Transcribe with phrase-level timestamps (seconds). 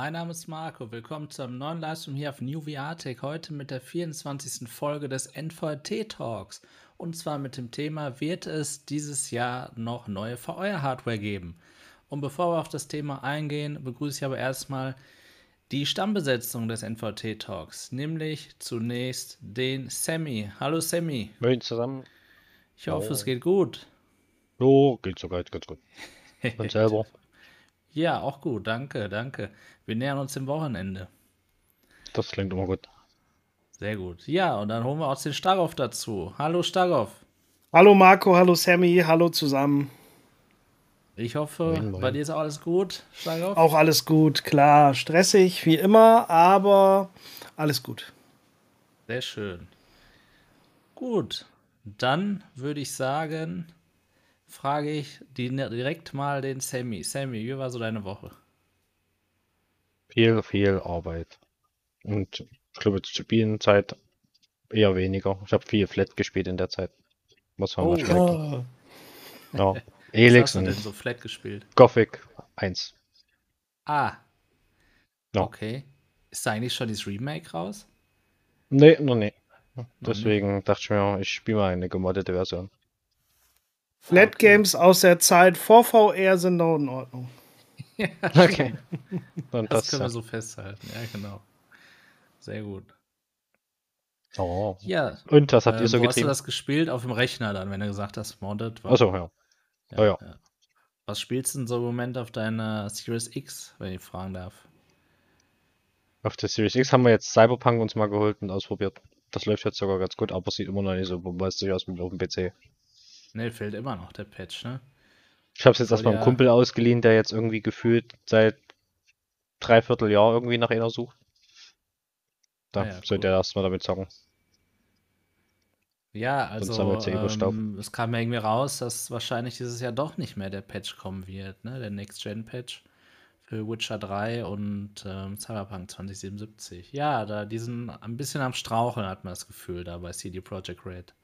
[0.00, 0.92] Mein Name ist Marco.
[0.92, 3.20] Willkommen zu einem neuen Livestream hier auf New VR Tech.
[3.20, 4.68] Heute mit der 24.
[4.68, 6.62] Folge des NVT Talks.
[6.96, 11.58] Und zwar mit dem Thema: Wird es dieses Jahr noch neue VR-Hardware geben?
[12.08, 14.94] Und bevor wir auf das Thema eingehen, begrüße ich aber erstmal
[15.72, 20.52] die Stammbesetzung des NVT Talks, nämlich zunächst den Sammy.
[20.60, 21.32] Hallo Sammy.
[21.40, 22.04] Moin zusammen.
[22.76, 23.14] Ich hoffe, oh.
[23.14, 23.88] es geht gut.
[24.60, 25.80] Jo, geht sogar ganz gut.
[26.56, 27.04] Und selber?
[27.98, 29.50] Ja, auch gut, danke, danke.
[29.84, 31.08] Wir nähern uns dem Wochenende.
[32.12, 32.88] Das klingt immer gut.
[33.72, 34.24] Sehr gut.
[34.28, 36.32] Ja, und dann holen wir auch den Staroff dazu.
[36.38, 37.10] Hallo Staroff.
[37.72, 39.90] Hallo Marco, hallo Sammy, hallo zusammen.
[41.16, 42.00] Ich hoffe, moin, moin.
[42.00, 43.56] bei dir ist auch alles gut, Staroff?
[43.56, 44.94] Auch alles gut, klar.
[44.94, 47.10] Stressig wie immer, aber
[47.56, 48.12] alles gut.
[49.08, 49.66] Sehr schön.
[50.94, 51.46] Gut,
[51.82, 53.66] dann würde ich sagen,
[54.48, 57.02] frage ich direkt mal den Sammy.
[57.04, 58.30] Sammy, wie war so deine Woche?
[60.08, 61.38] Viel, viel Arbeit.
[62.02, 63.96] Und ich glaube, zu Spielenzeit
[64.70, 65.38] eher weniger.
[65.44, 66.90] Ich habe viel Flat gespielt in der Zeit.
[67.56, 68.64] Was haben wir oh.
[69.52, 69.74] Ja.
[70.12, 71.66] Elix denn so Flat gespielt?
[71.74, 72.26] Gothic
[72.56, 72.94] 1.
[73.84, 74.16] Ah.
[75.34, 75.42] Ja.
[75.42, 75.84] Okay.
[76.30, 77.86] Ist da eigentlich schon dieses Remake raus?
[78.70, 79.36] Nee, noch nicht.
[80.00, 82.70] Deswegen dachte ich mir, ich spiele mal eine gemoddete Version.
[84.08, 84.52] Flat okay.
[84.52, 87.28] Games aus der Zeit vor VR sind noch in Ordnung.
[87.98, 88.74] ja, okay.
[89.50, 90.88] das, das können wir so festhalten.
[90.94, 91.42] Ja, genau.
[92.38, 92.84] Sehr gut.
[94.38, 94.78] Oh.
[94.80, 95.18] Ja.
[95.28, 96.26] Und was habt ihr so ähm, getrieben?
[96.28, 98.82] Hast du das gespielt auf dem Rechner dann, wenn du gesagt hast, modded?
[98.82, 99.30] Achso, ja.
[99.90, 100.18] Ja, ja.
[100.22, 100.34] ja.
[101.04, 104.54] Was spielst du denn so im Moment auf deiner Series X, wenn ich fragen darf?
[106.22, 109.02] Auf der Series X haben wir jetzt Cyberpunk uns mal geholt und ausprobiert.
[109.32, 112.00] Das läuft jetzt sogar ganz gut, aber sieht immer noch nicht so bombastisch aus mit
[112.00, 112.54] auf dem PC.
[113.34, 114.80] Ne, fehlt immer noch der Patch, ne?
[115.56, 116.20] Ich hab's jetzt erstmal ja...
[116.20, 118.56] einem Kumpel ausgeliehen, der jetzt irgendwie gefühlt seit
[119.60, 121.16] dreiviertel Jahr irgendwie nach einer sucht.
[122.72, 124.06] Da ah ja, sollte er erstmal damit zocken.
[126.12, 130.50] Ja, also ähm, es kam ja irgendwie raus, dass wahrscheinlich dieses Jahr doch nicht mehr
[130.50, 131.78] der Patch kommen wird, ne?
[131.78, 132.82] Der Next-Gen-Patch
[133.42, 136.92] für Witcher 3 und ähm, Cyberpunk 2077.
[136.92, 140.40] Ja, da die sind ein bisschen am Straucheln, hat man das Gefühl, da bei CD
[140.40, 141.14] Projekt Red.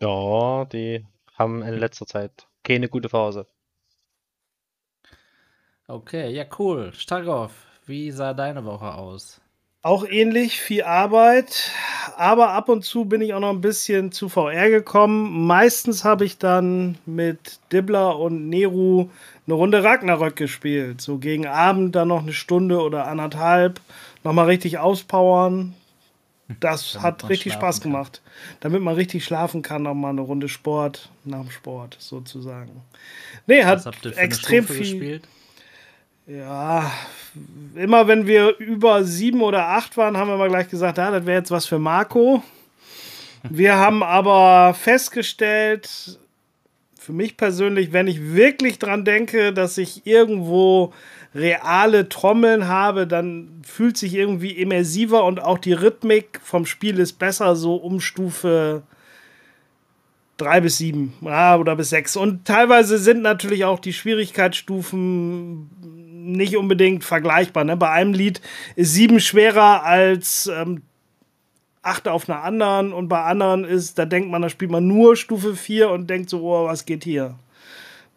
[0.00, 1.04] Ja, die
[1.34, 3.46] haben in letzter Zeit keine gute Phase.
[5.86, 6.92] Okay, ja, cool.
[6.92, 7.52] Starkov,
[7.86, 9.40] wie sah deine Woche aus?
[9.82, 11.70] Auch ähnlich, viel Arbeit,
[12.16, 15.46] aber ab und zu bin ich auch noch ein bisschen zu VR gekommen.
[15.46, 19.08] Meistens habe ich dann mit Dibbler und Neru
[19.46, 21.00] eine Runde Ragnarök gespielt.
[21.00, 23.80] So gegen Abend dann noch eine Stunde oder anderthalb.
[24.24, 25.74] Nochmal richtig auspowern.
[26.60, 27.92] Das hat richtig Spaß kann.
[27.92, 28.22] gemacht.
[28.60, 32.82] Damit man richtig schlafen kann, nochmal eine Runde Sport nach dem Sport sozusagen.
[33.46, 33.86] Nee, hat
[34.16, 34.78] extrem viel.
[34.78, 35.28] Gespielt?
[36.26, 36.90] Ja,
[37.74, 41.24] immer wenn wir über sieben oder acht waren, haben wir mal gleich gesagt, ja, das
[41.24, 42.42] wäre jetzt was für Marco.
[43.48, 46.18] Wir haben aber festgestellt,
[46.98, 50.92] für mich persönlich, wenn ich wirklich dran denke, dass ich irgendwo
[51.34, 57.18] reale Trommeln habe, dann fühlt sich irgendwie immersiver und auch die Rhythmik vom Spiel ist
[57.18, 58.82] besser, so um Stufe
[60.38, 62.16] drei bis sieben ja, oder bis sechs.
[62.16, 65.68] Und teilweise sind natürlich auch die Schwierigkeitsstufen
[66.32, 67.64] nicht unbedingt vergleichbar.
[67.64, 67.76] Ne?
[67.76, 68.40] Bei einem Lied
[68.76, 70.82] ist sieben schwerer als ähm,
[71.82, 75.16] acht auf einer anderen und bei anderen ist, da denkt man, da spielt man nur
[75.16, 77.38] Stufe 4 und denkt so, oh, was geht hier?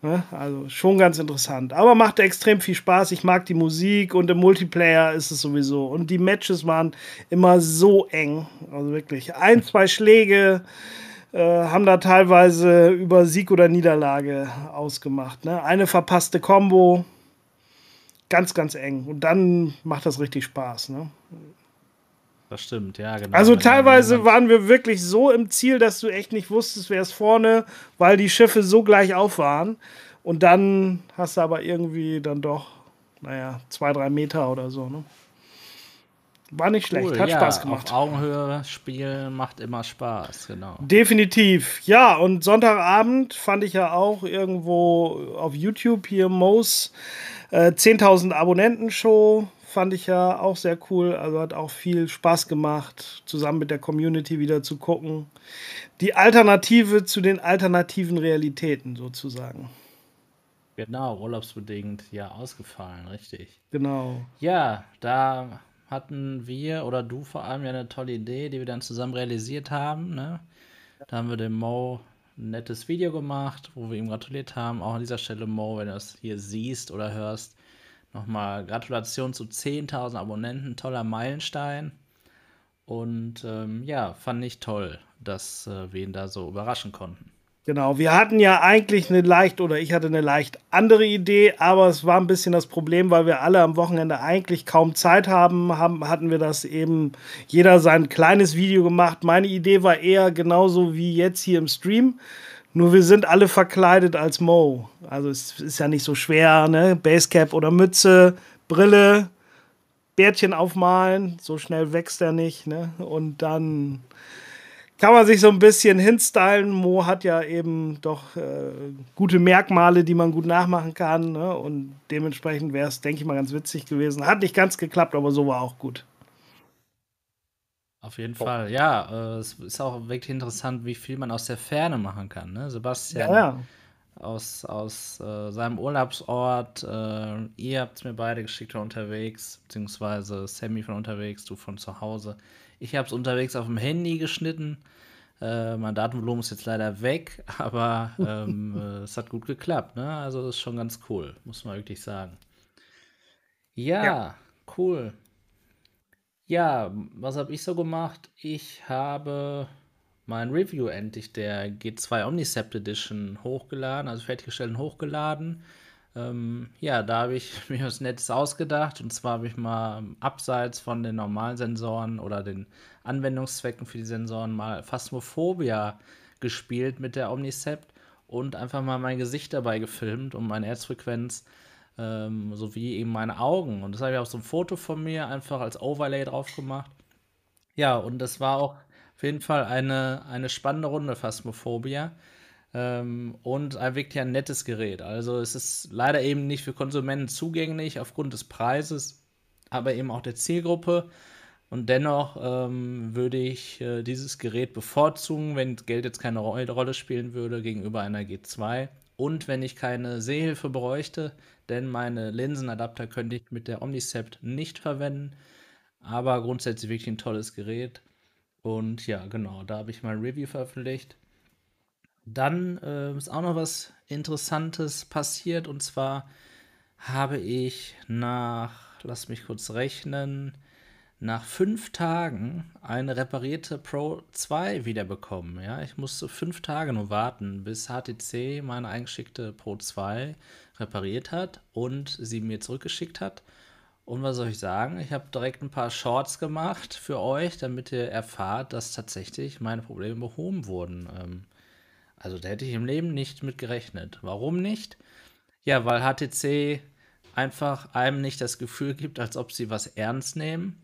[0.02, 0.24] Ne?
[0.32, 1.74] Also schon ganz interessant.
[1.74, 3.12] Aber macht extrem viel Spaß.
[3.12, 5.86] Ich mag die Musik und im Multiplayer ist es sowieso.
[5.86, 6.96] Und die Matches waren
[7.30, 8.48] immer so eng.
[8.72, 9.36] Also wirklich.
[9.36, 10.64] Ein, zwei Schläge
[11.34, 15.46] äh, haben da teilweise über Sieg oder Niederlage ausgemacht.
[15.46, 15.64] Ne?
[15.64, 17.06] Eine verpasste Combo
[18.30, 19.06] ganz, ganz eng.
[19.06, 20.90] Und dann macht das richtig Spaß.
[20.90, 21.12] Ne?
[22.52, 23.38] Das stimmt, ja, genau.
[23.38, 27.14] Also teilweise waren wir wirklich so im Ziel, dass du echt nicht wusstest, wer ist
[27.14, 27.64] vorne,
[27.98, 29.78] weil die Schiffe so gleich auf waren.
[30.22, 32.68] Und dann hast du aber irgendwie dann doch,
[33.22, 34.90] naja, zwei, drei Meter oder so.
[34.90, 35.06] Ne?
[36.52, 37.90] War nicht schlecht, cool, hat ja, Spaß gemacht.
[37.90, 40.76] Auf Augenhöhe spielen macht immer Spaß, genau.
[40.82, 42.18] Definitiv, ja.
[42.18, 46.92] Und Sonntagabend fand ich ja auch irgendwo auf YouTube hier Moos
[47.52, 51.16] äh, 10.000 Abonnenten-Show fand ich ja auch sehr cool.
[51.16, 55.28] Also hat auch viel Spaß gemacht, zusammen mit der Community wieder zu gucken.
[56.02, 59.70] Die Alternative zu den alternativen Realitäten sozusagen.
[60.76, 63.60] Genau, urlaubsbedingt ja ausgefallen, richtig.
[63.72, 64.22] Genau.
[64.40, 68.82] Ja, da hatten wir oder du vor allem ja eine tolle Idee, die wir dann
[68.82, 70.16] zusammen realisiert haben.
[70.16, 70.40] Ne?
[71.08, 72.00] Da haben wir dem Mo
[72.38, 74.82] ein nettes Video gemacht, wo wir ihm gratuliert haben.
[74.82, 77.56] Auch an dieser Stelle, Mo, wenn du das hier siehst oder hörst,
[78.14, 81.92] nochmal Gratulation zu 10.000 Abonnenten, toller Meilenstein.
[82.86, 87.32] Und ähm, ja, fand ich toll, dass äh, wir ihn da so überraschen konnten.
[87.64, 91.90] Genau, wir hatten ja eigentlich eine leicht oder ich hatte eine leicht andere Idee, aber
[91.90, 95.78] es war ein bisschen das Problem, weil wir alle am Wochenende eigentlich kaum Zeit haben,
[95.78, 97.12] haben hatten wir das eben
[97.48, 99.24] jeder sein kleines Video gemacht.
[99.24, 102.20] Meine Idee war eher genauso wie jetzt hier im Stream,
[102.74, 104.90] nur wir sind alle verkleidet als Mo.
[105.10, 106.96] Also es ist ja nicht so schwer, ne?
[106.96, 108.36] Basecap oder Mütze,
[108.68, 109.30] Brille,
[110.16, 112.90] Bärtchen aufmalen, so schnell wächst er nicht, ne?
[113.00, 114.02] Und dann
[115.02, 116.70] kann man sich so ein bisschen hinstylen.
[116.70, 118.72] Mo hat ja eben doch äh,
[119.16, 121.32] gute Merkmale, die man gut nachmachen kann.
[121.32, 121.58] Ne?
[121.58, 124.28] Und dementsprechend wäre es, denke ich mal, ganz witzig gewesen.
[124.28, 126.06] Hat nicht ganz geklappt, aber so war auch gut.
[128.02, 128.44] Auf jeden oh.
[128.44, 129.36] Fall, ja.
[129.36, 132.52] Äh, es ist auch wirklich interessant, wie viel man aus der Ferne machen kann.
[132.52, 132.70] Ne?
[132.72, 133.60] Sebastian ja, ja.
[134.16, 136.84] aus, aus äh, seinem Urlaubsort.
[136.84, 141.78] Äh, ihr habt es mir beide geschickt von unterwegs, beziehungsweise Sammy von unterwegs, du von
[141.78, 142.38] zu Hause.
[142.80, 144.80] Ich habe es unterwegs auf dem Handy geschnitten.
[145.40, 149.96] Äh, mein Datenvolumen ist jetzt leider weg, aber ähm, äh, es hat gut geklappt.
[149.96, 150.12] Ne?
[150.12, 152.38] Also das ist schon ganz cool, muss man wirklich sagen.
[153.76, 154.36] Ja, ja.
[154.78, 155.14] cool.
[156.52, 158.30] Ja, was habe ich so gemacht?
[158.42, 159.70] Ich habe
[160.26, 165.64] mein Review endlich der G2 Omnicept Edition hochgeladen, also fertiggestellt und hochgeladen.
[166.14, 169.00] Ähm, ja, da habe ich mir was Nettes ausgedacht.
[169.00, 172.68] Und zwar habe ich mal abseits von den normalen Sensoren oder den
[173.06, 176.02] Anwendungszwecken für die Sensoren mal Phasmophobia
[176.42, 177.94] gespielt mit der Omnicept
[178.28, 181.46] und einfach mal mein Gesicht dabei gefilmt und meine Herzfrequenz
[181.98, 183.84] ähm, sowie eben meine Augen.
[183.84, 186.92] Und das habe ich auch so ein Foto von mir einfach als Overlay drauf gemacht.
[187.76, 188.76] Ja, und das war auch
[189.16, 192.12] auf jeden Fall eine, eine spannende Runde Phasmophobia.
[192.74, 195.02] Ähm, und ein wirklich ein nettes Gerät.
[195.02, 199.24] Also es ist leider eben nicht für Konsumenten zugänglich aufgrund des Preises,
[199.70, 201.10] aber eben auch der Zielgruppe.
[201.70, 207.34] Und dennoch ähm, würde ich äh, dieses Gerät bevorzugen, wenn Geld jetzt keine Rolle spielen
[207.34, 208.90] würde gegenüber einer G2
[209.22, 211.32] und wenn ich keine Sehhilfe bräuchte,
[211.70, 215.36] denn meine Linsenadapter könnte ich mit der Omnicept nicht verwenden.
[216.00, 218.02] Aber grundsätzlich wirklich ein tolles Gerät.
[218.64, 221.18] Und ja, genau, da habe ich mein Review veröffentlicht.
[222.26, 226.28] Dann äh, ist auch noch was Interessantes passiert und zwar
[226.98, 230.58] habe ich nach, lass mich kurz rechnen,
[231.22, 235.64] nach fünf Tagen eine reparierte Pro 2 wiederbekommen.
[235.64, 240.36] Ja, ich musste fünf Tage nur warten, bis HTC meine eingeschickte Pro 2
[240.80, 243.44] repariert hat und sie mir zurückgeschickt hat.
[244.04, 245.00] Und was soll ich sagen?
[245.00, 249.84] Ich habe direkt ein paar Shorts gemacht für euch, damit ihr erfahrt, dass tatsächlich meine
[249.84, 251.08] Probleme behoben wurden.
[251.22, 251.44] Ähm,
[252.18, 254.18] also da hätte ich im Leben nicht mit gerechnet.
[254.24, 254.98] Warum nicht?
[255.66, 256.82] Ja, weil HTC
[257.36, 260.82] einfach einem nicht das Gefühl gibt, als ob sie was ernst nehmen.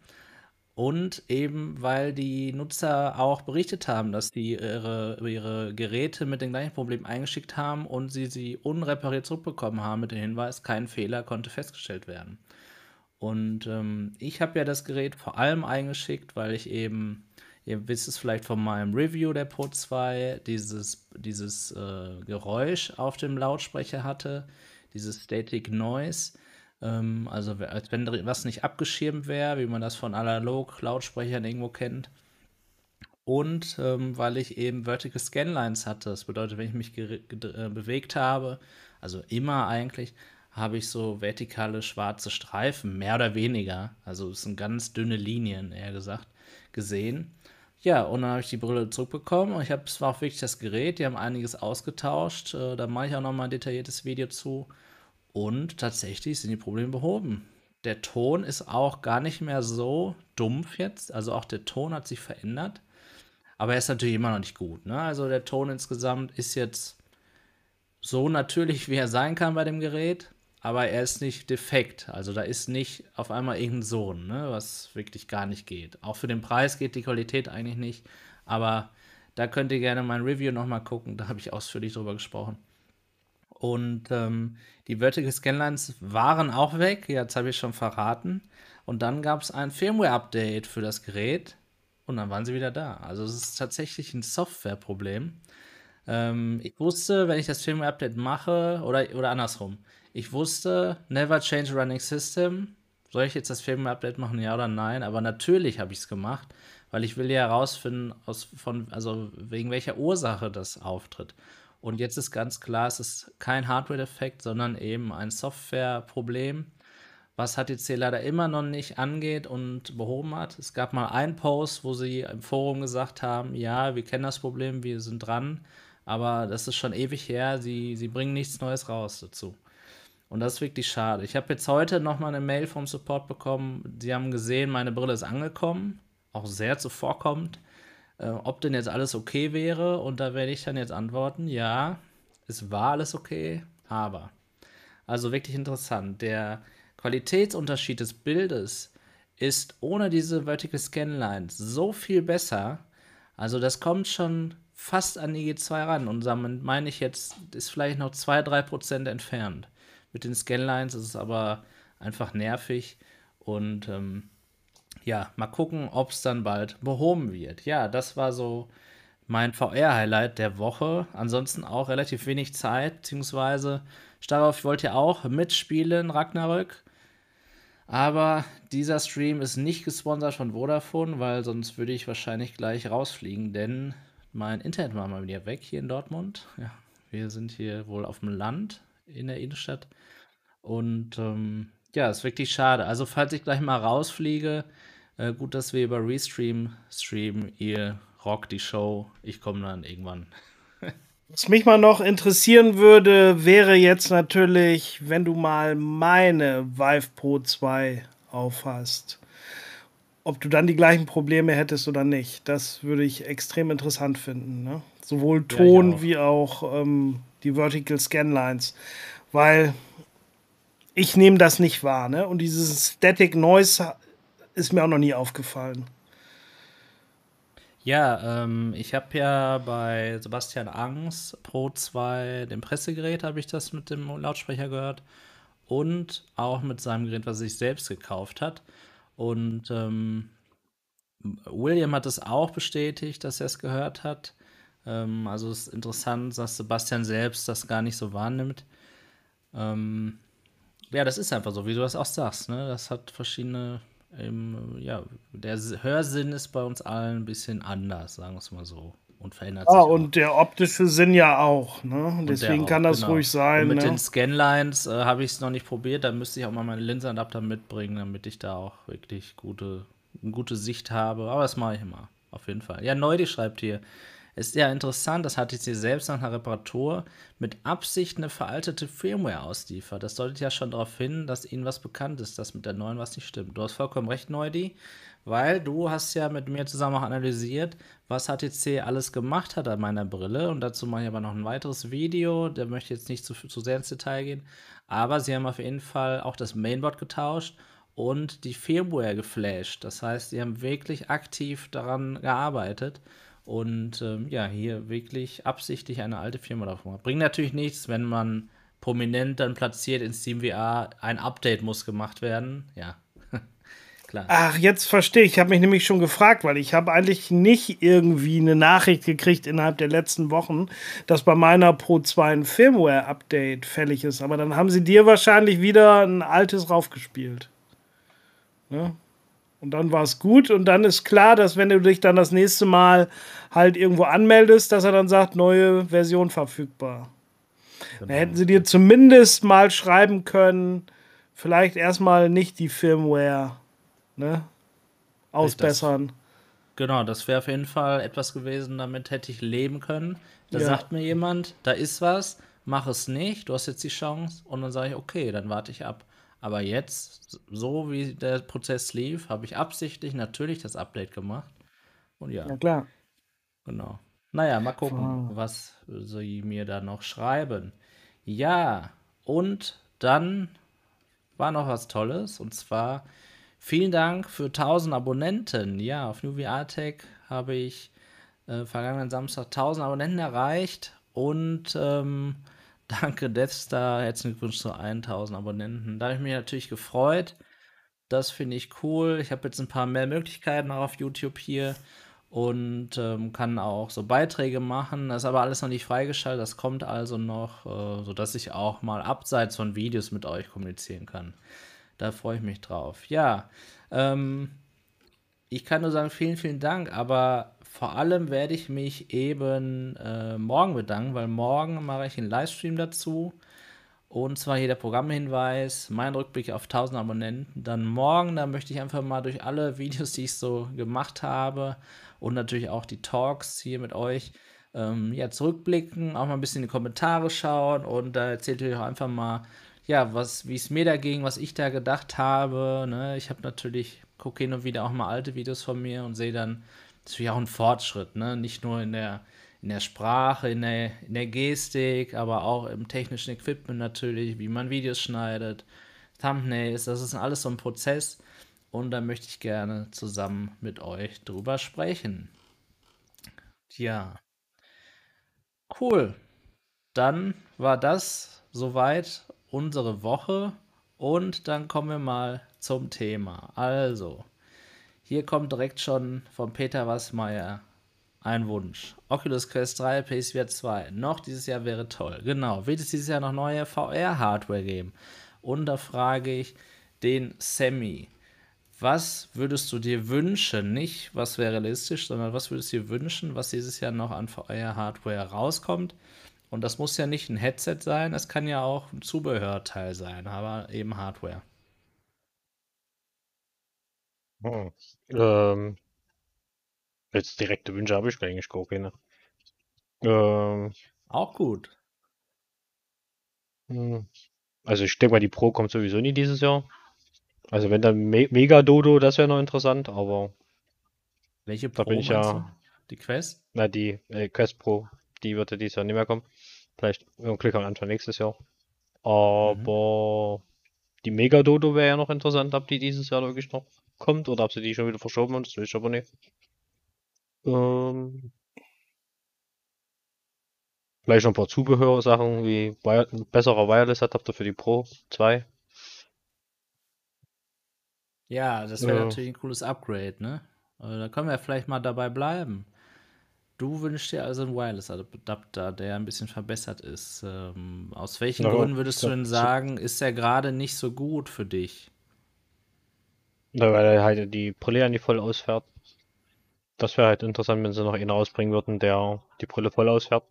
[0.78, 6.52] Und eben, weil die Nutzer auch berichtet haben, dass die ihre, ihre Geräte mit den
[6.52, 11.24] gleichen Problemen eingeschickt haben und sie sie unrepariert zurückbekommen haben mit dem Hinweis, kein Fehler
[11.24, 12.38] konnte festgestellt werden.
[13.18, 17.24] Und ähm, ich habe ja das Gerät vor allem eingeschickt, weil ich eben
[17.66, 23.18] Ihr wisst es vielleicht von meinem Review der Pro 2, dieses, dieses äh, Geräusch auf
[23.18, 24.48] dem Lautsprecher hatte,
[24.94, 26.38] dieses Static Noise.
[26.82, 32.10] Ähm, also als wenn was nicht abgeschirmt wäre, wie man das von Analog-Lautsprechern irgendwo kennt.
[33.26, 36.10] Und ähm, weil ich eben Vertical Scanlines hatte.
[36.12, 38.60] Das bedeutet, wenn ich mich äh, bewegt habe,
[39.02, 40.14] also immer eigentlich,
[40.52, 43.94] habe ich so vertikale schwarze Streifen, mehr oder weniger.
[44.06, 46.28] Also es sind ganz dünne Linien, eher gesagt,
[46.72, 47.32] gesehen.
[47.82, 50.40] Ja, und dann habe ich die Brille zurückbekommen und ich habe, es war auch wirklich
[50.40, 52.54] das Gerät, die haben einiges ausgetauscht.
[52.56, 54.68] Äh, da mache ich auch nochmal ein detailliertes Video zu.
[55.46, 57.48] Und tatsächlich sind die Probleme behoben.
[57.84, 61.14] Der Ton ist auch gar nicht mehr so dumpf jetzt.
[61.14, 62.82] Also auch der Ton hat sich verändert.
[63.58, 64.86] Aber er ist natürlich immer noch nicht gut.
[64.86, 65.00] Ne?
[65.00, 66.98] Also der Ton insgesamt ist jetzt
[68.02, 70.30] so natürlich, wie er sein kann bei dem Gerät
[70.68, 72.10] aber er ist nicht defekt.
[72.10, 76.04] Also da ist nicht auf einmal irgendein Sohn, ne, was wirklich gar nicht geht.
[76.04, 78.06] Auch für den Preis geht die Qualität eigentlich nicht,
[78.46, 78.90] aber
[79.36, 82.58] da könnt ihr gerne mein Review nochmal gucken, da habe ich ausführlich drüber gesprochen.
[83.60, 88.42] Und ähm, die Vertical Scanlines waren auch weg, jetzt habe ich schon verraten.
[88.86, 91.58] Und dann gab es ein Firmware-Update für das Gerät
[92.06, 92.98] und dann waren sie wieder da.
[92.98, 95.34] Also es ist tatsächlich ein Softwareproblem.
[96.08, 99.80] Ähm, ich wusste, wenn ich das Firmware-Update mache, oder, oder andersrum,
[100.14, 102.76] ich wusste, never change running system.
[103.12, 105.04] Soll ich jetzt das Firmware-Update machen, ja oder nein?
[105.04, 106.48] Aber natürlich habe ich es gemacht,
[106.92, 111.34] weil ich will ja herausfinden, aus, von, also wegen welcher Ursache das auftritt.
[111.82, 116.66] Und jetzt ist ganz klar, es ist kein Hardware-Defekt, sondern eben ein Software-Problem.
[117.38, 120.58] was HTC leider immer noch nicht angeht und behoben hat.
[120.58, 124.40] Es gab mal einen Post, wo sie im Forum gesagt haben, ja, wir kennen das
[124.40, 125.64] Problem, wir sind dran,
[126.04, 129.56] aber das ist schon ewig her, sie, sie bringen nichts Neues raus dazu.
[130.30, 131.24] Und das ist wirklich schade.
[131.24, 133.84] Ich habe jetzt heute nochmal eine Mail vom Support bekommen.
[134.02, 136.00] Sie haben gesehen, meine Brille ist angekommen,
[136.34, 137.60] auch sehr zuvorkommend.
[138.18, 140.00] Äh, ob denn jetzt alles okay wäre.
[140.00, 142.00] Und da werde ich dann jetzt antworten, ja,
[142.48, 144.32] es war alles okay, aber.
[145.06, 146.22] Also wirklich interessant.
[146.22, 146.62] Der
[146.98, 148.94] Qualitätsunterschied des Bildes
[149.38, 152.80] ist ohne diese Vertical Scan Lines so viel besser.
[153.36, 156.08] Also das kommt schon fast an die G2 ran.
[156.08, 159.68] Und damit meine ich jetzt, ist vielleicht noch 2-3% entfernt.
[160.12, 161.64] Mit den Scanlines ist es aber
[162.00, 162.98] einfach nervig.
[163.40, 164.30] Und ähm,
[165.08, 167.64] ja, mal gucken, ob es dann bald behoben wird.
[167.64, 168.68] Ja, das war so
[169.26, 171.08] mein VR-Highlight der Woche.
[171.14, 173.84] Ansonsten auch relativ wenig Zeit, beziehungsweise
[174.28, 176.84] darauf wollt ihr auch mitspielen, Ragnarök.
[177.88, 183.54] Aber dieser Stream ist nicht gesponsert von Vodafone, weil sonst würde ich wahrscheinlich gleich rausfliegen,
[183.54, 183.94] denn
[184.34, 186.48] mein Internet war mal wieder weg hier in Dortmund.
[186.58, 186.72] Ja,
[187.12, 189.88] wir sind hier wohl auf dem Land in der Innenstadt.
[190.62, 192.86] Und ähm, ja, ist wirklich schade.
[192.86, 194.66] Also, falls ich gleich mal rausfliege,
[195.18, 197.52] äh, gut, dass wir über Restream streamen.
[197.58, 199.10] Ihr rockt die Show.
[199.24, 200.28] Ich komme dann irgendwann.
[201.30, 207.40] Was mich mal noch interessieren würde, wäre jetzt natürlich, wenn du mal meine Vive Pro
[207.40, 209.20] 2 aufhast.
[210.24, 212.48] Ob du dann die gleichen Probleme hättest oder nicht.
[212.48, 214.64] Das würde ich extrem interessant finden.
[214.64, 214.82] Ne?
[215.04, 216.02] Sowohl Ton ja, auch.
[216.02, 218.76] wie auch ähm, die Vertical Scanlines.
[219.32, 219.74] Weil
[220.94, 222.10] ich nehme das nicht wahr.
[222.10, 222.28] Ne?
[222.28, 223.96] Und dieses Static Noise
[224.58, 225.86] ist mir auch noch nie aufgefallen.
[227.84, 233.72] Ja, ähm, ich habe ja bei Sebastian Angs Pro 2, dem Pressegerät, habe ich das
[233.72, 235.04] mit dem Lautsprecher gehört.
[235.68, 238.62] Und auch mit seinem Gerät, was er sich selbst gekauft hat.
[239.16, 240.30] Und ähm,
[241.46, 244.34] William hat es auch bestätigt, dass er es gehört hat.
[244.86, 248.66] Ähm, also es ist interessant, dass Sebastian selbst das gar nicht so wahrnimmt.
[249.54, 250.20] Ähm,
[250.92, 252.50] ja, das ist einfach so, wie du das auch sagst.
[252.50, 252.68] Ne?
[252.68, 253.82] Das hat verschiedene
[254.18, 258.66] ähm, ja, der Hörsinn ist bei uns allen ein bisschen anders, sagen wir es mal
[258.66, 258.94] so.
[259.20, 259.80] Und verändert ah, sich.
[259.80, 261.84] Ah, und der optische Sinn ja auch.
[261.84, 262.24] Ne?
[262.30, 263.14] Deswegen auch, kann das genau.
[263.14, 263.64] ruhig sein.
[263.64, 263.86] Und mit ne?
[263.86, 266.04] den Scanlines äh, habe ich es noch nicht probiert.
[266.04, 269.86] Da müsste ich auch mal meine Linsenadapter mitbringen, damit ich da auch wirklich gute,
[270.22, 271.32] eine gute Sicht habe.
[271.32, 272.10] Aber das mache ich immer.
[272.30, 272.86] Auf jeden Fall.
[272.86, 273.82] Ja, Neudi schreibt hier.
[274.38, 277.06] Ist ja interessant, dass HTC selbst nach einer Reparatur
[277.40, 280.04] mit Absicht eine veraltete Firmware ausliefert.
[280.04, 283.00] Das deutet ja schon darauf hin, dass ihnen was bekannt ist, dass mit der neuen
[283.00, 283.58] was nicht stimmt.
[283.58, 284.76] Du hast vollkommen recht, Neudi,
[285.26, 287.78] weil du hast ja mit mir zusammen auch analysiert,
[288.10, 290.52] was HTC alles gemacht hat an meiner Brille.
[290.52, 292.50] Und dazu mache ich aber noch ein weiteres Video.
[292.50, 294.44] Der möchte jetzt nicht zu, zu sehr ins Detail gehen.
[294.86, 297.58] Aber sie haben auf jeden Fall auch das Mainboard getauscht
[297.96, 299.84] und die Firmware geflasht.
[299.84, 303.02] Das heißt, sie haben wirklich aktiv daran gearbeitet
[303.48, 307.00] und ähm, ja, hier wirklich absichtlich eine alte Firma davon.
[307.02, 308.50] Bringt natürlich nichts, wenn man
[308.82, 312.66] prominent dann platziert in SteamVR, ein Update muss gemacht werden.
[312.76, 312.98] Ja,
[314.08, 314.26] klar.
[314.28, 315.34] Ach, jetzt verstehe ich.
[315.34, 319.48] Ich habe mich nämlich schon gefragt, weil ich habe eigentlich nicht irgendwie eine Nachricht gekriegt
[319.48, 320.68] innerhalb der letzten Wochen,
[321.06, 324.22] dass bei meiner Pro 2 ein Firmware-Update fällig ist.
[324.22, 327.50] Aber dann haben sie dir wahrscheinlich wieder ein altes raufgespielt.
[328.70, 328.94] Ne?
[329.60, 332.32] Und dann war es gut und dann ist klar, dass wenn du dich dann das
[332.32, 333.08] nächste Mal
[333.50, 337.10] halt irgendwo anmeldest, dass er dann sagt, neue Version verfügbar.
[338.00, 338.08] Genau.
[338.08, 340.86] Dann hätten sie dir zumindest mal schreiben können,
[341.34, 343.58] vielleicht erstmal nicht die Firmware
[344.16, 344.44] ne,
[345.32, 346.08] ausbessern.
[346.08, 346.16] Das,
[346.76, 350.18] genau, das wäre auf jeden Fall etwas gewesen, damit hätte ich leben können.
[350.52, 350.66] Da ja.
[350.66, 354.62] sagt mir jemand, da ist was, mach es nicht, du hast jetzt die Chance und
[354.62, 356.04] dann sage ich, okay, dann warte ich ab.
[356.40, 361.52] Aber jetzt, so wie der Prozess lief, habe ich absichtlich natürlich das Update gemacht.
[362.20, 362.48] Und ja.
[362.48, 362.88] Ja, klar.
[363.66, 364.00] Genau.
[364.32, 365.36] Naja, mal gucken, oh.
[365.36, 367.74] was sie mir da noch schreiben.
[368.24, 368.92] Ja,
[369.24, 370.50] und dann
[371.38, 372.40] war noch was Tolles.
[372.40, 373.04] Und zwar
[373.58, 375.80] vielen Dank für 1000 Abonnenten.
[375.80, 376.36] Ja, auf New
[376.68, 376.98] Tech
[377.30, 377.92] habe ich
[378.48, 380.94] äh, vergangenen Samstag 1000 Abonnenten erreicht.
[381.14, 382.36] Und ähm,
[382.88, 384.02] Danke, Deathstar.
[384.04, 386.00] Herzlichen Glückwunsch zu 1000 Abonnenten.
[386.00, 387.36] Da habe ich mich natürlich gefreut.
[388.08, 389.20] Das finde ich cool.
[389.22, 391.76] Ich habe jetzt ein paar mehr Möglichkeiten auch auf YouTube hier
[392.30, 395.10] und ähm, kann auch so Beiträge machen.
[395.10, 396.42] Das ist aber alles noch nicht freigeschaltet.
[396.42, 401.06] Das kommt also noch, äh, sodass ich auch mal abseits von Videos mit euch kommunizieren
[401.06, 401.34] kann.
[401.98, 403.06] Da freue ich mich drauf.
[403.10, 403.50] Ja,
[403.92, 404.52] ähm,
[405.50, 410.38] ich kann nur sagen, vielen, vielen Dank, aber vor allem werde ich mich eben äh,
[410.38, 413.34] morgen bedanken, weil morgen mache ich einen Livestream dazu.
[414.10, 417.62] Und zwar hier der Programmhinweis, mein Rückblick auf 1000 Abonnenten.
[417.62, 421.76] Dann morgen, da möchte ich einfach mal durch alle Videos, die ich so gemacht habe
[422.20, 424.32] und natürlich auch die Talks hier mit euch,
[424.74, 428.70] ähm, ja, zurückblicken, auch mal ein bisschen in die Kommentare schauen und da erzählt ihr
[428.70, 429.44] euch auch einfach mal,
[429.86, 432.86] ja, was, wie es mir da ging, was ich da gedacht habe.
[432.90, 433.18] Ne?
[433.18, 436.34] Ich habe natürlich, gucke hin und wieder auch mal alte Videos von mir und sehe
[436.34, 436.64] dann
[437.08, 438.36] natürlich auch einen Fortschritt, ne?
[438.36, 439.22] Nicht nur in der,
[439.62, 444.50] in der Sprache, in der, in der Gestik, aber auch im technischen Equipment natürlich, wie
[444.50, 445.66] man Videos schneidet,
[446.20, 448.18] Thumbnails, das ist alles so ein Prozess
[448.72, 452.30] und da möchte ich gerne zusammen mit euch drüber sprechen.
[453.72, 454.20] Ja.
[455.80, 456.16] Cool.
[456.94, 460.54] Dann war das soweit unsere Woche
[460.98, 463.52] und dann kommen wir mal zum Thema.
[463.56, 464.26] Also,
[465.08, 467.62] hier kommt direkt schon von Peter Wassmeier
[468.20, 468.94] ein Wunsch.
[469.08, 470.92] Oculus Quest 3, PSVR 2.
[470.92, 472.20] Noch dieses Jahr wäre toll.
[472.26, 472.68] Genau.
[472.68, 474.92] Wird es dieses Jahr noch neue VR-Hardware geben?
[475.42, 476.56] Und da frage ich
[477.04, 478.10] den Sammy.
[478.82, 480.74] Was würdest du dir wünschen?
[480.74, 484.28] Nicht, was wäre realistisch, sondern was würdest du dir wünschen, was dieses Jahr noch an
[484.28, 485.96] VR-Hardware rauskommt?
[486.50, 490.28] Und das muss ja nicht ein Headset sein, es kann ja auch ein Zubehörteil sein,
[490.28, 491.42] aber eben Hardware.
[494.42, 494.72] Hm.
[495.10, 495.78] Ähm,
[497.14, 498.92] jetzt direkte Wünsche habe ich eigentlich gar keine.
[500.02, 500.74] Ähm,
[501.08, 501.70] auch gut.
[503.68, 504.06] Hm.
[504.64, 506.68] Also ich denke mal, die Pro kommt sowieso nie dieses Jahr.
[507.50, 510.34] Also wenn dann Me Mega Dodo, das wäre noch interessant, aber
[511.46, 512.46] welche Pro da bin ich ja du?
[512.90, 513.42] Die Quest?
[513.54, 514.88] Na, die äh, Quest Pro,
[515.24, 516.24] die wird ja dieses Jahr nicht mehr kommen.
[516.78, 518.38] Vielleicht wir Glück am Anfang nächstes Jahr.
[519.04, 519.56] Aber
[520.42, 520.44] mhm.
[521.06, 523.66] Die Mega Dodo wäre ja noch interessant, ob die dieses Jahr wirklich noch
[523.98, 526.12] kommt oder ob sie die schon wieder verschoben haben, das will ich aber nicht.
[527.46, 528.32] Ähm,
[531.04, 535.46] vielleicht noch ein paar Zubehörsachen wie Wire besserer Wireless-Adapter für die Pro 2.
[538.30, 539.06] Ja, das wäre ja.
[539.06, 540.42] natürlich ein cooles Upgrade, ne?
[540.80, 542.66] Also, da können wir vielleicht mal dabei bleiben.
[543.58, 547.24] Du wünschst dir also einen Wireless-Adapter, der ein bisschen verbessert ist.
[547.26, 551.28] Ähm, aus welchen ja, Gründen würdest du denn sagen, ist er gerade nicht so gut
[551.28, 551.90] für dich?
[553.54, 555.64] Ja, weil er halt die Brille ja nicht voll ausfährt.
[556.78, 560.24] Das wäre halt interessant, wenn sie noch einen rausbringen würden, der die Brille voll ausfährt.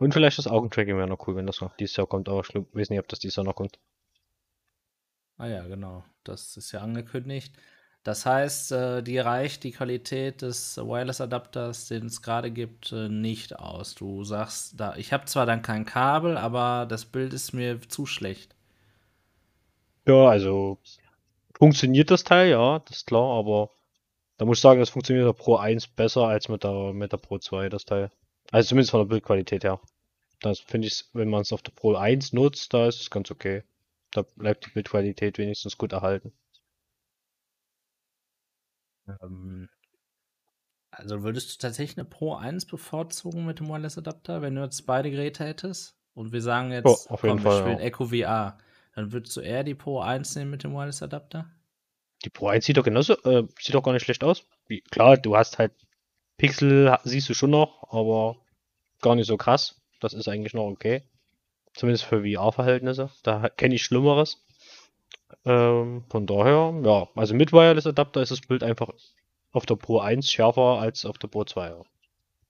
[0.00, 2.54] Und vielleicht das Augentracking wäre noch cool, wenn das noch dieses Jahr kommt, aber ich
[2.54, 3.78] weiß nicht, ob das dieses Jahr noch kommt.
[5.36, 6.04] Ah ja, genau.
[6.24, 7.54] Das ist ja angekündigt.
[8.08, 13.58] Das heißt, äh, die reicht die Qualität des Wireless-Adapters, den es gerade gibt, äh, nicht
[13.58, 13.94] aus.
[13.94, 18.06] Du sagst, da, ich habe zwar dann kein Kabel, aber das Bild ist mir zu
[18.06, 18.54] schlecht.
[20.06, 20.78] Ja, also
[21.58, 23.68] funktioniert das Teil, ja, das ist klar, aber
[24.38, 27.12] da muss ich sagen, das funktioniert mit der Pro 1 besser als mit der, mit
[27.12, 28.10] der Pro 2, das Teil.
[28.50, 29.82] Also zumindest von der Bildqualität her.
[30.40, 33.30] Das finde ich, wenn man es auf der Pro 1 nutzt, da ist es ganz
[33.30, 33.64] okay.
[34.12, 36.32] Da bleibt die Bildqualität wenigstens gut erhalten.
[39.22, 39.68] Ähm,
[40.90, 44.86] also würdest du tatsächlich eine Pro 1 bevorzugen mit dem Wireless Adapter, wenn du jetzt
[44.86, 45.96] beide Geräte hättest?
[46.14, 47.78] Und wir sagen jetzt, oh, auf jeden komm, Fall, ich will ja.
[47.80, 48.58] Echo VR.
[48.94, 51.48] Dann würdest du eher die Pro 1 nehmen mit dem Wireless Adapter?
[52.24, 54.44] Die Pro 1 sieht doch genauso, äh, sieht doch gar nicht schlecht aus.
[54.66, 55.72] Wie, klar, du hast halt
[56.36, 58.36] Pixel, siehst du schon noch, aber
[59.00, 59.80] gar nicht so krass.
[60.00, 61.02] Das ist eigentlich noch okay.
[61.74, 63.10] Zumindest für VR-Verhältnisse.
[63.22, 64.44] Da kenne ich Schlimmeres.
[65.44, 68.90] Ähm, von daher, ja, also mit Wireless-Adapter ist das Bild einfach
[69.52, 71.68] auf der Pro 1 schärfer als auf der Pro 2.
[71.68, 71.82] Ja.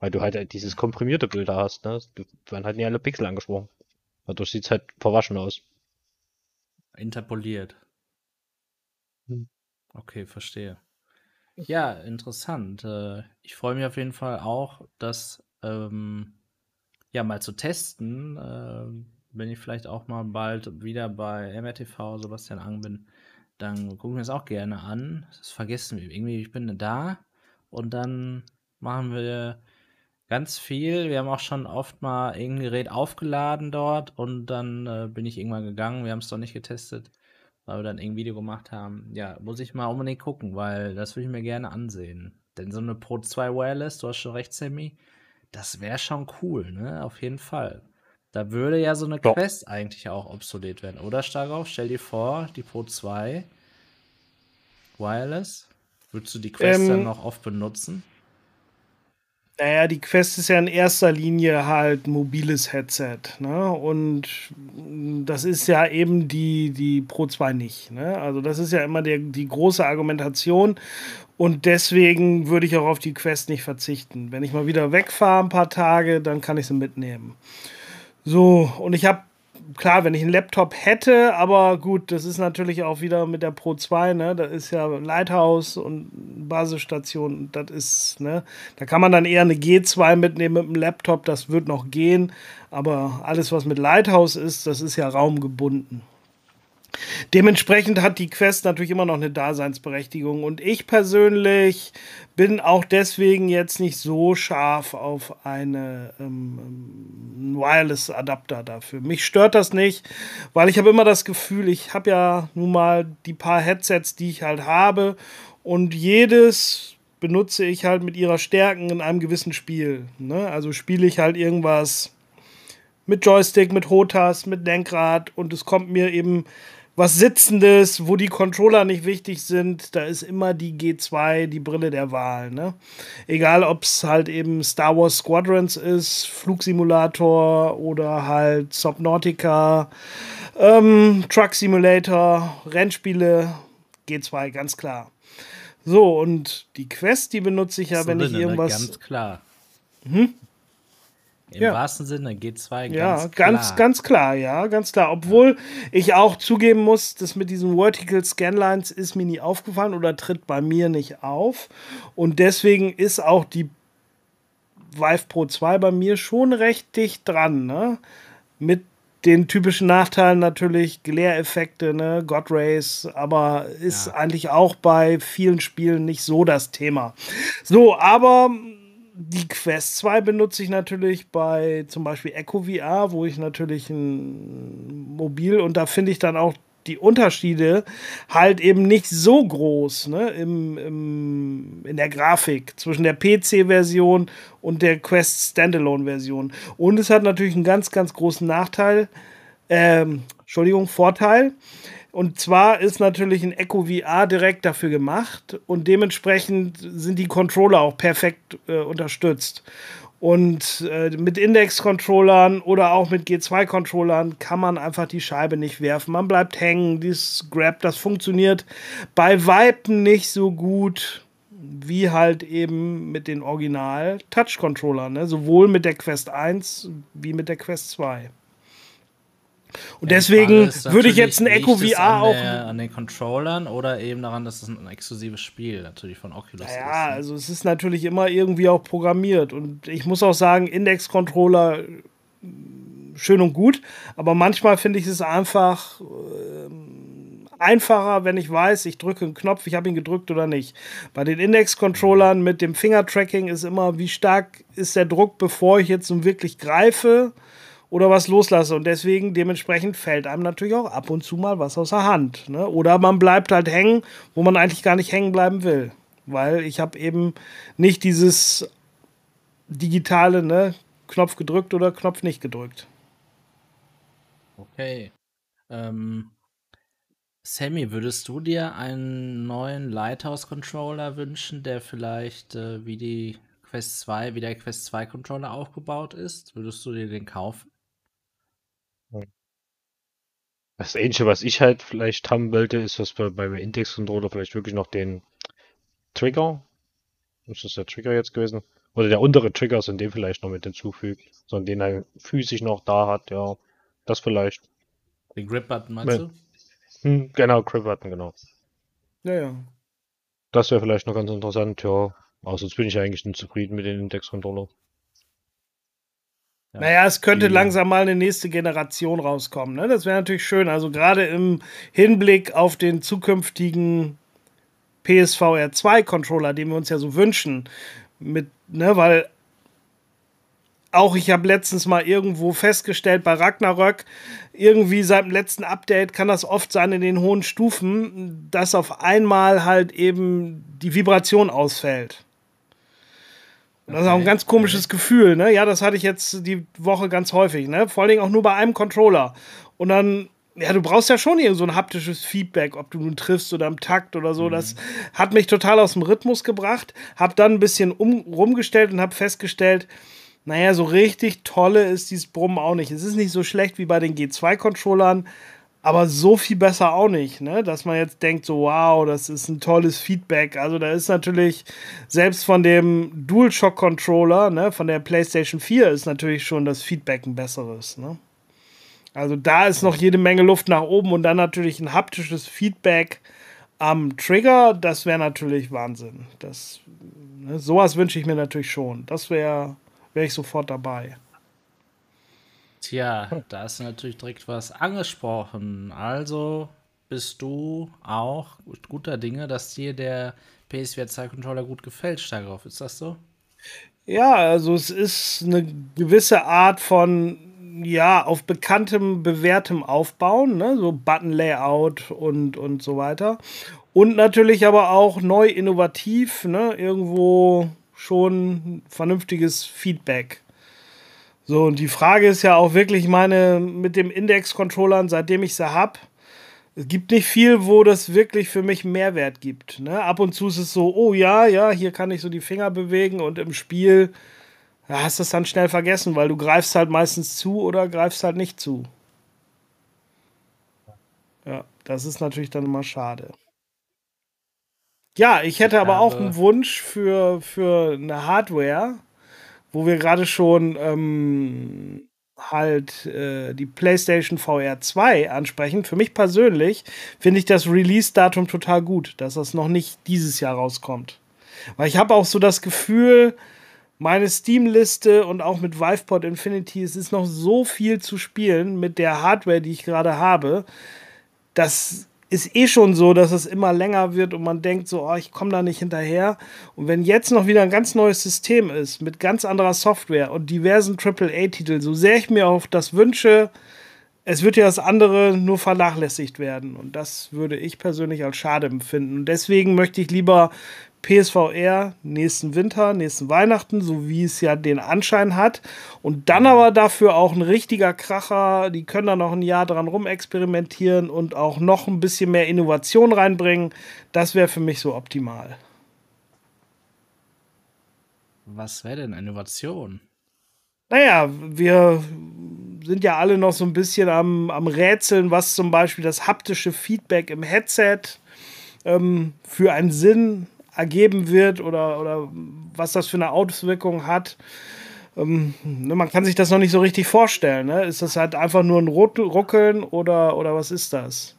[0.01, 2.01] Weil du halt dieses komprimierte Bild da hast, ne?
[2.15, 3.69] Du werden halt nicht alle Pixel angesprochen.
[4.27, 5.63] Dadurch sieht es halt verwaschen aus.
[6.97, 7.77] Interpoliert.
[9.29, 9.49] Hm.
[9.95, 10.79] Okay, verstehe.
[11.57, 12.85] Ja, interessant.
[12.85, 16.35] Äh, ich freue mich auf jeden Fall auch, das ähm,
[17.13, 19.07] ja mal zu testen.
[19.33, 23.07] Wenn ich vielleicht auch mal bald wieder bei MRTV Sebastian Ang bin,
[23.59, 25.27] dann gucken wir es auch gerne an.
[25.37, 26.41] Das vergessen wir irgendwie.
[26.41, 27.19] Ich bin da
[27.71, 28.45] und dann
[28.81, 29.61] machen wir
[30.29, 31.09] ganz viel.
[31.09, 35.39] Wir haben auch schon oft mal irgendein Gerät aufgeladen dort und dann äh, bin ich
[35.39, 36.05] irgendwann gegangen.
[36.05, 37.11] Wir haben es doch nicht getestet,
[37.65, 39.11] weil wir dann irgendein Video gemacht haben.
[39.15, 42.41] Ja, muss ich mal unbedingt gucken, weil das würde ich mir gerne ansehen.
[42.57, 44.99] Denn so eine Pro 2 Wireless, du hast schon recht, Sammy,
[45.53, 47.05] das wäre schon cool, ne?
[47.05, 47.88] Auf jeden Fall.
[48.33, 49.33] Da würde ja so eine ja.
[49.33, 51.67] Quest eigentlich auch obsolet werden, oder Stargauf?
[51.67, 53.45] Stell dir vor, die Pro 2
[54.99, 55.67] Wireless.
[56.13, 58.03] Würdest du die Quest ähm, dann noch oft benutzen?
[59.61, 63.19] Naja, die Quest ist ja in erster Linie halt mobiles Headset.
[63.41, 63.71] Ne?
[63.73, 64.29] Und
[65.25, 67.91] das ist ja eben die, die Pro 2 nicht.
[67.91, 68.17] Ne?
[68.19, 70.77] Also, das ist ja immer der, die große Argumentation.
[71.37, 74.31] Und deswegen würde ich auch auf die Quest nicht verzichten.
[74.31, 77.35] Wenn ich mal wieder wegfahre ein paar Tage, dann kann ich sie mitnehmen.
[78.25, 79.23] So, und ich habe
[79.77, 83.51] klar, wenn ich einen Laptop hätte, aber gut, das ist natürlich auch wieder mit der
[83.51, 84.35] Pro 2, ne?
[84.37, 86.11] Da ist ja Lighthouse und
[86.49, 88.43] Basisstation, das ist, ne?
[88.77, 92.33] Da kann man dann eher eine G2 mitnehmen mit dem Laptop, das wird noch gehen,
[92.71, 96.03] aber alles, was mit Lighthouse ist, das ist ja raumgebunden.
[97.35, 100.43] Dementsprechend hat die Quest natürlich immer noch eine Daseinsberechtigung.
[100.45, 101.93] Und ich persönlich
[102.37, 109.01] bin auch deswegen jetzt nicht so scharf auf eine ähm, Wireless-Adapter dafür.
[109.01, 110.09] Mich stört das nicht,
[110.55, 114.31] weil ich habe immer das Gefühl, ich habe ja nun mal die paar Headsets, die
[114.31, 115.17] ich halt habe.
[115.63, 120.07] Und jedes benutze ich halt mit ihrer Stärken in einem gewissen Spiel.
[120.19, 120.49] Ne?
[120.49, 122.13] Also spiele ich halt irgendwas
[123.07, 126.45] mit Joystick, mit Hotas, mit Lenkrad und es kommt mir eben
[126.99, 131.91] was Sitzendes, wo die Controller nicht wichtig sind, da ist immer die G2 die Brille
[131.91, 132.51] der Wahl.
[132.51, 132.75] Ne?
[133.29, 139.89] Egal, ob es halt eben Star Wars Squadrons ist, Flugsimulator oder halt Subnautica,
[140.59, 143.55] ähm, Truck Simulator, Rennspiele,
[144.09, 145.13] G2, ganz klar.
[145.85, 148.41] So, und die Quest, die benutze ich ja, wenn ich ne?
[148.41, 148.73] irgendwas.
[148.73, 149.41] Ganz klar.
[150.11, 150.35] Hm?
[151.51, 151.73] Im ja.
[151.73, 153.53] wahrsten Sinne, G2 ganz ja, klar.
[153.53, 155.11] ganz, ganz klar, ja, ganz klar.
[155.11, 155.57] Obwohl
[155.93, 160.47] ich auch zugeben muss, das mit diesen Vertical Scanlines ist mir nie aufgefallen oder tritt
[160.47, 161.69] bei mir nicht auf.
[162.15, 163.71] Und deswegen ist auch die
[164.93, 167.99] Vive Pro 2 bei mir schon recht dicht dran, ne?
[168.59, 168.83] Mit
[169.25, 174.15] den typischen Nachteilen natürlich, Glare-Effekte, ne, God Race, aber ist ja.
[174.15, 177.15] eigentlich auch bei vielen Spielen nicht so das Thema.
[177.65, 178.51] So, aber
[179.21, 185.17] die Quest 2 benutze ich natürlich bei zum Beispiel Echo VR, wo ich natürlich ein
[185.17, 186.55] Mobil und da finde ich dann auch
[186.87, 187.85] die Unterschiede
[188.29, 194.31] halt eben nicht so groß ne, im, im, in der Grafik zwischen der PC-Version
[194.63, 196.53] und der Quest Standalone-Version.
[196.77, 199.09] Und es hat natürlich einen ganz, ganz großen Nachteil,
[199.69, 201.53] ähm, Entschuldigung, Vorteil.
[202.19, 207.81] Und zwar ist natürlich ein Echo VR direkt dafür gemacht und dementsprechend sind die Controller
[207.81, 209.63] auch perfekt äh, unterstützt.
[210.19, 216.11] Und äh, mit Index-Controllern oder auch mit G2-Controllern kann man einfach die Scheibe nicht werfen.
[216.11, 216.99] Man bleibt hängen.
[216.99, 218.67] Dieses Grab, das funktioniert
[219.15, 225.13] bei Weitem nicht so gut wie halt eben mit den Original-Touch-Controllern.
[225.13, 225.29] Ne?
[225.29, 228.31] Sowohl mit der Quest 1 wie mit der Quest 2.
[230.01, 232.33] Und deswegen würde ich jetzt ein Echo VR auch.
[232.33, 236.67] Der, an den Controllern oder eben daran, dass es ein exklusives Spiel natürlich von Oculus
[236.67, 236.77] naja, ist.
[236.77, 237.13] Ja, ne?
[237.13, 239.53] also es ist natürlich immer irgendwie auch programmiert.
[239.53, 241.85] Und ich muss auch sagen, Index-Controller
[243.15, 243.83] schön und gut,
[244.17, 246.01] aber manchmal finde ich es einfach.
[246.01, 246.05] Äh,
[247.61, 250.77] einfacher, wenn ich weiß, ich drücke einen Knopf, ich habe ihn gedrückt oder nicht.
[251.13, 255.89] Bei den Index-Controllern mit dem Finger-Tracking ist immer, wie stark ist der Druck, bevor ich
[255.89, 257.33] jetzt nun wirklich greife
[257.91, 258.77] oder was loslasse.
[258.77, 262.49] Und deswegen, dementsprechend fällt einem natürlich auch ab und zu mal was aus der Hand.
[262.49, 262.67] Ne?
[262.67, 264.03] Oder man bleibt halt hängen,
[264.35, 265.93] wo man eigentlich gar nicht hängen bleiben will.
[266.27, 267.35] Weil ich habe eben
[267.77, 268.71] nicht dieses
[269.69, 270.75] digitale, ne,
[271.07, 272.87] Knopf gedrückt oder Knopf nicht gedrückt.
[274.57, 275.13] Okay.
[275.71, 276.31] Ähm,
[277.47, 284.35] Sammy, würdest du dir einen neuen Lighthouse-Controller wünschen, der vielleicht äh, wie die Quest 2,
[284.35, 286.55] wie der Quest 2 Controller aufgebaut ist?
[286.57, 287.71] Würdest du dir den kaufen?
[290.79, 294.75] Das Einzige, was ich halt vielleicht haben wollte, ist, dass wir beim Index-Controller vielleicht wirklich
[294.75, 295.23] noch den
[296.15, 296.63] Trigger,
[297.47, 298.63] ist das der Trigger jetzt gewesen?
[298.95, 302.81] Oder der untere Trigger sind den vielleicht noch mit hinzufügt, sondern den er physisch noch
[302.81, 303.57] da hat, ja.
[304.07, 304.63] Das vielleicht.
[305.35, 306.31] Den Grip-Button meinst du?
[307.03, 308.35] Hm, genau, Grip-Button, genau.
[309.25, 309.65] Ja, ja.
[310.53, 312.15] Das wäre vielleicht noch ganz interessant, ja.
[312.43, 314.69] Aber sonst bin ich eigentlich nicht zufrieden mit dem Index-Controller.
[316.75, 316.81] Ja.
[316.81, 319.75] Naja, es könnte langsam mal eine nächste Generation rauskommen.
[319.75, 319.89] Ne?
[319.89, 320.69] Das wäre natürlich schön.
[320.69, 321.61] Also gerade im
[321.93, 324.19] Hinblick auf den zukünftigen
[325.03, 327.65] PSVR 2 Controller, den wir uns ja so wünschen,
[328.19, 329.29] mit, ne, weil
[330.91, 334.05] auch ich habe letztens mal irgendwo festgestellt bei Ragnarök,
[334.53, 339.01] irgendwie seit dem letzten Update kann das oft sein in den hohen Stufen, dass auf
[339.01, 342.25] einmal halt eben die Vibration ausfällt.
[343.89, 345.51] Das ist auch ein ganz komisches Gefühl, ne?
[345.51, 347.89] Ja, das hatte ich jetzt die Woche ganz häufig, ne?
[347.89, 349.33] Vor allen Dingen auch nur bei einem Controller.
[349.79, 353.17] Und dann, ja, du brauchst ja schon irgend so ein haptisches Feedback, ob du nun
[353.17, 354.49] triffst oder im Takt oder so.
[354.49, 354.53] Mhm.
[354.53, 354.75] Das
[355.15, 356.93] hat mich total aus dem Rhythmus gebracht.
[357.17, 359.89] Hab dann ein bisschen um, rumgestellt und hab festgestellt,
[360.45, 362.91] naja, so richtig tolle ist dieses Brummen auch nicht.
[362.91, 365.27] Es ist nicht so schlecht wie bei den G2-Controllern,
[365.83, 367.63] aber so viel besser auch nicht, ne?
[367.63, 370.57] dass man jetzt denkt, so wow, das ist ein tolles Feedback.
[370.57, 371.65] Also da ist natürlich,
[372.09, 377.37] selbst von dem DualShock-Controller, ne, von der PlayStation 4 ist natürlich schon das Feedback ein
[377.37, 377.97] besseres.
[377.97, 378.19] Ne?
[379.15, 383.21] Also da ist noch jede Menge Luft nach oben und dann natürlich ein haptisches Feedback
[383.79, 384.75] am Trigger.
[384.75, 386.27] Das wäre natürlich Wahnsinn.
[386.41, 386.81] Das,
[387.39, 389.07] ne, sowas wünsche ich mir natürlich schon.
[389.07, 389.77] Das wäre
[390.13, 391.17] wär ich sofort dabei.
[392.81, 395.93] Tja, da ist natürlich direkt was angesprochen.
[395.93, 396.69] Also
[397.09, 400.35] bist du auch guter Dinge, dass dir der
[400.69, 402.67] PSVR 2 Controller gut gefällt, Starkov.
[402.67, 403.17] Ist das so?
[404.05, 407.39] Ja, also es ist eine gewisse Art von
[407.85, 410.77] ja, auf bekanntem, bewährtem Aufbauen, ne?
[410.79, 413.39] so Button-Layout und, und so weiter.
[413.93, 416.75] Und natürlich aber auch neu innovativ, ne?
[416.75, 420.43] irgendwo schon vernünftiges Feedback.
[421.49, 425.73] So, und die Frage ist ja auch wirklich meine mit dem Index-Controllern, seitdem ich sie
[425.73, 425.99] habe,
[426.77, 429.81] es gibt nicht viel, wo das wirklich für mich Mehrwert gibt.
[429.81, 430.03] Ne?
[430.05, 432.71] Ab und zu ist es so, oh ja, ja, hier kann ich so die Finger
[432.71, 434.13] bewegen und im Spiel
[434.91, 438.23] ja, hast du es dann schnell vergessen, weil du greifst halt meistens zu oder greifst
[438.25, 438.85] halt nicht zu.
[441.47, 443.33] Ja, das ist natürlich dann immer schade.
[445.17, 448.99] Ja, ich hätte aber auch einen Wunsch für, für eine Hardware,
[449.73, 455.85] wo wir gerade schon ähm, halt äh, die PlayStation VR 2 ansprechen.
[455.85, 456.85] Für mich persönlich
[457.19, 461.19] finde ich das Release-Datum total gut, dass das noch nicht dieses Jahr rauskommt.
[461.77, 463.37] Weil ich habe auch so das Gefühl,
[463.99, 468.99] meine Steam-Liste und auch mit Vivepod Infinity, es ist noch so viel zu spielen mit
[468.99, 470.65] der Hardware, die ich gerade habe.
[471.55, 475.15] Das ist eh schon so, dass es immer länger wird und man denkt so, oh,
[475.15, 476.37] ich komme da nicht hinterher.
[476.77, 480.51] Und wenn jetzt noch wieder ein ganz neues System ist, mit ganz anderer Software und
[480.51, 483.51] diversen AAA-Titeln, so sehr ich mir auch das wünsche,
[484.27, 486.77] es wird ja das andere nur vernachlässigt werden.
[486.77, 489.21] Und das würde ich persönlich als schade empfinden.
[489.21, 490.51] Und deswegen möchte ich lieber
[491.03, 495.63] PSVR nächsten Winter, nächsten Weihnachten, so wie es ja den Anschein hat.
[496.03, 498.71] Und dann aber dafür auch ein richtiger Kracher.
[498.71, 503.13] Die können da noch ein Jahr dran rumexperimentieren und auch noch ein bisschen mehr Innovation
[503.13, 503.73] reinbringen.
[504.13, 505.57] Das wäre für mich so optimal.
[508.47, 510.01] Was wäre denn Innovation?
[510.91, 512.03] Naja, wir
[512.85, 516.73] sind ja alle noch so ein bisschen am, am Rätseln, was zum Beispiel das haptische
[516.73, 518.01] Feedback im Headset
[518.87, 520.47] ähm, für einen Sinn
[520.79, 522.29] ergeben wird oder, oder
[522.77, 524.37] was das für eine Auswirkung hat.
[525.17, 527.67] Ähm, ne, man kann sich das noch nicht so richtig vorstellen.
[527.67, 527.85] Ne?
[527.85, 531.35] Ist das halt einfach nur ein Ruckeln oder, oder was ist das?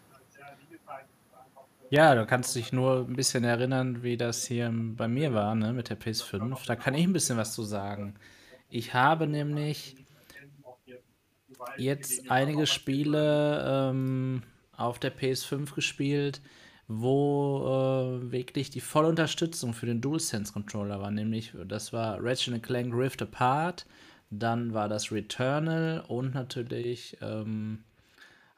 [1.89, 5.73] Ja, du kannst dich nur ein bisschen erinnern, wie das hier bei mir war, ne,
[5.73, 6.67] mit der PS5.
[6.67, 8.15] Da kann ich ein bisschen was zu sagen.
[8.69, 9.95] Ich habe nämlich
[11.77, 14.43] jetzt einige Spiele ähm,
[14.75, 16.41] auf der PS5 gespielt,
[16.91, 21.11] wo äh, wirklich die volle Unterstützung für den DualSense Controller war.
[21.11, 23.85] Nämlich, das war Ratchet Clank Rift Apart,
[24.31, 27.83] dann war das Returnal und natürlich, ähm,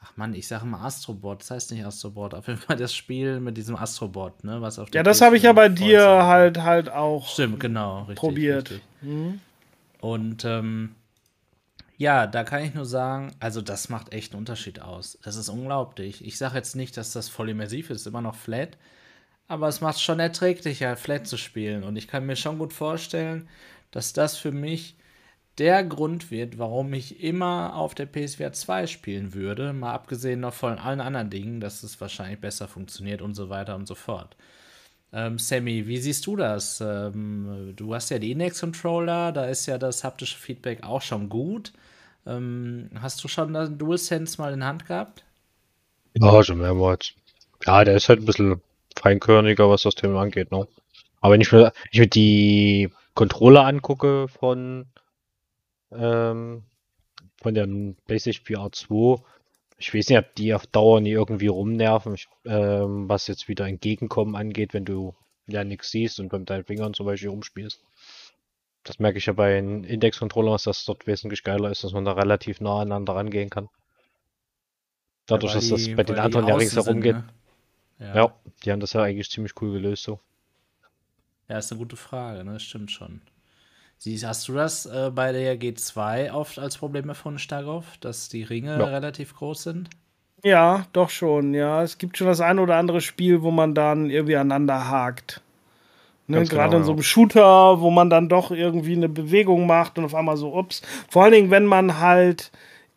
[0.01, 3.41] ach man, ich sage mal Astrobot, das heißt nicht Astrobot, auf jeden Fall das Spiel
[3.41, 6.89] mit diesem Astrobot, ne, was auf Ja, das habe ich ja bei dir halt halt
[6.89, 8.71] auch Stimmt, genau, richtig, probiert.
[8.71, 8.81] Richtig.
[9.01, 9.41] Mhm.
[9.99, 10.95] Und ähm,
[12.01, 15.19] ja, da kann ich nur sagen, also das macht echt einen Unterschied aus.
[15.21, 16.25] Das ist unglaublich.
[16.25, 18.75] Ich sage jetzt nicht, dass das voll immersiv ist, immer noch flat,
[19.47, 21.83] aber es macht schon erträglicher, flat zu spielen.
[21.83, 23.47] Und ich kann mir schon gut vorstellen,
[23.91, 24.95] dass das für mich
[25.59, 30.55] der Grund wird, warum ich immer auf der PSVR 2 spielen würde, mal abgesehen noch
[30.55, 34.35] von allen anderen Dingen, dass es wahrscheinlich besser funktioniert und so weiter und so fort.
[35.13, 36.81] Ähm, Sammy, wie siehst du das?
[36.81, 41.73] Ähm, du hast ja die Index-Controller, da ist ja das haptische Feedback auch schon gut.
[42.25, 45.23] Ähm, hast du schon den DualSense mal in Hand gehabt?
[46.13, 47.13] Ja, schon mehrmals.
[47.65, 48.61] Ja, der ist halt ein bisschen
[48.95, 50.67] feinkörniger, was das Thema angeht, ne?
[51.21, 54.87] Aber wenn ich mir, ich mir die Controller angucke von,
[55.91, 56.63] ähm,
[57.41, 57.67] von der
[58.05, 59.23] PlayStation VR 2,
[59.77, 63.67] ich weiß nicht, ob die auf Dauer nie irgendwie rumnerven, ich, ähm, was jetzt wieder
[63.67, 65.15] Entgegenkommen angeht, wenn du
[65.47, 67.83] ja nichts siehst und mit deinen Fingern zum Beispiel rumspielst.
[68.83, 72.05] Das merke ich ja bei den Index-Controllern, dass das dort wesentlich geiler ist, dass man
[72.05, 73.69] da relativ nah aneinander rangehen kann.
[75.27, 77.15] Dadurch, ja, dass das bei den anderen ja ringsherum geht.
[77.15, 77.27] Ne?
[77.99, 78.15] Ja.
[78.15, 78.35] ja.
[78.63, 80.19] die haben das ja eigentlich ziemlich cool gelöst so.
[81.47, 82.53] Ja, ist eine gute Frage, ne?
[82.53, 83.21] Das stimmt schon.
[83.97, 88.41] Siehst, hast du das äh, bei der G2 oft als Problem erfunden, Starkov, dass die
[88.41, 88.85] Ringe ja.
[88.85, 89.89] relativ groß sind?
[90.43, 91.83] Ja, doch schon, ja.
[91.83, 95.41] Es gibt schon das ein oder andere Spiel, wo man dann irgendwie aneinander hakt.
[96.31, 99.97] Ne, Gerade genau, in so einem Shooter, wo man dann doch irgendwie eine Bewegung macht
[99.97, 100.81] und auf einmal so, ups.
[101.09, 102.51] Vor allen Dingen, wenn man halt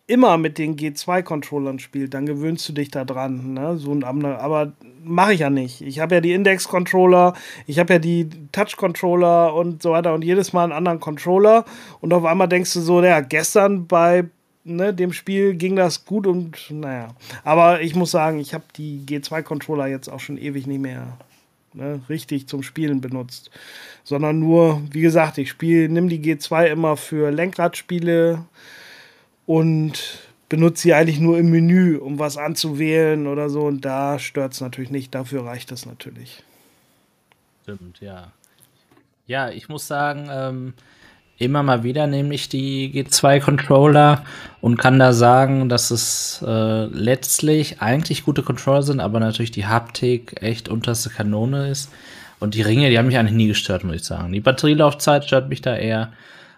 [0.07, 3.55] immer mit den G2-Controllern spielt, dann gewöhnst du dich da dran.
[3.55, 3.77] Ne?
[3.77, 5.81] So aber mache ich ja nicht.
[5.81, 7.35] Ich habe ja die Index-Controller,
[7.67, 11.65] ich habe ja die Touch-Controller und so weiter und jedes Mal einen anderen Controller.
[12.01, 14.27] Und auf einmal denkst du so, ja, gestern bei
[14.63, 17.09] ne, dem Spiel ging das gut und naja.
[17.43, 21.19] Aber ich muss sagen, ich habe die G2-Controller jetzt auch schon ewig nicht mehr
[21.75, 23.51] ne, richtig zum Spielen benutzt.
[24.05, 28.45] Sondern nur, wie gesagt, ich spiele, nimm die G2 immer für Lenkradspiele
[29.47, 33.63] und benutze sie eigentlich nur im Menü, um was anzuwählen oder so.
[33.63, 35.15] Und da stört es natürlich nicht.
[35.15, 36.43] Dafür reicht das natürlich.
[37.63, 38.33] Stimmt, ja.
[39.27, 40.75] Ja, ich muss sagen, ähm,
[41.39, 44.25] immer mal wieder nehme ich die G2-Controller
[44.61, 49.67] und kann da sagen, dass es äh, letztlich eigentlich gute Controller sind, aber natürlich die
[49.67, 51.91] Haptik echt unterste Kanone ist.
[52.41, 54.33] Und die Ringe, die haben mich eigentlich nie gestört, muss ich sagen.
[54.33, 56.13] Die Batterielaufzeit stört mich da eher.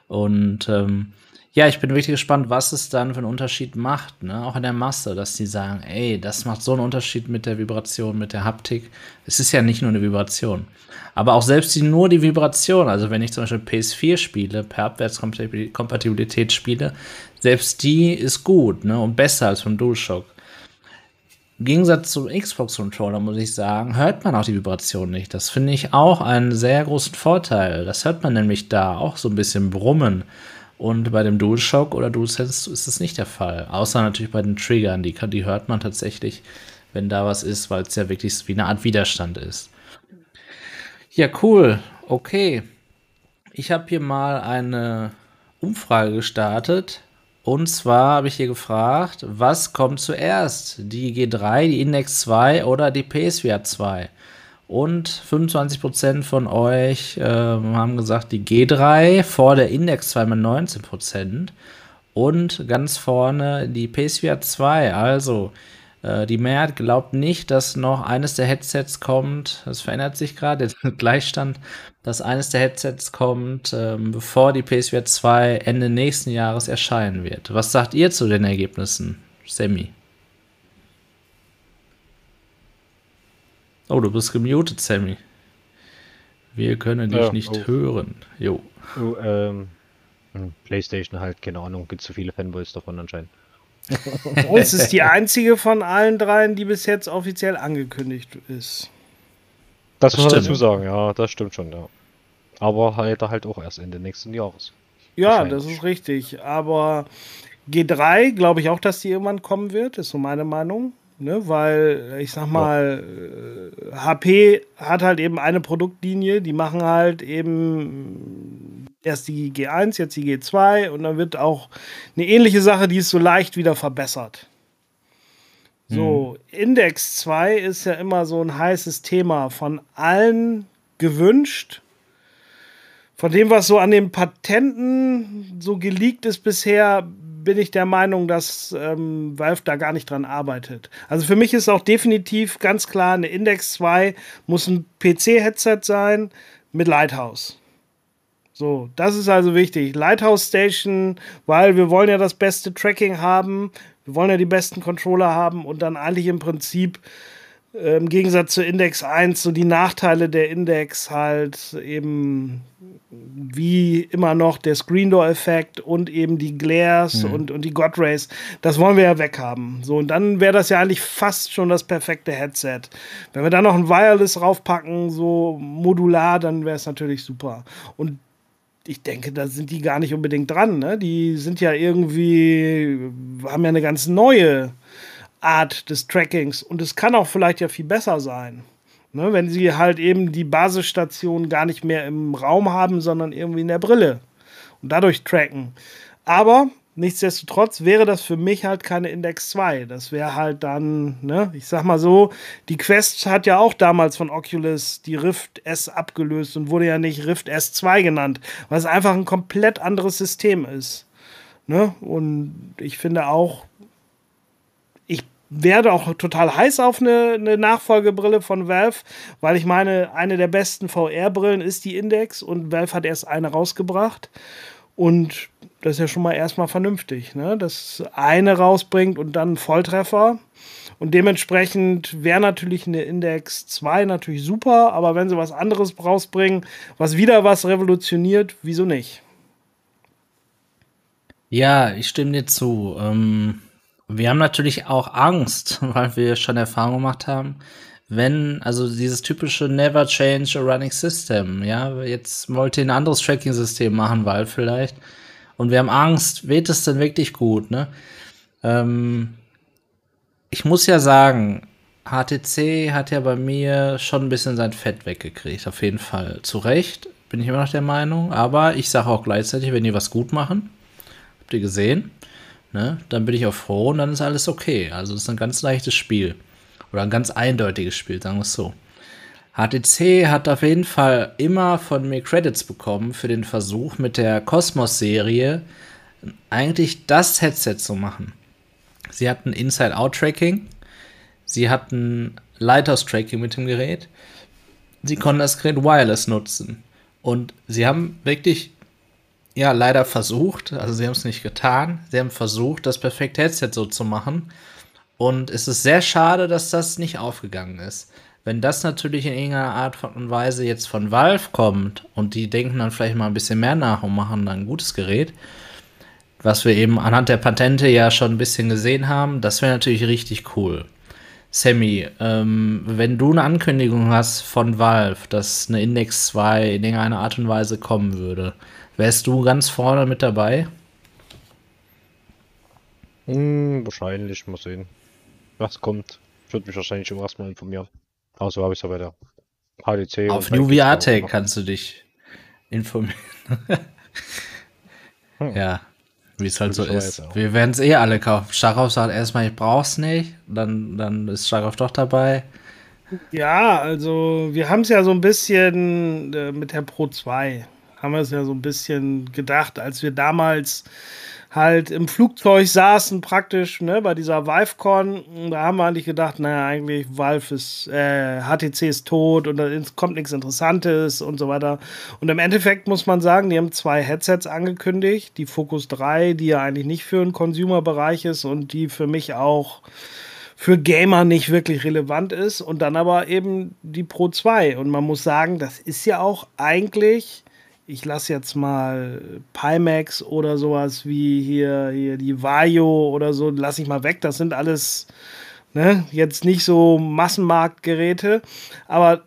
[0.08, 1.12] Und ähm,
[1.56, 4.44] ja, ich bin wirklich gespannt, was es dann für einen Unterschied macht, ne?
[4.44, 7.56] auch in der Masse, dass die sagen, ey, das macht so einen Unterschied mit der
[7.56, 8.90] Vibration, mit der Haptik.
[9.24, 10.66] Es ist ja nicht nur eine Vibration.
[11.14, 14.84] Aber auch selbst die, nur die Vibration, also wenn ich zum Beispiel PS4 spiele, per
[14.84, 16.92] Abwärtskompatibilität spiele,
[17.40, 19.00] selbst die ist gut ne?
[19.00, 20.26] und besser als vom DualShock.
[21.58, 25.32] Im Gegensatz zum Xbox-Controller, muss ich sagen, hört man auch die Vibration nicht.
[25.32, 27.86] Das finde ich auch einen sehr großen Vorteil.
[27.86, 30.24] Das hört man nämlich da auch so ein bisschen brummen.
[30.78, 33.66] Und bei dem DualShock oder DualSense ist das nicht der Fall.
[33.70, 35.02] Außer natürlich bei den Triggern.
[35.02, 36.42] Die, die hört man tatsächlich,
[36.92, 39.70] wenn da was ist, weil es ja wirklich wie eine Art Widerstand ist.
[41.10, 41.78] Ja, cool.
[42.08, 42.62] Okay.
[43.52, 45.12] Ich habe hier mal eine
[45.60, 47.00] Umfrage gestartet.
[47.42, 50.76] Und zwar habe ich hier gefragt, was kommt zuerst?
[50.78, 54.10] Die G3, die Index 2 oder die PSVR 2?
[54.68, 61.48] Und 25% von euch äh, haben gesagt, die G3 vor der Index 2 mit 19%.
[62.14, 64.94] Und ganz vorne die PSVR 2.
[64.94, 65.52] Also
[66.02, 69.62] äh, die Mehrheit glaubt nicht, dass noch eines der Headsets kommt.
[69.66, 71.61] Das verändert sich gerade, der Gleichstand,
[72.02, 77.52] dass eines der Headsets kommt, äh, bevor die PSVR 2 Ende nächsten Jahres erscheinen wird.
[77.55, 79.90] Was sagt ihr zu den Ergebnissen, Sammy?
[83.88, 85.16] Oh, du bist gemutet, Sammy.
[86.55, 87.66] Wir können dich ja, nicht oh.
[87.66, 88.16] hören.
[88.38, 88.61] Jo.
[88.99, 89.68] Oh, ähm,
[90.33, 93.31] hm, PlayStation halt, keine Ahnung, gibt zu viele Fanboys davon anscheinend.
[94.55, 98.90] es ist die einzige von allen dreien, die bis jetzt offiziell angekündigt ist.
[100.01, 101.88] Das, das muss man dazu sagen, ja, das stimmt schon, ja.
[102.59, 104.72] Aber halt halt auch erst Ende nächsten Jahres.
[105.14, 106.42] Ja, das ist richtig.
[106.42, 107.07] Aber
[107.70, 110.92] G3 glaube ich auch, dass die irgendwann kommen wird, ist so meine Meinung.
[111.18, 114.05] Ne, weil ich sag mal, ja.
[114.05, 120.37] HP hat halt eben eine Produktlinie, die machen halt eben erst die G1, jetzt die
[120.37, 121.70] G2 und dann wird auch
[122.16, 124.46] eine ähnliche Sache, die ist so leicht wieder verbessert.
[125.88, 126.59] So, mhm.
[126.59, 130.66] Index 2 ist ja immer so ein heißes Thema von allen
[130.98, 131.81] gewünscht.
[133.14, 137.09] Von dem, was so an den Patenten so geleakt ist bisher,
[137.46, 140.90] bin ich der Meinung, dass ähm, Valve da gar nicht dran arbeitet.
[141.09, 144.14] Also für mich ist auch definitiv ganz klar, eine Index 2
[144.46, 146.30] muss ein PC-Headset sein
[146.72, 147.59] mit Lighthouse.
[148.52, 149.94] So, das ist also wichtig.
[149.94, 153.70] Lighthouse Station, weil wir wollen ja das beste Tracking haben,
[154.04, 156.98] wir wollen ja die besten Controller haben und dann eigentlich im Prinzip
[157.76, 162.62] äh, im Gegensatz zu Index 1 so die Nachteile der Index halt eben
[163.10, 167.32] wie immer noch der Screen Door Effekt und eben die Glares mhm.
[167.32, 168.28] und, und die God Rays,
[168.62, 169.80] das wollen wir ja weghaben.
[169.82, 172.80] So, und dann wäre das ja eigentlich fast schon das perfekte Headset.
[173.32, 177.64] Wenn wir da noch ein Wireless raufpacken, so modular, dann wäre es natürlich super.
[177.96, 178.18] Und
[178.86, 180.78] ich denke, da sind die gar nicht unbedingt dran.
[180.78, 180.98] Ne?
[180.98, 182.98] Die sind ja irgendwie,
[183.44, 184.72] haben ja eine ganz neue
[185.40, 188.62] Art des Trackings und es kann auch vielleicht ja viel besser sein.
[189.12, 193.62] Ne, wenn sie halt eben die Basisstation gar nicht mehr im Raum haben, sondern irgendwie
[193.62, 194.20] in der Brille
[194.83, 195.72] und dadurch tracken.
[196.27, 199.84] Aber nichtsdestotrotz wäre das für mich halt keine Index 2.
[199.84, 202.32] Das wäre halt dann, ne, ich sag mal so,
[202.68, 206.99] die Quest hat ja auch damals von Oculus die Rift S abgelöst und wurde ja
[206.99, 211.07] nicht Rift S2 genannt, weil es einfach ein komplett anderes System ist.
[211.66, 211.95] Ne?
[212.01, 213.64] Und ich finde auch,
[215.62, 218.98] werde auch total heiß auf eine, eine, Nachfolgebrille von Valve,
[219.40, 223.48] weil ich meine, eine der besten VR-Brillen ist die Index und Valve hat erst eine
[223.48, 224.30] rausgebracht.
[224.94, 225.48] Und
[225.82, 227.57] das ist ja schon mal erstmal vernünftig, ne?
[227.57, 230.38] dass eine rausbringt und dann Volltreffer.
[230.98, 236.64] Und dementsprechend wäre natürlich eine Index 2 natürlich super, aber wenn sie was anderes rausbringen,
[236.96, 239.22] was wieder was revolutioniert, wieso nicht?
[241.50, 242.96] Ja, ich stimme dir zu.
[242.98, 243.61] Ähm
[244.09, 247.57] wir haben natürlich auch Angst, weil wir schon Erfahrung gemacht haben,
[248.09, 253.20] wenn, also dieses typische Never Change a Running System, ja, jetzt wollt ihr ein anderes
[253.20, 254.96] Tracking-System machen, weil vielleicht,
[255.57, 257.88] Und wir haben Angst, weht es denn wirklich gut, ne?
[258.62, 259.34] Ähm,
[260.50, 261.66] ich muss ja sagen,
[262.04, 266.40] HTC hat ja bei mir schon ein bisschen sein Fett weggekriegt, auf jeden Fall.
[266.42, 268.32] Zu Recht, bin ich immer noch der Meinung.
[268.32, 270.70] Aber ich sage auch gleichzeitig, wenn die was gut machen,
[271.40, 272.12] habt ihr gesehen,
[272.77, 274.91] ne, dann bin ich auch froh und dann ist alles okay.
[274.93, 276.35] Also es ist ein ganz leichtes Spiel.
[276.93, 278.74] Oder ein ganz eindeutiges Spiel, sagen wir es so.
[279.55, 284.43] HTC hat auf jeden Fall immer von mir Credits bekommen für den Versuch mit der
[284.43, 285.62] Cosmos-Serie
[286.51, 288.35] eigentlich das Headset zu machen.
[289.11, 290.66] Sie hatten Inside-Out-Tracking,
[291.47, 294.09] sie hatten Lighthouse-Tracking mit dem Gerät,
[295.03, 296.83] sie konnten das Gerät wireless nutzen.
[297.22, 298.72] Und sie haben wirklich,
[299.57, 303.70] ja, leider versucht, also sie haben es nicht getan, sie haben versucht, das perfekte Headset
[303.72, 304.52] so zu machen.
[305.16, 308.12] Und es ist sehr schade, dass das nicht aufgegangen ist.
[308.44, 312.78] Wenn das natürlich in irgendeiner Art und Weise jetzt von Valve kommt und die denken
[312.78, 315.32] dann vielleicht mal ein bisschen mehr nach und machen dann ein gutes Gerät,
[316.42, 320.04] was wir eben anhand der Patente ja schon ein bisschen gesehen haben, das wäre natürlich
[320.04, 320.84] richtig cool.
[321.57, 327.20] Sammy, ähm, wenn du eine Ankündigung hast von Valve, dass eine Index 2 in irgendeiner
[327.20, 328.52] Art und Weise kommen würde,
[328.98, 330.68] wärst du ganz vorne mit dabei?
[333.24, 334.86] Hm, wahrscheinlich, mal sehen.
[335.57, 336.20] Was kommt?
[336.46, 337.88] Ich würde mich wahrscheinlich schon erstmal informieren.
[338.34, 339.14] Außer habe ich es ja bei der
[339.82, 340.28] HDC.
[340.28, 342.04] Auf New VR Tech kannst du dich
[342.68, 343.16] informieren.
[345.38, 345.57] hm.
[345.57, 345.80] Ja,
[346.39, 347.22] wie es halt so ist.
[347.34, 348.53] Wir werden es eh alle kaufen.
[348.53, 350.34] Starov sagt erstmal, ich brauch's nicht.
[350.47, 352.45] Dann, dann ist Starov doch dabei.
[353.30, 357.66] Ja, also wir haben es ja so ein bisschen äh, mit der Pro 2
[358.03, 360.84] haben wir es ja so ein bisschen gedacht, als wir damals
[361.57, 365.50] halt im Flugzeug saßen, praktisch, ne, bei dieser ViveCon.
[365.50, 369.68] Da haben wir eigentlich gedacht, naja, eigentlich Valve ist, äh, HTC ist tot und da
[369.96, 371.78] kommt nichts Interessantes und so weiter.
[372.20, 375.38] Und im Endeffekt muss man sagen, die haben zwei Headsets angekündigt.
[375.38, 379.32] Die Focus 3, die ja eigentlich nicht für den Consumer-Bereich ist und die für mich
[379.32, 379.80] auch
[380.57, 382.61] für Gamer nicht wirklich relevant ist.
[382.61, 384.76] Und dann aber eben die Pro 2.
[384.76, 387.44] Und man muss sagen, das ist ja auch eigentlich
[387.87, 393.82] ich lasse jetzt mal Pimax oder sowas wie hier, hier die Vario oder so, lasse
[393.82, 394.20] ich mal weg.
[394.20, 395.07] Das sind alles
[395.72, 398.43] ne, jetzt nicht so Massenmarktgeräte,
[398.89, 399.22] aber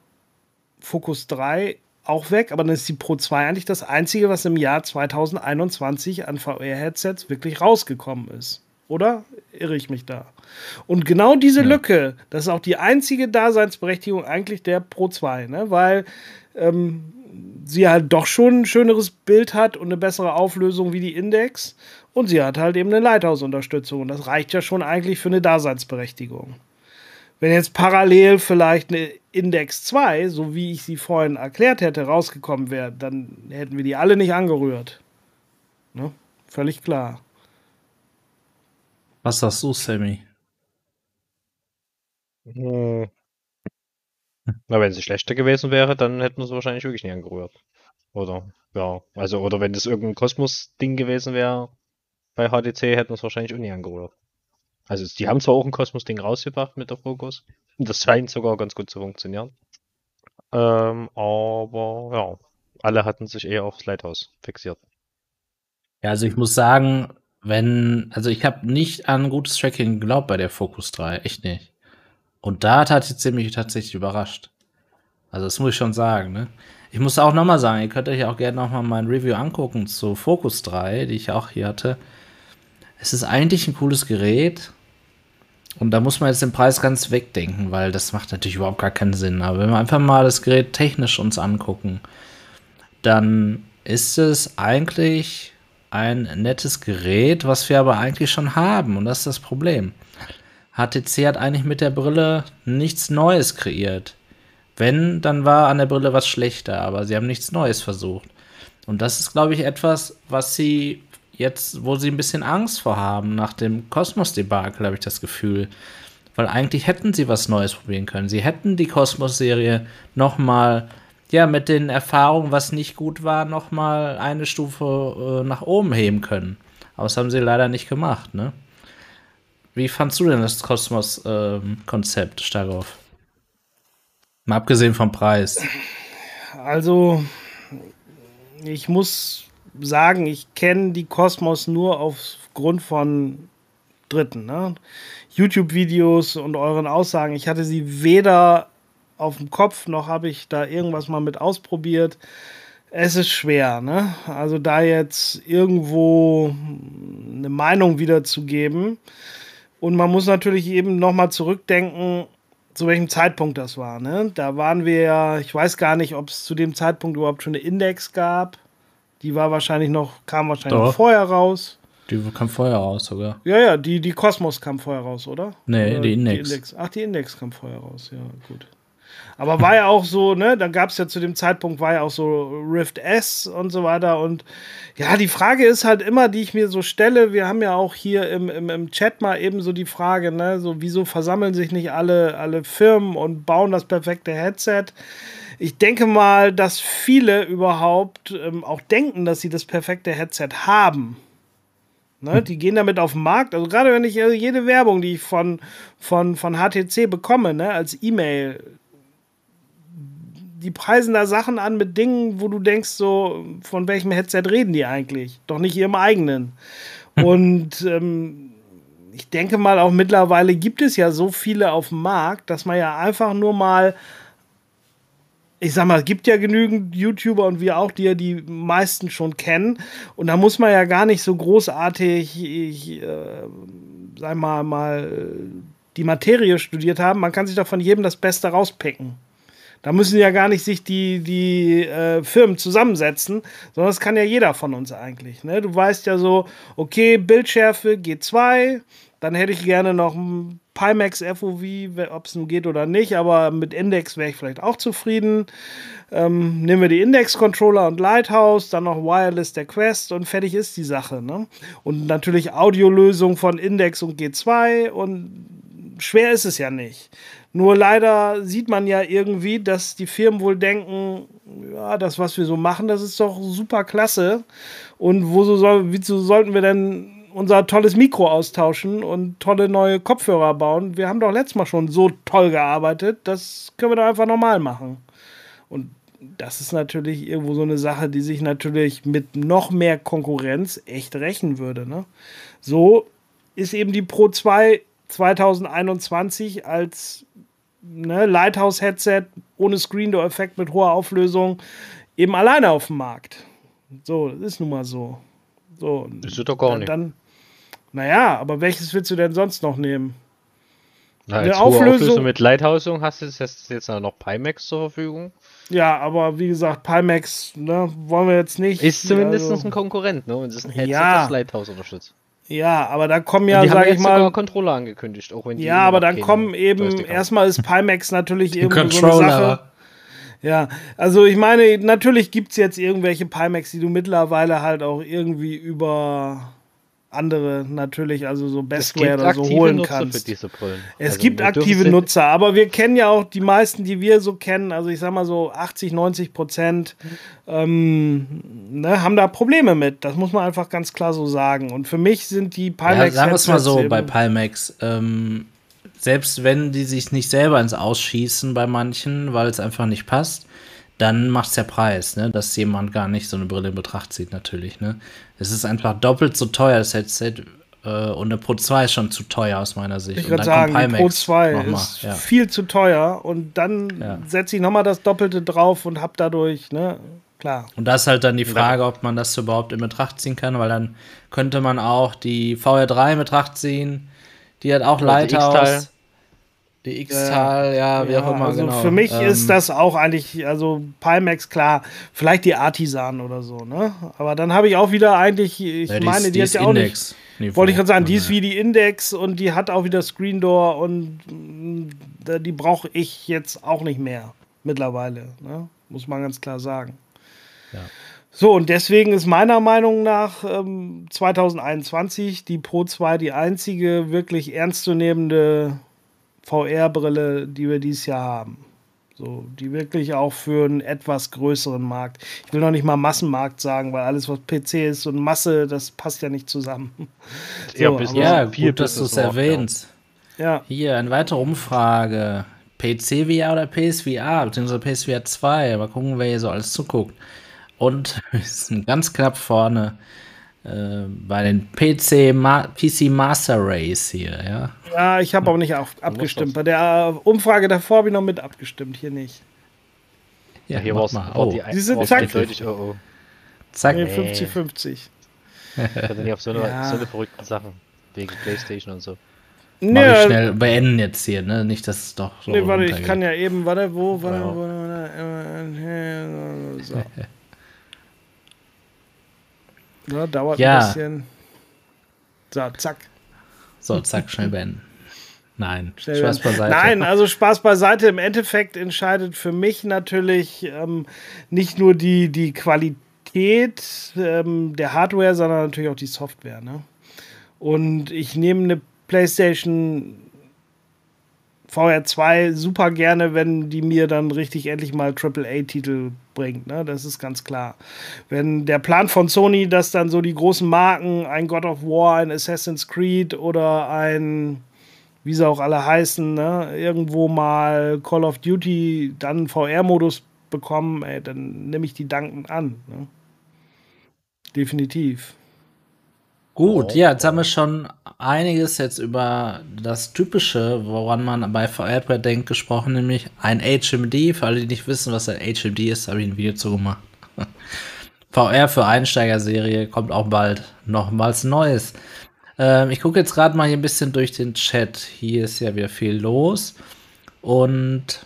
[0.81, 4.57] Focus 3 auch weg, aber dann ist die Pro 2 eigentlich das einzige, was im
[4.57, 8.63] Jahr 2021 an VR-Headsets wirklich rausgekommen ist.
[8.87, 10.25] Oder irre ich mich da?
[10.87, 11.67] Und genau diese ja.
[11.67, 15.69] Lücke, das ist auch die einzige Daseinsberechtigung eigentlich der Pro 2, ne?
[15.69, 16.05] weil
[16.55, 17.13] ähm,
[17.65, 21.75] sie halt doch schon ein schöneres Bild hat und eine bessere Auflösung wie die Index.
[22.13, 24.01] Und sie hat halt eben eine Lighthouse-Unterstützung.
[24.01, 26.55] Und das reicht ja schon eigentlich für eine Daseinsberechtigung.
[27.39, 32.69] Wenn jetzt parallel vielleicht eine Index 2, so wie ich sie vorhin erklärt hätte, rausgekommen
[32.69, 34.99] wäre, dann hätten wir die alle nicht angerührt.
[35.93, 36.11] Ne?
[36.47, 37.21] Völlig klar.
[39.23, 40.21] Was sagst du, Sammy?
[42.45, 43.07] Hm,
[44.67, 47.53] na, wenn sie schlechter gewesen wäre, dann hätten wir sie wahrscheinlich wirklich nie angerührt.
[48.13, 51.69] Oder, ja, also, oder wenn das irgendein Kosmos-Ding gewesen wäre
[52.35, 54.13] bei HDC, hätten wir es wahrscheinlich auch nie angerührt.
[54.87, 57.45] Also, die haben zwar auch ein Kosmos-Ding rausgebracht mit der Fokus.
[57.77, 59.55] Und das scheint sogar ganz gut zu funktionieren.
[60.51, 62.39] Ähm, aber, ja,
[62.81, 64.79] alle hatten sich eher aufs Lighthouse fixiert.
[66.01, 70.37] Ja, also ich muss sagen, wenn, also ich habe nicht an gutes Tracking geglaubt bei
[70.37, 71.73] der Focus 3, echt nicht.
[72.41, 74.49] Und da hat HTC mich tatsächlich überrascht.
[75.31, 76.47] Also das muss ich schon sagen, ne?
[76.91, 80.15] Ich muss auch nochmal sagen, ihr könnt euch auch gerne nochmal mein Review angucken zu
[80.15, 81.97] Focus 3, die ich auch hier hatte.
[82.99, 84.71] Es ist eigentlich ein cooles Gerät.
[85.77, 88.89] Und da muss man jetzt den Preis ganz wegdenken, weil das macht natürlich überhaupt gar
[88.89, 89.43] keinen Sinn.
[89.43, 92.01] Aber wenn wir einfach mal das Gerät technisch uns angucken,
[93.03, 95.53] dann ist es eigentlich
[95.91, 98.97] ein nettes Gerät, was wir aber eigentlich schon haben.
[98.97, 99.93] Und das ist das Problem.
[100.79, 104.15] HTC hat eigentlich mit der Brille nichts Neues kreiert.
[104.77, 108.29] Wenn, dann war an der Brille was schlechter, aber sie haben nichts Neues versucht.
[108.87, 111.03] Und das ist, glaube ich, etwas, was sie
[111.33, 115.67] jetzt, wo sie ein bisschen Angst vor haben, nach dem Kosmos-Debakel, habe ich das Gefühl.
[116.35, 118.29] Weil eigentlich hätten sie was Neues probieren können.
[118.29, 120.87] Sie hätten die Kosmos-Serie nochmal,
[121.29, 126.21] ja, mit den Erfahrungen, was nicht gut war, nochmal eine Stufe äh, nach oben heben
[126.21, 126.55] können.
[126.95, 128.53] Aber das haben sie leider nicht gemacht, ne?
[129.79, 132.97] Wie fandst du denn das Kosmos-Konzept, ähm, Starov?
[134.43, 135.63] Mal abgesehen vom Preis.
[136.61, 137.23] Also,
[138.61, 139.45] ich muss
[139.79, 143.47] sagen, ich kenne die Kosmos nur aufgrund von
[144.09, 144.45] Dritten.
[144.45, 144.75] Ne?
[145.35, 147.33] YouTube-Videos und euren Aussagen.
[147.33, 148.67] Ich hatte sie weder
[149.17, 152.17] auf dem Kopf noch habe ich da irgendwas mal mit ausprobiert.
[152.91, 154.13] es ist schwer, ne?
[154.27, 156.53] Also da jetzt irgendwo
[157.33, 158.97] eine Meinung wiederzugeben.
[159.79, 162.25] Und man muss natürlich eben nochmal zurückdenken,
[162.73, 163.99] zu welchem Zeitpunkt das war.
[163.99, 164.31] Ne?
[164.33, 167.55] Da waren wir ja, ich weiß gar nicht, ob es zu dem Zeitpunkt überhaupt schon
[167.55, 168.57] eine Index gab.
[169.21, 171.77] Die war wahrscheinlich noch, kam wahrscheinlich noch vorher raus.
[172.09, 173.39] Die kam vorher raus sogar.
[173.43, 175.51] Ja, ja, die, die Cosmos kam vorher raus, oder?
[175.65, 176.49] Nee, oder die, Index.
[176.49, 176.75] die Index.
[176.77, 178.65] Ach, die Index kam vorher raus, ja, gut.
[179.37, 182.01] Aber war ja auch so, ne, dann gab es ja zu dem Zeitpunkt, war ja
[182.01, 184.19] auch so Rift S und so weiter.
[184.19, 184.43] Und
[184.97, 187.95] ja, die Frage ist halt immer, die ich mir so stelle, wir haben ja auch
[187.95, 191.71] hier im, im, im Chat mal eben so die Frage, ne, so wieso versammeln sich
[191.71, 194.85] nicht alle, alle Firmen und bauen das perfekte Headset?
[195.57, 201.15] Ich denke mal, dass viele überhaupt ähm, auch denken, dass sie das perfekte Headset haben.
[202.21, 203.55] Ne, die gehen damit auf den Markt.
[203.55, 205.61] Also gerade wenn ich also jede Werbung, die ich von,
[205.97, 208.61] von, von HTC bekomme, ne, als E-Mail,
[210.61, 214.73] die preisen da Sachen an mit Dingen, wo du denkst, so, von welchem Headset reden
[214.73, 215.39] die eigentlich?
[215.47, 216.51] Doch nicht ihrem eigenen.
[217.15, 217.23] Hm.
[217.23, 218.51] Und ähm,
[219.13, 222.77] ich denke mal, auch mittlerweile gibt es ja so viele auf dem Markt, dass man
[222.77, 223.95] ja einfach nur mal,
[225.61, 229.09] ich sag mal, es gibt ja genügend YouTuber und wir auch, die ja die meisten
[229.09, 229.79] schon kennen.
[230.17, 233.43] Und da muss man ja gar nicht so großartig, ich, äh,
[234.17, 235.39] sag mal, mal
[235.95, 237.21] die Materie studiert haben.
[237.21, 239.15] Man kann sich doch von jedem das Beste rauspicken.
[239.81, 243.41] Da müssen ja gar nicht sich die, die äh, Firmen zusammensetzen,
[243.73, 245.43] sondern das kann ja jeder von uns eigentlich.
[245.43, 245.61] Ne?
[245.61, 248.81] Du weißt ja so, okay, Bildschärfe G2,
[249.19, 251.61] dann hätte ich gerne noch ein Pimax FOV,
[252.09, 255.45] ob es nun geht oder nicht, aber mit Index wäre ich vielleicht auch zufrieden.
[256.11, 260.77] Ähm, nehmen wir die Index-Controller und Lighthouse, dann noch Wireless der Quest und fertig ist
[260.77, 261.21] die Sache.
[261.21, 261.47] Ne?
[261.83, 265.45] Und natürlich Audiolösung von Index und G2 und
[265.99, 267.09] schwer ist es ja nicht.
[267.51, 271.27] Nur leider sieht man ja irgendwie, dass die Firmen wohl denken,
[271.73, 274.43] ja, das, was wir so machen, das ist doch super klasse.
[274.97, 279.99] Und wo so soll, wieso sollten wir denn unser tolles Mikro austauschen und tolle neue
[279.99, 280.95] Kopfhörer bauen?
[280.95, 284.59] Wir haben doch letztes Mal schon so toll gearbeitet, das können wir doch einfach normal
[284.59, 284.97] machen.
[285.69, 285.89] Und
[286.37, 291.15] das ist natürlich irgendwo so eine Sache, die sich natürlich mit noch mehr Konkurrenz echt
[291.15, 291.87] rächen würde.
[291.87, 292.05] Ne?
[292.61, 293.07] So
[293.55, 297.25] ist eben die Pro 2 2021 als
[297.81, 299.23] ne, Lighthouse-Headset
[299.57, 301.61] ohne Screen-Door-Effekt mit hoher Auflösung
[302.17, 303.37] eben alleine auf dem Markt.
[304.03, 305.17] So, das ist nun mal so.
[305.77, 306.89] So, das ist doch gar nicht.
[306.89, 307.13] Dann,
[307.91, 310.13] naja, aber welches willst du denn sonst noch nehmen?
[311.25, 315.31] Na, als Eine Auflösung, Auflösung mit Lighthousing hast du jetzt, jetzt noch Pimax zur Verfügung.
[315.69, 318.81] Ja, aber wie gesagt, Pimax, ne, wollen wir jetzt nicht.
[318.81, 320.35] Ist zumindest also, ein Konkurrent, ne?
[320.35, 322.13] Und es ist ein Headset, ja, das Lighthouse unterstützt.
[322.49, 324.31] Ja, aber da kommen ja, sag ich mal.
[324.31, 328.97] Controller angekündigt, auch wenn die Ja, aber dann kommen eben, erstmal ist Pimax natürlich irgendwie
[328.97, 329.59] so eine Sache.
[330.41, 335.01] Ja, also ich meine, natürlich gibt es jetzt irgendwelche Pimax, die du mittlerweile halt auch
[335.01, 336.53] irgendwie über
[337.11, 340.29] andere natürlich, also so Bestware oder so holen Nutzer kannst.
[340.29, 344.33] Es also gibt aktive Nutzer, aber wir kennen ja auch die meisten, die wir so
[344.33, 346.95] kennen, also ich sag mal so 80, 90 Prozent
[347.47, 348.27] ähm,
[348.69, 350.05] ne, haben da Probleme mit.
[350.05, 351.71] Das muss man einfach ganz klar so sagen.
[351.71, 352.97] Und für mich sind die Pimax.
[352.97, 354.75] Ja, sagen wir es mal so bei Pimax.
[354.81, 355.45] Ähm,
[355.97, 360.45] selbst wenn die sich nicht selber ins Ausschießen bei manchen, weil es einfach nicht passt,
[360.99, 362.29] dann macht es der Preis, ne?
[362.29, 364.81] dass jemand gar nicht so eine Brille in Betracht zieht, natürlich.
[364.81, 364.99] Ne?
[365.39, 367.35] Es ist einfach doppelt so teuer, das Headset.
[367.85, 370.19] Äh, und eine Pro 2 ist schon zu teuer aus meiner Sicht.
[370.19, 372.13] Ich würde sagen, die Pro 2 ist ja.
[372.13, 373.23] viel zu teuer.
[373.23, 374.19] Und dann ja.
[374.27, 376.99] setze ich nochmal das Doppelte drauf und habe dadurch, ne,
[377.39, 377.67] klar.
[377.77, 380.59] Und das ist halt dann die Frage, ob man das überhaupt in Betracht ziehen kann,
[380.59, 380.95] weil dann
[381.31, 384.09] könnte man auch die VR3 in Betracht ziehen.
[384.63, 385.89] Die hat auch Lighthouse.
[385.93, 385.98] Die
[386.85, 388.45] X-Tal, ja, wie ja, auch immer.
[388.45, 388.81] Also genau.
[388.81, 393.57] für mich ähm, ist das auch eigentlich, also Pimax, klar, vielleicht die Artisan oder so,
[393.65, 393.93] ne?
[394.17, 396.61] Aber dann habe ich auch wieder eigentlich, ich ja, meine, die, die, die hat ja
[396.61, 397.15] auch Index.
[397.37, 397.55] nicht.
[397.55, 400.39] Wollte ich gerade sagen, die ist wie die Index und die hat auch wieder Screen
[400.39, 401.19] Door und
[402.27, 405.67] äh, die brauche ich jetzt auch nicht mehr mittlerweile, ne?
[405.89, 406.97] Muss man ganz klar sagen.
[407.73, 407.79] Ja.
[408.31, 414.53] So, und deswegen ist meiner Meinung nach ähm, 2021 die Pro 2 die einzige wirklich
[414.53, 415.79] ernstzunehmende
[416.49, 418.65] VR-Brille, die wir dieses Jahr haben.
[419.15, 422.23] So, die wirklich auch für einen etwas größeren Markt.
[422.47, 425.91] Ich will noch nicht mal Massenmarkt sagen, weil alles, was PC ist und Masse, das
[425.91, 426.91] passt ja nicht zusammen.
[427.75, 429.87] So, ja, bis ja gut, dass du es erwähnst.
[430.37, 430.63] Ja.
[430.67, 432.45] Hier, eine weitere Umfrage.
[432.77, 435.77] PC VR oder PSVR, beziehungsweise PSVR 2.
[435.77, 437.13] Mal gucken, wer hier so alles zuguckt.
[437.77, 439.97] Und wir sind ganz knapp vorne
[440.63, 444.69] äh, bei den PC, Ma PC Master Race hier, ja.
[444.93, 446.53] Ja, ich habe auch nicht auf, abgestimmt.
[446.53, 449.41] Bei der Umfrage davor habe ich noch mit abgestimmt, hier nicht.
[450.67, 451.51] Ja, hier war es oh.
[451.51, 452.23] die Sie sind zack.
[452.23, 452.95] eindeutig, oh, oh.
[453.71, 453.95] Zack.
[453.95, 454.33] Nee, Nee.
[454.33, 454.89] 50-50.
[454.91, 456.83] Ich hatte nicht auf so eine, Ja.
[456.89, 457.73] so eine verrückten Sachen.
[458.15, 459.11] Wegen Playstation und so.
[459.11, 459.17] Mach
[459.87, 461.63] ich Nee, schnell beenden jetzt hier, ne?
[461.63, 464.67] Nicht, dass es doch so nee, warte, ich kann ja eben, warte, wo, warte, wo,
[464.67, 465.09] warte,
[466.83, 467.01] so.
[470.11, 470.79] Ja, dauert Ja.
[470.79, 471.23] ein bisschen.
[472.53, 472.97] So, zack.
[473.79, 474.81] So, zack, schnell beenden.
[475.57, 476.57] Nein, Schnell Spaß werden.
[476.57, 476.71] beiseite.
[476.75, 478.07] Nein, also Spaß beiseite.
[478.07, 481.05] Im Endeffekt entscheidet für mich natürlich ähm,
[481.49, 483.83] nicht nur die, die Qualität
[484.15, 486.61] ähm, der Hardware, sondern natürlich auch die Software.
[486.61, 486.81] Ne?
[487.59, 490.15] Und ich nehme eine PlayStation
[491.69, 496.67] VR 2 super gerne, wenn die mir dann richtig endlich mal AAA-Titel bringt.
[496.67, 496.83] Ne?
[496.83, 497.75] Das ist ganz klar.
[498.27, 502.17] Wenn der Plan von Sony, dass dann so die großen Marken, ein God of War,
[502.17, 504.61] ein Assassin's Creed oder ein
[505.23, 511.21] wie sie auch alle heißen, ne, irgendwo mal Call of Duty dann VR-Modus bekommen, ey,
[511.21, 512.75] dann nehme ich die dankend an.
[512.87, 513.07] Ne?
[514.55, 515.35] Definitiv.
[516.59, 517.87] Gut, ja, jetzt haben wir schon
[518.17, 524.35] einiges jetzt über das Typische, woran man bei VR denkt, gesprochen, nämlich ein HMD.
[524.35, 526.97] Für alle, die nicht wissen, was ein HMD ist, habe ich ein Video zu gemacht.
[528.31, 531.93] VR für Einsteigerserie kommt auch bald nochmals Neues.
[532.57, 534.97] Ähm, ich gucke jetzt gerade mal hier ein bisschen durch den Chat.
[534.97, 536.75] Hier ist ja wieder viel los.
[537.41, 538.25] Und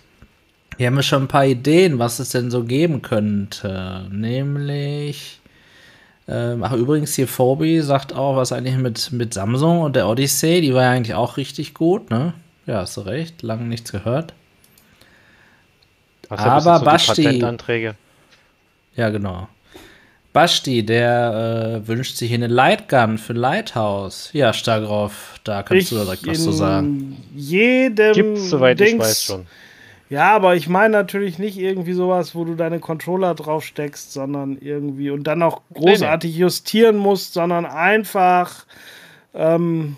[0.78, 4.08] hier haben wir schon ein paar Ideen, was es denn so geben könnte.
[4.10, 5.40] Nämlich.
[6.28, 10.62] Ähm, ach, übrigens, hier Phobi sagt auch, was eigentlich mit, mit Samsung und der Odyssey,
[10.62, 12.34] die war ja eigentlich auch richtig gut, ne?
[12.66, 14.34] Ja, hast du recht, lange nichts gehört.
[16.30, 17.96] Was Aber so Basti- Patentanträge.
[18.96, 19.48] Ja, genau.
[20.32, 24.30] Basti, der äh, wünscht sich hier eine Lightgun für Lighthouse.
[24.34, 27.18] Ja, Stagroff, da kannst du direkt was zu sagen.
[27.36, 29.46] Jedem Gibt's, soweit ich Dings- weiß schon.
[30.10, 34.58] Ja, aber ich meine natürlich nicht irgendwie sowas, wo du deine Controller drauf steckst, sondern
[34.60, 38.66] irgendwie und dann auch großartig justieren musst, sondern einfach
[39.34, 39.95] ähm,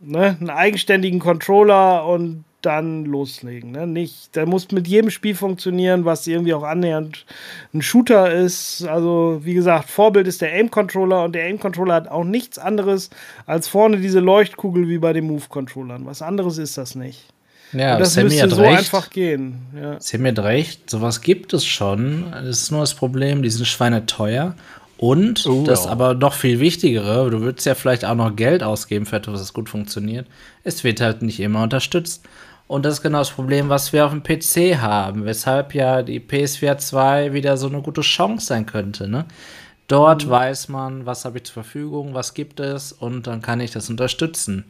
[0.00, 3.72] ne, einen eigenständigen Controller und dann loslegen.
[3.72, 3.86] Ne?
[3.86, 7.26] Nicht, der muss mit jedem Spiel funktionieren, was irgendwie auch annähernd
[7.74, 8.86] ein Shooter ist.
[8.86, 13.10] Also, wie gesagt, Vorbild ist der Aim-Controller und der Aim-Controller hat auch nichts anderes
[13.46, 16.06] als vorne diese Leuchtkugel wie bei den Move-Controllern.
[16.06, 17.31] Was anderes ist das nicht.
[17.72, 18.78] Ja, und das Sammy müsste hat so recht.
[18.78, 19.60] einfach gehen.
[19.80, 20.00] Ja.
[20.00, 22.30] Sammy hat recht, sowas gibt es schon.
[22.30, 24.54] Das ist nur das Problem, die sind schweineteuer.
[24.98, 25.90] Und Oh, das ja.
[25.90, 29.52] aber noch viel wichtigere, du würdest ja vielleicht auch noch Geld ausgeben für etwas, das
[29.52, 30.26] gut funktioniert.
[30.62, 32.24] Es wird halt nicht immer unterstützt.
[32.68, 36.20] Und das ist genau das Problem, was wir auf dem PC haben, weshalb ja die
[36.20, 39.08] PS4 2 wieder so eine gute Chance sein könnte.
[39.08, 39.24] Ne?
[39.88, 43.72] Dort weiß man, was habe ich zur Verfügung, was gibt es und dann kann ich
[43.72, 44.64] das unterstützen.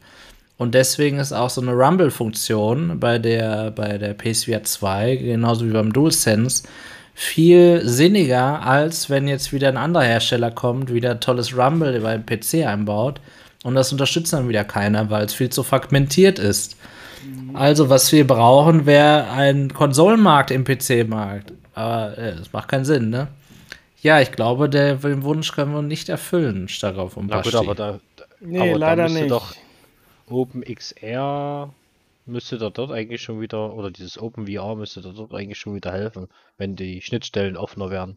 [0.62, 5.72] Und deswegen ist auch so eine Rumble-Funktion bei der, bei der PS4 2, genauso wie
[5.72, 6.62] beim DualSense,
[7.14, 12.64] viel sinniger, als wenn jetzt wieder ein anderer Hersteller kommt, wieder tolles Rumble beim PC
[12.64, 13.20] einbaut.
[13.64, 16.76] Und das unterstützt dann wieder keiner, weil es viel zu fragmentiert ist.
[17.54, 21.52] Also, was wir brauchen, wäre ein Konsolenmarkt im PC-Markt.
[21.74, 23.26] Aber äh, das macht keinen Sinn, ne?
[24.00, 27.74] Ja, ich glaube, der, den Wunsch können wir nicht erfüllen, Starov und Na gut, aber
[27.74, 27.98] da,
[28.44, 29.30] Nee, aber leider nicht.
[29.30, 29.54] doch
[30.32, 31.72] OpenXR
[32.26, 35.92] müsste da dort eigentlich schon wieder, oder dieses OpenVR müsste da dort eigentlich schon wieder
[35.92, 38.16] helfen, wenn die Schnittstellen offener wären.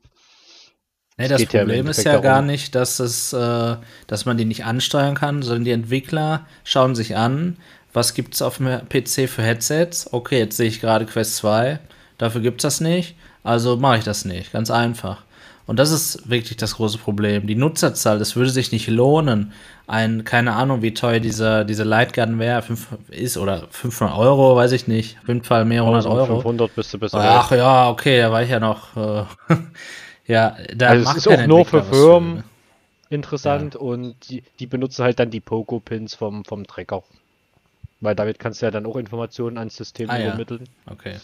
[1.18, 4.26] Nee, Es das geht ja Problem ist ja gar darum- nicht, dass es, äh, dass
[4.26, 7.58] man die nicht ansteuern kann, sondern die Entwickler schauen sich an,
[7.94, 10.12] was gibt es auf dem PC für Headsets.
[10.14, 11.80] Okay, jetzt sehe ich gerade Quest 2,
[12.18, 14.52] dafür gibt es das nicht, also mache ich das nicht.
[14.52, 15.24] Ganz einfach.
[15.68, 17.48] Und das ist wirklich das große Problem.
[17.48, 19.52] Die Nutzerzahl, das würde sich nicht lohnen.
[19.88, 24.72] Ein, keine Ahnung, wie teuer dieser, diese Lightgun wäre, fünf- ist oder 500 Euro, weiß
[24.74, 25.18] ich nicht.
[25.22, 26.36] Auf jeden Fall mehrere hundert Euro.
[26.38, 28.96] 500 müsste besser Ach ja, okay, da war ich ja noch.
[28.96, 29.26] Äh,
[30.28, 32.44] ja, da Also es macht ist kein auch nur für Firmen ne?
[33.10, 37.04] interessant und die, die benutzen halt dann die Pogo-Pins vom, vom Trecker.
[38.02, 40.28] Weil damit kannst du ja dann auch Informationen ans System Ah, ja.
[40.28, 40.68] übermitteln.
[40.92, 41.16] Okay.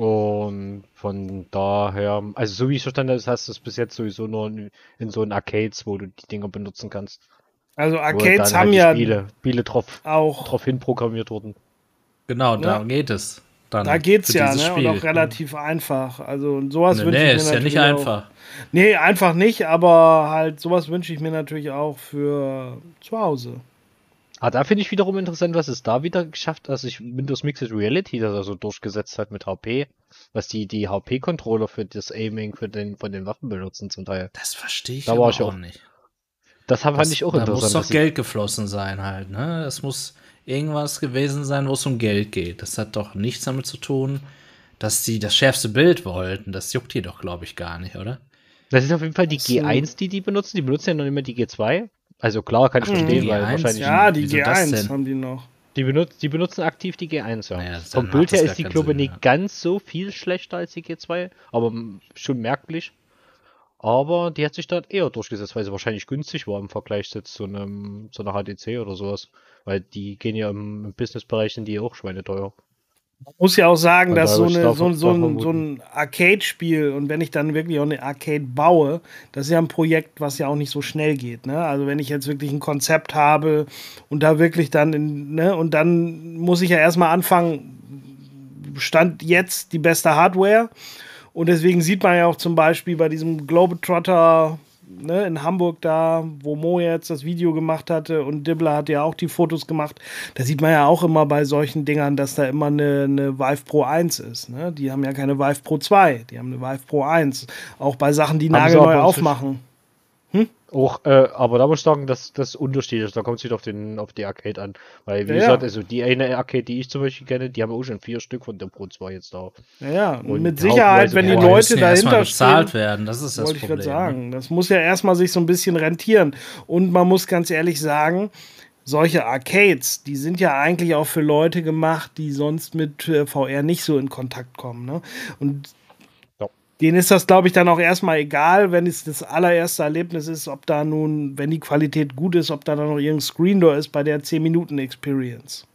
[0.00, 4.26] Und von daher, also so wie ich verstanden habe, hast du es bis jetzt sowieso
[4.26, 7.20] nur in, in so einen Arcades, wo du die Dinger benutzen kannst.
[7.76, 11.30] Also Wo Arcades dann haben halt die ja Spiele, Spiele drauf, auch, drauf hin programmiert
[11.30, 11.54] wurden.
[12.28, 12.84] Genau, da Ja.
[12.84, 13.42] geht es.
[13.68, 14.72] Dann da geht's ja, ne?
[14.72, 14.88] Und Spiel.
[14.88, 16.18] auch relativ einfach.
[16.20, 17.98] Also und sowas Nee, wünsche nee ich mir ist ja natürlich nicht auch.
[17.98, 18.30] einfach.
[18.72, 23.60] Nee, einfach nicht, aber halt sowas wünsche ich mir natürlich auch für zu Hause.
[24.40, 27.42] Ah, da finde ich wiederum interessant, was es da wieder geschafft hat, dass sich Windows
[27.44, 29.86] Mixed Reality das also durchgesetzt hat mit HP,
[30.32, 34.30] was die, die HP-Controller für das Aiming für den, von den Waffen benutzen zum Teil.
[34.32, 35.80] Das verstehe ich Da war ich auch auch nicht.
[36.66, 37.74] Das fand Das, ich auch da interessant.
[37.74, 39.64] muss doch Geld geflossen sein halt, ne?
[39.64, 40.14] Es muss
[40.46, 42.62] irgendwas gewesen sein, wo es um Geld geht.
[42.62, 44.20] Das hat doch nichts damit zu tun,
[44.78, 46.52] dass sie das schärfste Bild wollten.
[46.52, 48.20] Das juckt die doch, glaube ich, gar nicht, oder?
[48.70, 49.52] Das ist auf jeden Fall die So.
[49.54, 50.56] G1, die die benutzen.
[50.56, 51.90] Die benutzen ja noch immer die G2.
[52.20, 52.94] Also klar, kann ich Mhm.
[52.96, 54.88] verstehen, Die weil G1, wahrscheinlich Ja, die Wieso das G1 denn?
[54.90, 55.48] haben die noch.
[55.76, 57.56] die, benutzt, die benutzen aktiv die G1, ja.
[57.56, 59.18] Naja, Vom Bild her ist die, Sinn, nicht ja.
[59.20, 61.72] ganz so viel schlechter als die G2, aber
[62.14, 62.92] schon merklich.
[63.78, 67.32] Aber die hat sich dort eher durchgesetzt, weil sie wahrscheinlich günstig war im Vergleich jetzt
[67.32, 69.28] zu einem zu einer HTC oder sowas.
[69.64, 72.52] Weil die gehen ja im, im Businessbereich sind die auch schweineteuer.
[73.38, 77.08] Muss ja auch sagen, dass da so, eine, so, so, ein, so ein Arcade-Spiel und
[77.08, 79.00] wenn ich dann wirklich auch eine Arcade baue,
[79.32, 81.46] das ist ja ein Projekt, was ja auch nicht so schnell geht.
[81.46, 81.62] Ne?
[81.62, 83.66] Also wenn ich jetzt wirklich ein Konzept habe
[84.08, 85.56] und da wirklich dann, in, ne?
[85.56, 87.78] und dann muss ich ja erstmal anfangen,
[88.76, 90.70] stand jetzt die beste Hardware
[91.32, 94.58] und deswegen sieht man ja auch zum Beispiel bei diesem Globetrotter
[94.98, 99.02] ne, in Hamburg da, wo Mo jetzt das Video gemacht hatte und Dibbler hat ja
[99.02, 100.00] auch die Fotos gemacht,
[100.34, 103.64] da sieht man ja auch immer bei solchen Dingern, dass da immer eine, eine Vive
[103.64, 104.48] Pro 1 ist.
[104.48, 104.72] Ne?
[104.72, 107.46] Die haben ja keine Vive Pro 2, die haben eine Vive Pro 1.
[107.78, 109.04] Auch bei Sachen, die Haben nagelneu aber
[110.32, 110.50] aufmachen.
[110.72, 113.16] Auch, äh, aber da muss ich sagen, dass das unterschiedlich ist.
[113.16, 114.74] Da kommt es wieder auf, den, auf die Arcade an.
[115.04, 117.72] Weil, wie Ja, gesagt, also die eine Arcade, die ich zum Beispiel kenne, die haben
[117.72, 119.50] auch schon vier Stück von der Pro 2 jetzt da.
[119.80, 120.20] Ja.
[120.20, 123.06] Und mit Sicherheit, wenn die Leute müssen ja dahinter bezahlt stehen, werden.
[123.06, 123.82] Das ist das wollte ich gerade ne?
[123.82, 124.30] sagen.
[124.30, 126.36] Das muss ja erstmal sich so ein bisschen rentieren.
[126.68, 128.30] Und man muss ganz ehrlich sagen,
[128.84, 133.64] solche Arcades, die sind ja eigentlich auch für Leute gemacht, die sonst mit äh, VR
[133.64, 134.84] nicht so in Kontakt kommen.
[134.86, 135.02] Ne?
[135.40, 135.70] Und.
[136.80, 140.48] Denen ist das, glaube ich, dann auch erstmal egal, wenn es das allererste Erlebnis ist,
[140.48, 143.76] ob da nun, wenn die Qualität gut ist, ob da dann noch irgendein Screen Door
[143.76, 145.66] ist bei der 10-Minuten-Experience.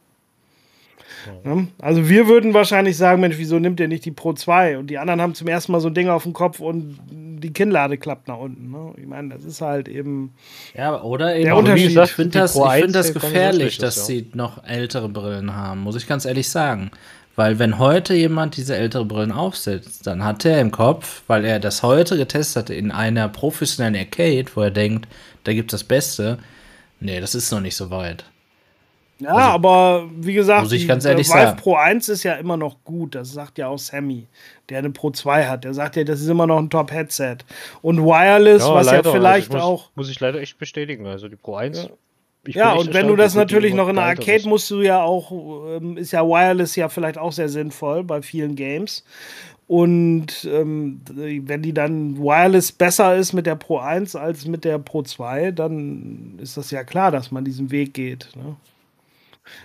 [1.43, 1.68] Ne?
[1.80, 4.78] Also wir würden wahrscheinlich sagen, Mensch, wieso nimmt ihr nicht die Pro 2?
[4.78, 7.51] Und die anderen haben zum ersten Mal so ein Ding auf dem Kopf und die
[7.51, 8.72] Kinnlade klappt nach unten.
[8.72, 8.93] Ne?
[8.97, 10.34] Ich meine, das ist halt eben.
[10.76, 11.45] Ja, oder eben.
[11.45, 14.28] Der Unterschied- ich gesagt, finde die das, Pro ich 1 find das gefährlich, dass sie
[14.34, 16.91] noch ältere Brillen haben, muss ich ganz ehrlich sagen.
[17.36, 21.60] Weil wenn heute jemand diese ältere Brillen aufsetzt, dann hat er im Kopf, weil er
[21.60, 25.08] das heute getestet hatte in einer professionellen Arcade, wo er denkt,
[25.44, 26.38] da gibt es das Beste.
[27.02, 28.24] Nee, das ist noch nicht so weit.
[29.20, 31.58] Ja, aber wie gesagt, Also muss ich die- ganz der ehrlich Vive sagen.
[31.58, 33.16] Pro 1 ist ja immer noch gut.
[33.16, 34.28] Das sagt ja auch Sammy,
[34.70, 35.64] der eine Pro 2 hat.
[35.64, 37.38] Der sagt ja, das ist immer noch ein Top-Headset.
[37.82, 39.90] Und Wireless, was leider, ja vielleicht also muss, auch.
[39.96, 41.06] Muss ich leider echt bestätigen.
[41.08, 41.78] Also die Pro 1.
[41.80, 41.96] ich bin
[42.48, 44.46] Ja, und wenn du das natürlich noch in der Arcade ist.
[44.46, 45.32] musst du ja auch,
[45.76, 49.04] ähm, ist ja Wireless ja vielleicht auch sehr sinnvoll bei vielen Games.
[49.68, 54.78] Und ähm, wenn die dann Wireless besser ist mit der Pro 1 als mit der
[54.78, 58.30] Pro 2, dann ist das ja klar, dass man diesen Weg geht.
[58.36, 58.56] Ne?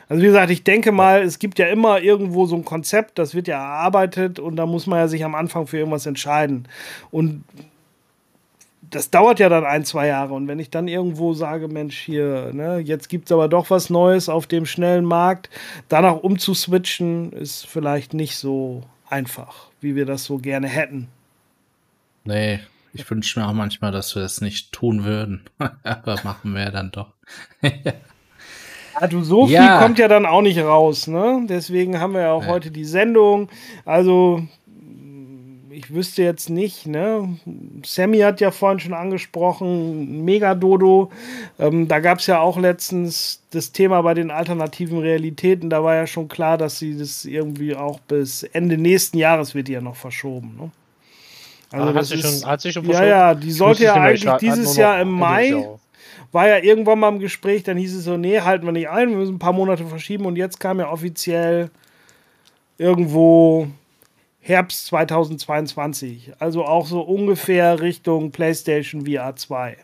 [0.08, 3.34] Also wie gesagt, ich denke mal, es gibt ja immer irgendwo so ein Konzept, das
[3.34, 6.66] wird ja erarbeitet und da muss man ja sich am Anfang für irgendwas entscheiden.
[7.10, 7.44] Und
[8.90, 10.34] das dauert ja dann ein, zwei Jahre.
[10.34, 13.90] Und wenn ich dann irgendwo sage, Mensch, hier, ne, jetzt gibt es aber doch was
[13.90, 15.48] Neues auf dem schnellen Markt,
[15.88, 21.08] danach umzuswitchen, ist vielleicht nicht so einfach, wie wir das so gerne hätten.
[22.24, 22.60] Nee,
[22.92, 25.44] ich wünsche mir auch manchmal, dass wir es nicht tun würden.
[25.84, 27.08] Aber machen wir ja dann doch.
[29.08, 29.78] Du, so viel Ja.
[29.78, 31.46] kommt ja dann auch nicht raus, ne?
[31.48, 32.48] Deswegen haben wir ja auch Ja.
[32.48, 33.48] heute die Sendung.
[33.86, 34.42] Also,
[35.70, 37.36] ich wüsste jetzt nicht, ne?
[37.84, 41.10] Sammy hat ja vorhin schon angesprochen, Megadodo.
[41.58, 45.70] Ähm, da gab es ja auch letztens das Thema bei den alternativen Realitäten.
[45.70, 49.68] Da war ja schon klar, dass sie das irgendwie auch bis Ende nächsten Jahres wird
[49.68, 50.70] die ja noch verschoben, ne?
[51.72, 53.08] Ah, hat, das sich ist- schon, hat sich schon ja, verschoben?
[53.10, 55.68] ja, die Ich sollte ja eigentlich nur dieses Jahr im Mai
[56.32, 59.10] war ja irgendwann mal im Gespräch, dann hieß es so, nee, halten wir nicht ein,
[59.10, 61.70] wir müssen ein paar Monate verschieben und jetzt kam ja offiziell
[62.78, 63.66] irgendwo
[64.40, 69.76] Herbst 2022, also auch so ungefähr Richtung PlayStation VR 2.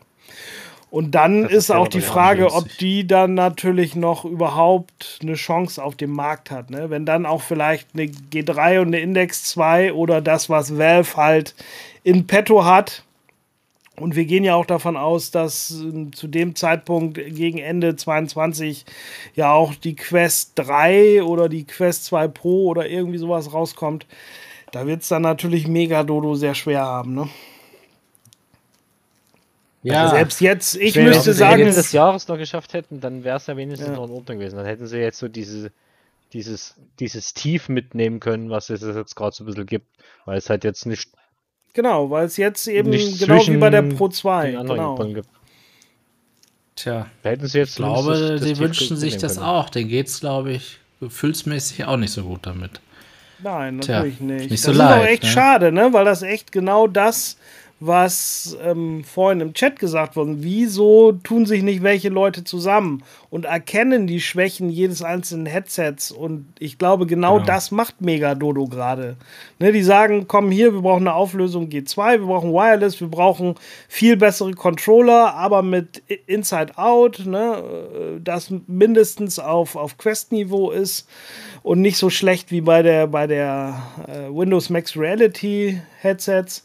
[0.89, 5.83] Und dann ist, ist auch die Frage, ob die dann natürlich noch überhaupt eine Chance
[5.83, 6.69] auf dem Markt hat.
[6.69, 6.89] Ne?
[6.89, 11.55] Wenn dann auch vielleicht eine G3 und eine Index 2 oder das, was Valve halt
[12.03, 13.03] in petto hat,
[13.99, 18.85] und wir gehen ja auch davon aus, dass äh, zu dem Zeitpunkt gegen Ende 22
[19.35, 24.05] ja auch die Quest 3 oder die Quest 2 Pro oder irgendwie sowas rauskommt.
[24.71, 27.13] Da wird es dann natürlich Megadodo sehr schwer haben.
[27.15, 27.29] Ne?
[29.83, 32.99] Ja, Also selbst jetzt, ich Wenn müsste es sagen, Ende des Jahres noch geschafft hätten,
[32.99, 33.95] dann wäre es ja wenigstens Ja.
[33.95, 34.57] noch in Ordnung gewesen.
[34.57, 35.71] Dann hätten sie jetzt so diese,
[36.33, 39.87] dieses, dieses Tief mitnehmen können, was es jetzt gerade so ein bisschen gibt.
[40.25, 41.09] Weil es halt jetzt nicht
[41.73, 44.47] genau, weil es jetzt eben Nicht genau wie bei der Pro 2.
[44.51, 45.13] den anderen Genau.
[45.13, 45.29] Gibt.
[46.75, 47.07] tja.
[47.23, 49.45] Da hätten sie jetzt Ich glaube, das sie wünschen sich das können.
[49.45, 49.69] auch.
[49.69, 52.81] Den geht's, glaube ich, gefühlsmäßig auch nicht so gut damit.
[53.43, 54.51] Nein, Tja, natürlich nicht.
[54.51, 55.29] nicht das so ist auch echt ne?
[55.29, 55.93] schade, ne?
[55.93, 57.37] weil das echt genau das
[57.79, 60.37] was ähm, vorhin im Chat gesagt wurde.
[60.39, 66.11] Wieso tun sich nicht welche Leute zusammen und erkennen die Schwächen jedes einzelnen Headsets?
[66.11, 67.45] Und ich glaube, genau, genau.
[67.45, 69.15] das macht Mega Dodo gerade.
[69.59, 73.55] Ne, die sagen, komm hier, wir brauchen eine Auflösung G2, wir brauchen Wireless, wir brauchen
[73.87, 81.07] viel bessere Controller, aber mit Inside Out, ne, äh, das mindestens auf, auf Quest-Niveau ist
[81.61, 86.63] und nicht so schlecht wie bei der, bei der äh, Windows Max Reality Headsets.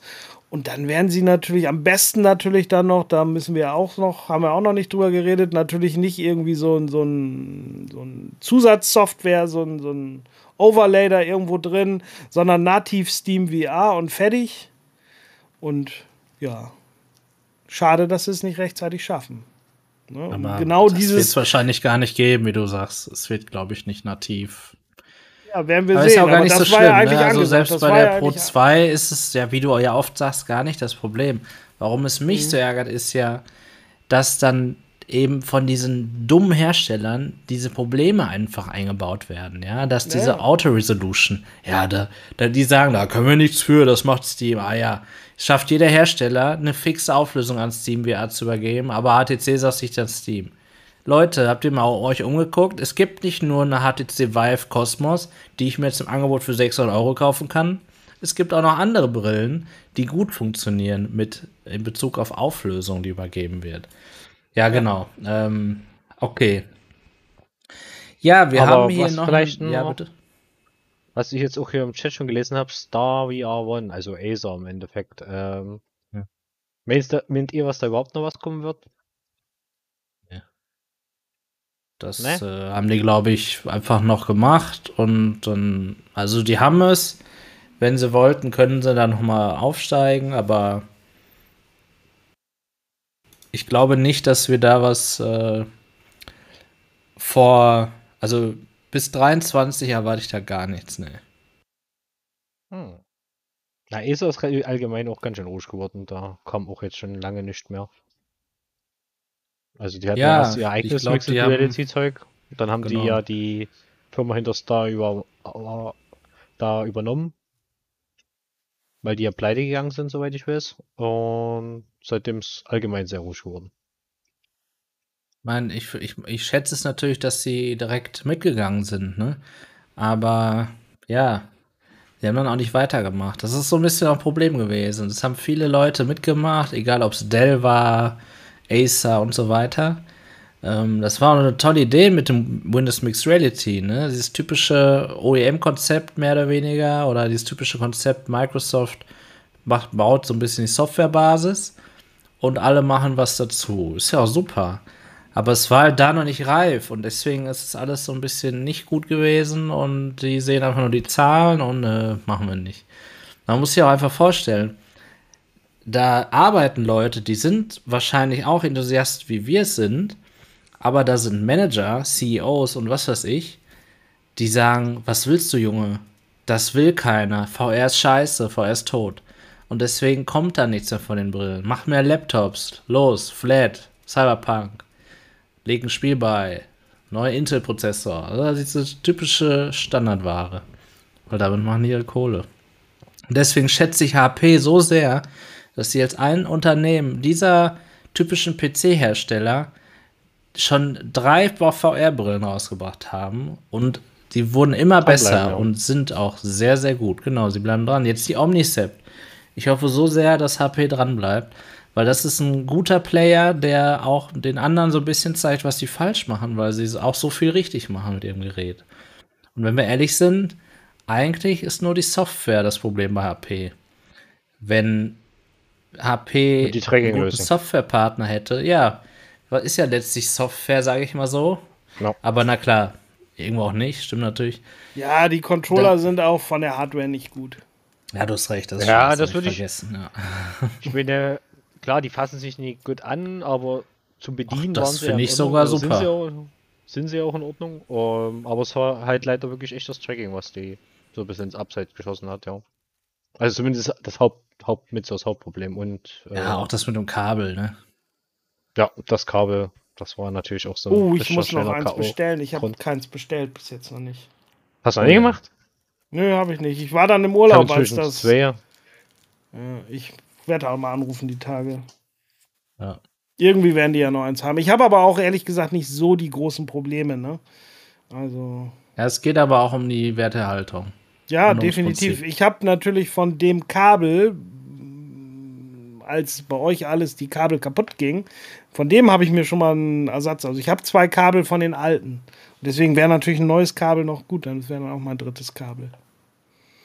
[0.53, 4.29] Und dann werden sie natürlich am besten natürlich dann noch, da müssen wir auch noch,
[4.29, 8.03] haben wir auch noch nicht drüber geredet, natürlich nicht irgendwie so ein, so ein, so
[8.03, 10.23] ein Zusatzsoftware, so ein, so ein
[10.59, 14.69] Overlay da irgendwo drin, sondern nativ Steam VR und fertig.
[15.59, 15.91] Und
[16.39, 16.71] ja,
[17.67, 19.45] schade, dass sie es nicht rechtzeitig schaffen.
[20.11, 20.57] Ne?
[20.59, 21.15] genau das dieses.
[21.15, 23.09] wird es wahrscheinlich gar nicht geben, wie du sagst.
[23.09, 24.77] Es wird, glaube ich, nicht nativ
[25.55, 26.19] ja, werden wir aber sehen.
[26.19, 26.83] Ist auch gar nicht so schlimm.
[26.83, 27.19] Ja ne?
[27.19, 30.47] Also selbst bei der ja Pro 2 ist es ja, wie du ja oft sagst,
[30.47, 31.41] gar nicht das Problem.
[31.79, 32.51] Warum es mich mhm.
[32.51, 33.43] so ärgert, ist ja,
[34.09, 34.77] dass dann
[35.09, 40.39] eben von diesen dummen Herstellern diese Probleme einfach eingebaut werden, ja, dass diese ja.
[40.39, 44.75] Auto-Resolution, ja, da, da, die sagen, da können wir nichts für, das macht Steam, ah
[44.75, 45.03] ja,
[45.37, 49.91] schafft jeder Hersteller eine fixe Auflösung an Steam VR zu übergeben, aber HTC sagt sich
[49.91, 50.53] dann Steam.
[51.05, 52.81] Leute, habt ihr mal euch umgeguckt?
[52.81, 56.55] Es gibt nicht nur eine HTC Vive Cosmos, die ich mir jetzt im Angebot für
[56.55, 57.81] 600 Euro kaufen kann.
[58.21, 63.09] Es gibt auch noch andere Brillen, die gut funktionieren mit in Bezug auf Auflösung, die
[63.09, 63.89] übergeben wird.
[64.55, 65.09] Ja, genau.
[65.25, 65.83] Ähm,
[66.19, 66.65] okay.
[68.21, 69.25] Ja, wir Aber haben hier noch.
[69.27, 70.09] Vielleicht ein, ja, bitte.
[71.15, 74.55] Was ich jetzt auch hier im Chat schon gelesen habe, Star VR One, also Acer
[74.55, 75.25] im Endeffekt.
[75.27, 75.81] Ähm,
[76.13, 76.25] ja.
[76.87, 78.87] meint ihr, was da überhaupt noch was kommen wird?
[82.03, 82.35] Das ne?
[82.35, 87.19] äh, haben die, glaube ich, einfach noch gemacht und dann, also die haben es.
[87.79, 90.83] Wenn sie wollten, können sie dann nochmal aufsteigen, aber
[93.51, 95.65] ich glaube nicht, dass wir da was äh,
[97.17, 98.55] vor, also
[98.93, 101.21] bis 23 erwarte ich da gar nichts, ne.
[102.71, 103.01] Hm.
[103.91, 107.43] Na, ESA ist allgemein auch ganz schön ruhig geworden, da kam auch jetzt schon lange
[107.43, 107.91] nicht mehr.
[109.79, 112.25] Also die hatten ja, erst ihr eigenes glaub, Mixed Reality Zeug.
[112.57, 113.01] Dann haben genau.
[113.01, 113.69] die ja die
[114.11, 115.25] Firma hinter Star über,
[116.59, 117.33] da übernommen.
[119.03, 120.77] Weil die ja pleite gegangen sind, soweit ich weiß.
[120.97, 123.73] Und seitdem ist allgemein sehr ruhig geworden.
[125.31, 129.39] Ich meine, ich, ich, ich schätze es natürlich, dass sie direkt mitgegangen sind, ne?
[129.97, 130.69] Aber
[131.09, 131.49] ja,
[132.21, 133.43] sie haben dann auch nicht weitergemacht.
[133.43, 135.09] Das ist so ein bisschen ein Problem gewesen.
[135.09, 138.21] Das haben viele Leute mitgemacht, egal ob es Dell war,
[138.71, 140.03] Acer und so weiter.
[140.63, 144.09] Ähm, das war eine tolle Idee mit dem Windows Mixed Reality, ne?
[144.09, 148.99] Dieses typische OEM-Konzept mehr oder weniger oder dieses typische Konzept Microsoft
[149.65, 151.77] macht, baut so ein bisschen die Softwarebasis
[152.41, 153.95] und alle machen was dazu.
[153.97, 154.81] Ist ja auch super.
[155.35, 158.21] Aber es war halt da noch nicht reif und deswegen ist es alles so ein
[158.21, 162.57] bisschen nicht gut gewesen und die sehen einfach nur die Zahlen und äh, machen wir
[162.57, 162.85] nicht.
[163.47, 164.77] Man muss sich auch einfach vorstellen,
[165.85, 170.17] da arbeiten Leute, die sind wahrscheinlich auch Enthusiast wie wir sind,
[170.79, 173.59] aber da sind Manager, CEOs und was weiß ich,
[174.39, 176.01] die sagen, was willst du, Junge?
[176.47, 177.47] Das will keiner.
[177.47, 179.23] VR ist scheiße, VR ist tot.
[179.69, 181.63] Und deswegen kommt da nichts mehr von den Brillen.
[181.65, 182.83] Mach mehr Laptops.
[182.89, 184.85] Los, Flat, Cyberpunk.
[185.65, 186.63] Leg ein Spiel bei.
[187.11, 188.29] Neuer Intel-Prozessor.
[188.29, 190.63] Also diese typische Standardware.
[191.27, 192.45] Weil damit machen die ihre Kohle.
[193.29, 195.23] Und deswegen schätze ich HP so sehr,
[195.77, 197.79] dass sie als ein Unternehmen dieser
[198.15, 199.73] typischen PC-Hersteller
[200.57, 204.01] schon drei VR-Brillen rausgebracht haben und
[204.35, 205.55] die wurden immer besser ja.
[205.55, 207.23] und sind auch sehr, sehr gut.
[207.23, 208.07] Genau, sie bleiben dran.
[208.07, 208.99] Jetzt die Omnicept.
[209.55, 211.55] Ich hoffe so sehr, dass HP dran bleibt,
[211.95, 215.79] weil das ist ein guter Player, der auch den anderen so ein bisschen zeigt, was
[215.79, 218.85] sie falsch machen, weil sie auch so viel richtig machen mit ihrem Gerät.
[219.55, 220.57] Und wenn wir ehrlich sind,
[221.07, 223.73] eigentlich ist nur die Software das Problem bei HP.
[224.61, 225.19] Wenn
[225.99, 229.03] HP einen guten Softwarepartner hätte, ja,
[229.63, 231.59] ist ja letztlich Software, sage ich mal so.
[232.01, 232.17] No.
[232.23, 232.95] Aber na klar,
[233.37, 234.63] irgendwo auch nicht, stimmt natürlich.
[234.95, 237.59] Ja, die Controller da, sind auch von der Hardware nicht gut.
[238.13, 239.95] Ja, du hast recht, das, ja, das würde ich vergessen.
[239.95, 240.11] Ja.
[240.81, 241.41] Ich meine,
[241.81, 243.85] klar, die fassen sich nicht gut an, aber
[244.21, 245.97] zum Bedienen Ach, das finde ich sogar super.
[245.97, 246.31] Sind sie, auch,
[246.87, 249.99] sind sie auch in Ordnung, um, ähm, aber es war halt leider wirklich echt das
[249.99, 250.79] Tracking, was die
[251.15, 252.61] so ein bisschen ins Abseits geschossen hat, ja.
[253.39, 256.97] Also zumindest das Haupt, Haupt mit so das Hauptproblem und äh, ja auch das mit
[256.97, 257.77] dem Kabel, ne?
[258.77, 260.91] Ja, das Kabel, das war natürlich auch so.
[260.91, 262.41] Oh, ich muss noch eins bestellen.
[262.41, 264.29] Ich habe keins bestellt bis jetzt noch nicht.
[264.85, 265.51] Hast du noch nie gemacht?
[266.11, 266.81] Nö, habe ich nicht.
[266.81, 268.21] Ich war dann im Urlaub, als das.
[268.21, 268.55] Zwei.
[269.89, 270.13] ich
[270.47, 271.83] werde auch mal anrufen die Tage.
[272.79, 272.99] Ja.
[273.39, 274.59] Irgendwie werden die ja noch eins haben.
[274.59, 277.39] Ich habe aber auch ehrlich gesagt nicht so die großen Probleme, ne?
[278.13, 278.71] Also.
[278.97, 280.93] Ja, es geht aber auch um die Wertehaltung.
[281.33, 282.23] Ja, definitiv.
[282.23, 284.37] Ich habe natürlich von dem Kabel,
[286.07, 288.27] als bei euch alles die Kabel kaputt ging,
[288.71, 290.45] von dem habe ich mir schon mal einen Ersatz.
[290.45, 292.21] Also ich habe zwei Kabel von den alten.
[292.61, 295.55] Und deswegen wäre natürlich ein neues Kabel noch gut, dann wäre dann auch mein drittes
[295.55, 295.89] Kabel.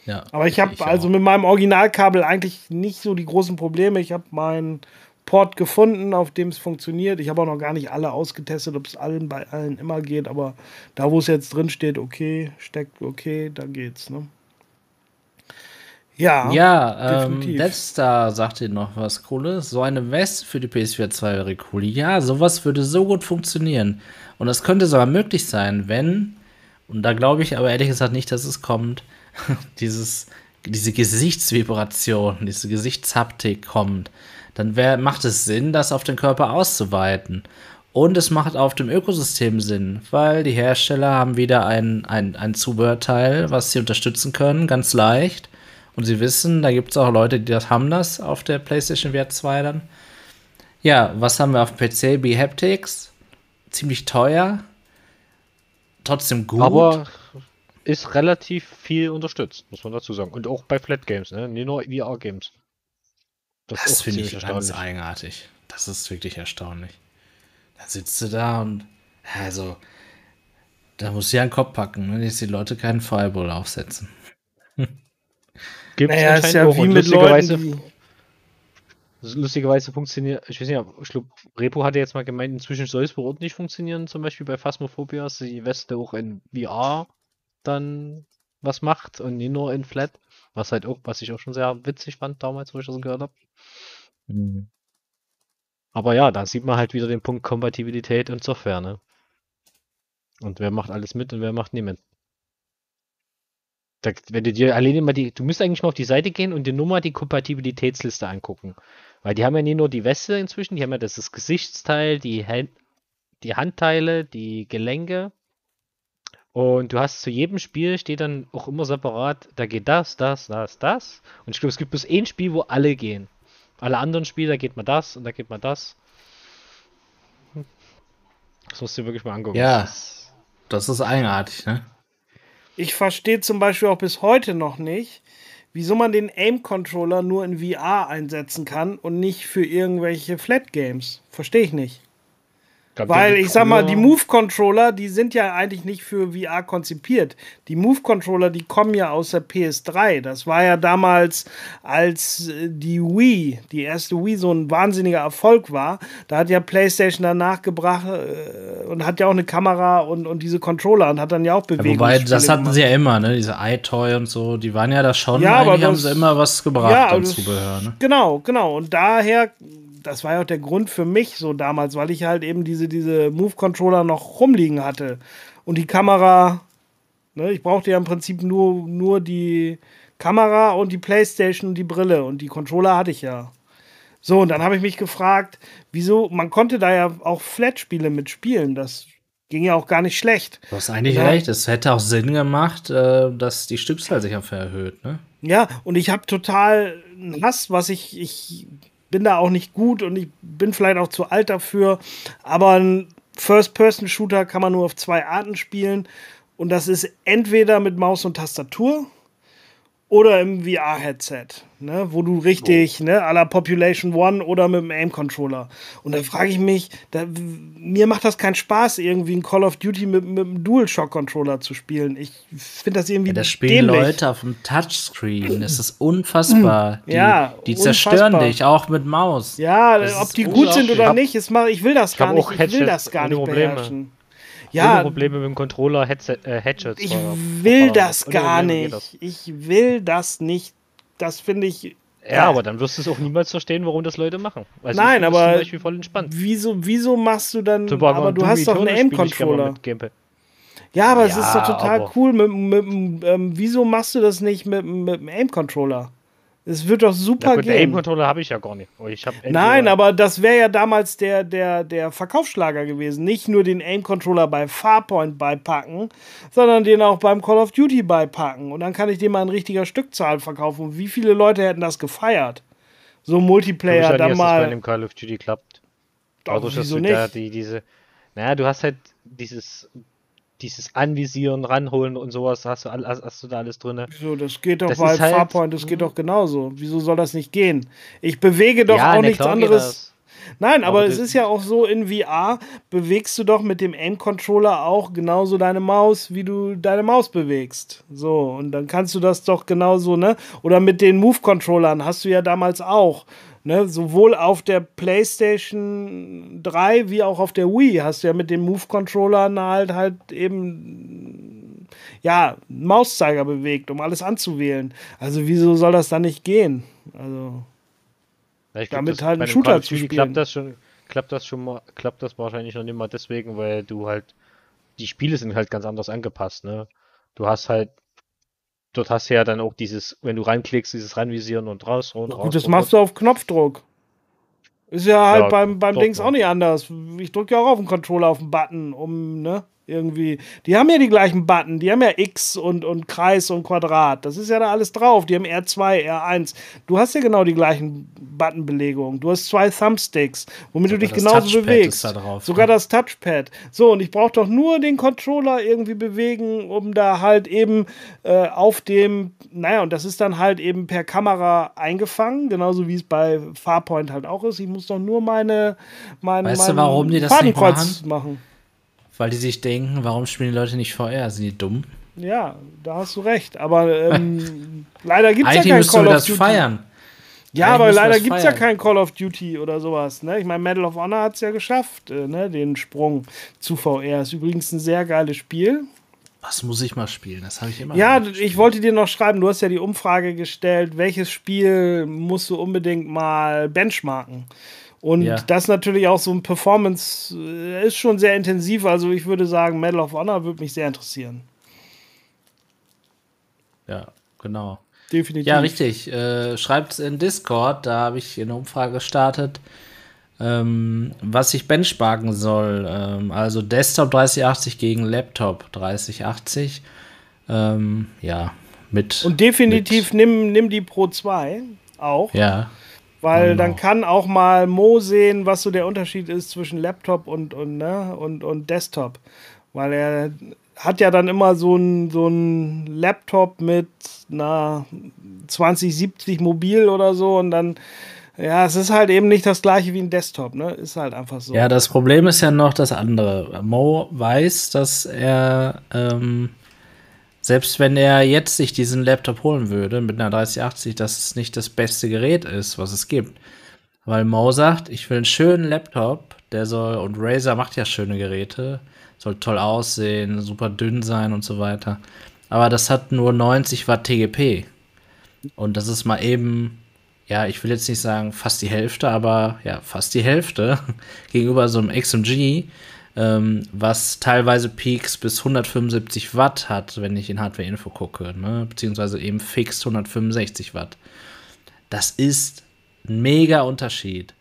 [0.06, 4.00] Ja, Aber ich habe also mit meinem Originalkabel eigentlich nicht so die großen Probleme.
[4.00, 4.80] Ich habe meinen
[5.26, 7.20] Port gefunden, auf dem es funktioniert.
[7.20, 10.30] Ich habe auch noch gar nicht alle ausgetestet, ob es allen bei allen immer geht,
[10.30, 10.54] aber
[10.96, 14.26] da, wo es jetzt drin steht, okay, steckt okay, da geht's, ne?
[16.18, 19.70] Ja, ja ähm, Deathstar sagte noch was Cooles.
[19.70, 21.84] So eine Weste für die PS4 2 wäre cool.
[21.84, 24.02] Ja, sowas würde so gut funktionieren.
[24.38, 26.36] Und das könnte sogar möglich sein, wenn,
[26.88, 29.04] und da glaube ich aber ehrlich gesagt nicht, dass es kommt,
[29.80, 30.28] dieses,
[30.66, 34.10] diese Gesichtsvibration, diese Gesichtshaptik kommt
[34.58, 37.44] dann wär, macht es Sinn, das auf den Körper auszuweiten.
[37.94, 42.54] Und es macht auf dem Ökosystem Sinn, weil die Hersteller haben wieder ein, ein, ein
[42.54, 45.50] Zubehörteil, was sie unterstützen können, ganz leicht.
[45.98, 49.14] Und sie wissen, da gibt es auch Leute, die das haben das auf der PlayStation
[49.14, 49.82] VR 2 dann.
[50.84, 52.22] Ja, was haben wir auf PC?
[52.22, 53.12] B-Haptics.
[53.72, 54.64] Ziemlich teuer.
[56.04, 56.62] Trotzdem gut.
[56.62, 57.08] Aber
[57.84, 60.32] ist relativ viel unterstützt, muss man dazu sagen.
[60.32, 61.48] Und auch bei Flat Games, ne?
[61.48, 62.52] nicht nur VR-Games.
[63.66, 65.50] Das, das finde ich ganz eigenartig.
[65.68, 66.92] Das ist wirklich erstaunlich.
[67.78, 68.86] Da sitzt du da und
[69.40, 69.78] also
[70.98, 72.24] da muss sie einen Kopf packen, ne?
[72.24, 74.10] dass die Leute keinen Fireball aufsetzen.
[75.98, 77.82] Gibt naja, ist ja wie mit Leuten,
[79.22, 81.28] lustigerweise funktioniert, ich weiß nicht, ich glaube,
[81.58, 85.24] Repo hatte jetzt mal gemeint, inzwischen soll es bei nicht funktionieren, zum Beispiel bei Phasmophobia,
[85.24, 87.08] dass die Weste auch in VR
[87.64, 88.26] dann
[88.62, 90.20] was macht und nicht nur in Flat,
[90.54, 93.22] was halt auch, was ich auch schon sehr witzig fand damals, wo ich das gehört
[93.22, 93.34] habe.
[94.28, 94.70] Mhm.
[95.94, 99.00] Aber ja, da sieht man halt wieder den Punkt Kompatibilität und Software, ne?
[100.42, 102.00] Und wer macht alles mit und wer macht niemand.
[104.02, 106.54] Da, wenn du dir alleine mal die, du müsst eigentlich mal auf die Seite gehen
[106.54, 108.76] und dir nur mal die Kompatibilitätsliste angucken.
[109.24, 112.20] Weil die haben ja nicht nur die Weste inzwischen, die haben ja das, das Gesichtsteil,
[112.20, 112.70] die, Hand,
[113.44, 115.32] die Handteile, die Gelenke.
[116.54, 120.48] Und du hast zu jedem Spiel steht dann auch immer separat, da geht das, das,
[120.48, 121.22] das, das.
[121.46, 123.28] Und ich glaube, es gibt bloß ein Spiel, wo alle gehen.
[123.80, 125.96] Alle anderen Spiele, geht man das und da geht man das.
[128.70, 129.58] Das musst du dir wirklich mal angucken.
[129.58, 129.88] Ja,
[130.70, 131.86] das ist eigenartig, ne?
[132.80, 135.24] Ich verstehe zum Beispiel auch bis heute noch nicht,
[135.74, 141.24] wieso man den Aim-Controller nur in VR einsetzen kann und nicht für irgendwelche Flat-Games.
[141.32, 142.07] Verstehe ich nicht.
[142.98, 147.36] Glaub, Weil ich sag mal, die Move-Controller, die sind ja eigentlich nicht für VR konzipiert.
[147.68, 150.22] Die Move-Controller, die kommen ja aus der PS3.
[150.22, 151.46] Das war ja damals,
[151.84, 156.00] als äh, die Wii, die erste Wii, so ein wahnsinniger Erfolg war.
[156.28, 160.42] Da hat ja PlayStation danach gebracht äh, und hat ja auch eine Kamera und, und
[160.42, 161.94] diese Controller und hat dann ja auch Bewegung.
[161.94, 162.74] Ja, wobei, das hatten gemacht.
[162.74, 163.36] sie ja immer, ne?
[163.36, 165.44] Diese iToy und so, die waren ja da schon.
[165.44, 167.94] Ja, aber das, haben sie immer was gebracht ja, an Zubehör, ne?
[168.00, 168.78] Genau, genau.
[168.78, 169.52] Und daher
[170.08, 172.88] das war ja auch der Grund für mich so damals, weil ich halt eben diese,
[172.88, 175.20] diese Move-Controller noch rumliegen hatte.
[175.66, 176.62] Und die Kamera,
[177.36, 179.80] ne, ich brauchte ja im Prinzip nur, nur die
[180.18, 182.24] Kamera und die Playstation und die Brille.
[182.24, 183.52] Und die Controller hatte ich ja.
[184.22, 185.60] So, und dann habe ich mich gefragt,
[185.92, 188.76] wieso, man konnte da ja auch Flat-Spiele mitspielen.
[188.76, 189.06] Das
[189.50, 190.60] ging ja auch gar nicht schlecht.
[190.70, 191.48] Du hast eigentlich dann, recht.
[191.48, 195.20] Es hätte auch Sinn gemacht, äh, dass die Stückzahl sich einfach erhöht, ne?
[195.42, 197.04] Ja, und ich habe total
[197.42, 198.68] Hass, was ich, ich
[199.10, 202.00] bin da auch nicht gut und ich bin vielleicht auch zu alt dafür.
[202.44, 206.08] Aber ein First-Person-Shooter kann man nur auf zwei Arten spielen.
[206.58, 209.06] Und das ist entweder mit Maus und Tastatur
[210.10, 211.48] oder im VR-Headset,
[211.80, 213.04] ne, wo du richtig, oh.
[213.04, 215.68] ne, à la Population One oder mit dem Aim-Controller.
[216.04, 217.26] Und da frage ich mich, da,
[217.78, 221.74] mir macht das keinen Spaß, irgendwie ein Call of Duty mit, mit einem DualShock-Controller zu
[221.74, 222.16] spielen.
[222.16, 223.32] Ich finde das irgendwie.
[223.32, 224.02] Ja, das spielen dämlich.
[224.02, 225.60] Leute auf dem Touchscreen.
[225.60, 227.02] Das ist unfassbar.
[227.06, 228.44] Die, ja, die zerstören unfassbar.
[228.46, 229.58] dich, auch mit Maus.
[229.58, 232.50] Ja, das ob die gut sind oder nicht, ist mal, ich will das gar nicht.
[232.50, 233.74] Ich will das gar nicht Probleme.
[233.74, 234.17] beherrschen
[234.72, 237.02] ja, Probleme mit dem Controller Headset, äh, Headshots.
[237.02, 237.16] Ich
[237.62, 238.94] will das gar nicht.
[238.94, 239.18] Das.
[239.20, 240.74] Ich will das nicht.
[241.18, 241.96] Das finde ich.
[242.30, 244.66] Ja, aber dann wirst du es auch niemals verstehen, warum das Leute machen.
[244.84, 246.28] Also Nein, aber zum Beispiel voll entspannt.
[246.32, 247.88] Wieso, wieso machst du dann?
[247.88, 249.76] Super, aber du hast doch einen Aim-Controller.
[250.94, 252.34] Ja, aber ja, es ist doch total cool.
[252.34, 256.12] Mit, mit, ähm, wieso machst du das nicht mit, mit einem Aim-Controller?
[256.70, 257.74] Es wird doch super ja, gehen.
[257.74, 258.90] Aim-Controller habe ich ja gar nicht.
[259.08, 263.24] Ich Nein, aber das wäre ja damals der, der, der Verkaufsschlager gewesen.
[263.24, 266.10] Nicht nur den Aim-Controller bei Farpoint beipacken,
[266.52, 268.72] sondern den auch beim Call of Duty beipacken.
[268.72, 270.88] Und dann kann ich den mal in richtiger Stückzahl verkaufen.
[270.88, 272.64] Und wie viele Leute hätten das gefeiert?
[273.28, 274.46] so Multiplayer ja dann nie, mal.
[274.46, 275.82] Dass das bei dem Call of Duty klappt.
[276.46, 277.14] Dadurch, dass du nicht?
[277.14, 277.84] da die, diese.
[278.36, 278.96] Naja, du hast halt
[279.26, 279.90] dieses,
[280.62, 284.06] dieses Anvisieren, ranholen und sowas, hast du, all- hast, du da alles drin.
[284.10, 286.72] Wieso, das geht doch Das bei halt- Farpoint, das geht doch genauso.
[286.76, 287.88] Wieso soll das nicht gehen?
[288.22, 290.14] Ich bewege doch auch na nichts klar anderes.
[290.60, 292.58] Nein, aber, Aber es ist ja auch so, in VR
[292.90, 298.04] bewegst du doch mit dem Aim-Controller auch genauso deine Maus, wie du deine Maus bewegst.
[298.10, 300.38] So, und dann kannst du das doch genauso, ne?
[300.62, 303.26] Oder mit den Move-Controllern hast du ja damals auch.
[303.68, 303.90] Ne?
[303.90, 308.62] Sowohl auf der PlayStation 3 wie auch auf der Wii hast du ja mit den
[308.62, 311.86] Move-Controllern halt halt eben
[312.22, 314.94] ja, Mauszeiger bewegt, um alles anzuwählen.
[315.20, 316.84] Also wieso soll das dann nicht gehen?
[317.14, 317.64] Also
[318.74, 320.10] Ja, ich glaub, damit das- halt Call Shooter zu spielen.
[320.12, 320.76] Klappt das schon,
[321.10, 324.34] klappt das schon mal, klappt das wahrscheinlich noch nicht mal deswegen, weil du halt,
[324.98, 326.88] die Spiele sind halt ganz anders angepasst, ne?
[327.36, 327.90] Du hast halt,
[328.94, 332.34] dort hast du ja dann auch dieses, wenn du reinklickst, dieses Reinvisieren und raus und
[332.34, 332.44] raus.
[332.44, 333.84] Gut, das machst du auf Knopfdruck.
[334.90, 336.88] Ist ja halt Ja, beim, beim Dings auch nicht anders.
[337.18, 340.38] Ich drücke ja auch auf den Controller auf den Button, um, ne, irgendwie.
[340.66, 341.80] Die haben ja die gleichen Button.
[341.80, 344.26] Die haben ja X und, und Kreis und Quadrat.
[344.26, 345.26] Das ist ja da alles drauf.
[345.26, 346.54] Die haben R2, R1.
[346.86, 349.20] Du hast ja genau die gleichen Buttonbelegungen.
[349.20, 352.04] Du hast zwei Thumbsticks, womit du Sogar dich das genauso Touchpad bewegst.
[352.04, 352.74] da drauf, Sogar ne?
[352.74, 353.50] das Touchpad.
[353.72, 357.86] So, und ich brauche doch nur den Controller irgendwie bewegen, um da halt eben
[358.24, 362.96] äh, auf dem, naja, und das ist dann halt eben per Kamera eingefangen, genauso wie
[362.96, 364.60] es bei Farpoint halt auch ist.
[364.60, 365.78] Ich muss doch nur meine,
[366.22, 368.40] meine Weißt du, mein warum die das nicht Fadenkreuz machen.
[369.18, 371.30] Weil die sich denken, warum spielen die Leute nicht VR?
[371.30, 371.84] Sind die dumm?
[372.16, 373.58] Ja, da hast du recht.
[373.58, 376.38] Aber ähm, leider gibt es ja kein Call of das Duty.
[376.38, 376.80] feiern.
[377.54, 380.22] Ja, Eigentlich aber leider gibt es ja kein Call of Duty oder sowas.
[380.22, 380.40] Ne?
[380.40, 382.50] Ich meine, Medal of Honor hat es ja geschafft, äh, ne?
[382.50, 383.24] den Sprung
[383.60, 384.22] zu VR.
[384.22, 385.86] Ist übrigens ein sehr geiles Spiel.
[386.42, 387.42] Was muss ich mal spielen?
[387.42, 387.96] Das habe ich immer.
[387.96, 392.50] Ja, ich wollte dir noch schreiben, du hast ja die Umfrage gestellt, welches Spiel musst
[392.50, 394.46] du unbedingt mal benchmarken?
[395.08, 395.38] Und Ja.
[395.38, 398.84] das natürlich auch so ein Performance äh, ist schon sehr intensiv.
[398.84, 401.44] Also ich würde sagen, Medal of Honor würde mich sehr interessieren.
[403.88, 404.08] Ja,
[404.42, 404.80] genau.
[405.14, 405.48] Definitiv.
[405.48, 406.12] Ja, richtig.
[406.12, 409.62] Äh, Schreibt in Discord, da habe ich eine Umfrage gestartet,
[410.42, 412.86] ähm, was ich benchmarken soll.
[412.90, 416.82] Ähm, also Desktop 3080 gegen Laptop 3080.
[417.48, 418.52] Ähm, ja,
[418.92, 419.24] mit.
[419.24, 421.62] Und definitiv nimm, nimm die Pro 2
[421.98, 422.70] auch, ja,
[423.28, 423.64] weil genau.
[423.64, 427.78] dann kann auch mal Mo sehen, was so der Unterschied ist zwischen Laptop und, und,
[427.78, 429.20] ne, und, und Desktop.
[429.74, 430.32] Weil er
[430.78, 433.90] hat ja dann immer so ein, so ein Laptop mit
[434.30, 434.86] na,
[435.48, 437.76] 2070 mobil oder so und dann,
[438.38, 440.72] ja, es ist halt eben nicht das gleiche wie ein Desktop, ne?
[440.72, 441.54] Ist halt einfach so.
[441.54, 443.62] Ja, das Problem ist ja noch das andere.
[443.62, 446.52] Mo weiß, dass er, ähm,
[447.48, 451.56] selbst wenn er jetzt sich diesen Laptop holen würde mit einer 3080, dass es nicht
[451.56, 453.40] das beste Gerät ist, was es gibt.
[454.04, 458.18] Weil Mo sagt, ich will einen schönen Laptop, der soll, und Razer macht ja schöne
[458.18, 458.82] Geräte,
[459.18, 462.02] soll toll aussehen, super dünn sein und so weiter.
[462.50, 464.66] Aber das hat nur 90 Watt TGP.
[465.56, 466.80] Und das ist mal eben,
[467.28, 470.80] ja, ich will jetzt nicht sagen fast die Hälfte, aber ja, fast die Hälfte
[471.32, 472.66] gegenüber so einem XMG,
[473.18, 478.68] ähm, was teilweise Peaks bis 175 Watt hat, wenn ich in Hardware-Info gucke, ne?
[478.70, 480.98] beziehungsweise eben fix 165 Watt.
[481.90, 482.64] Das ist
[483.10, 484.36] ein mega Unterschied.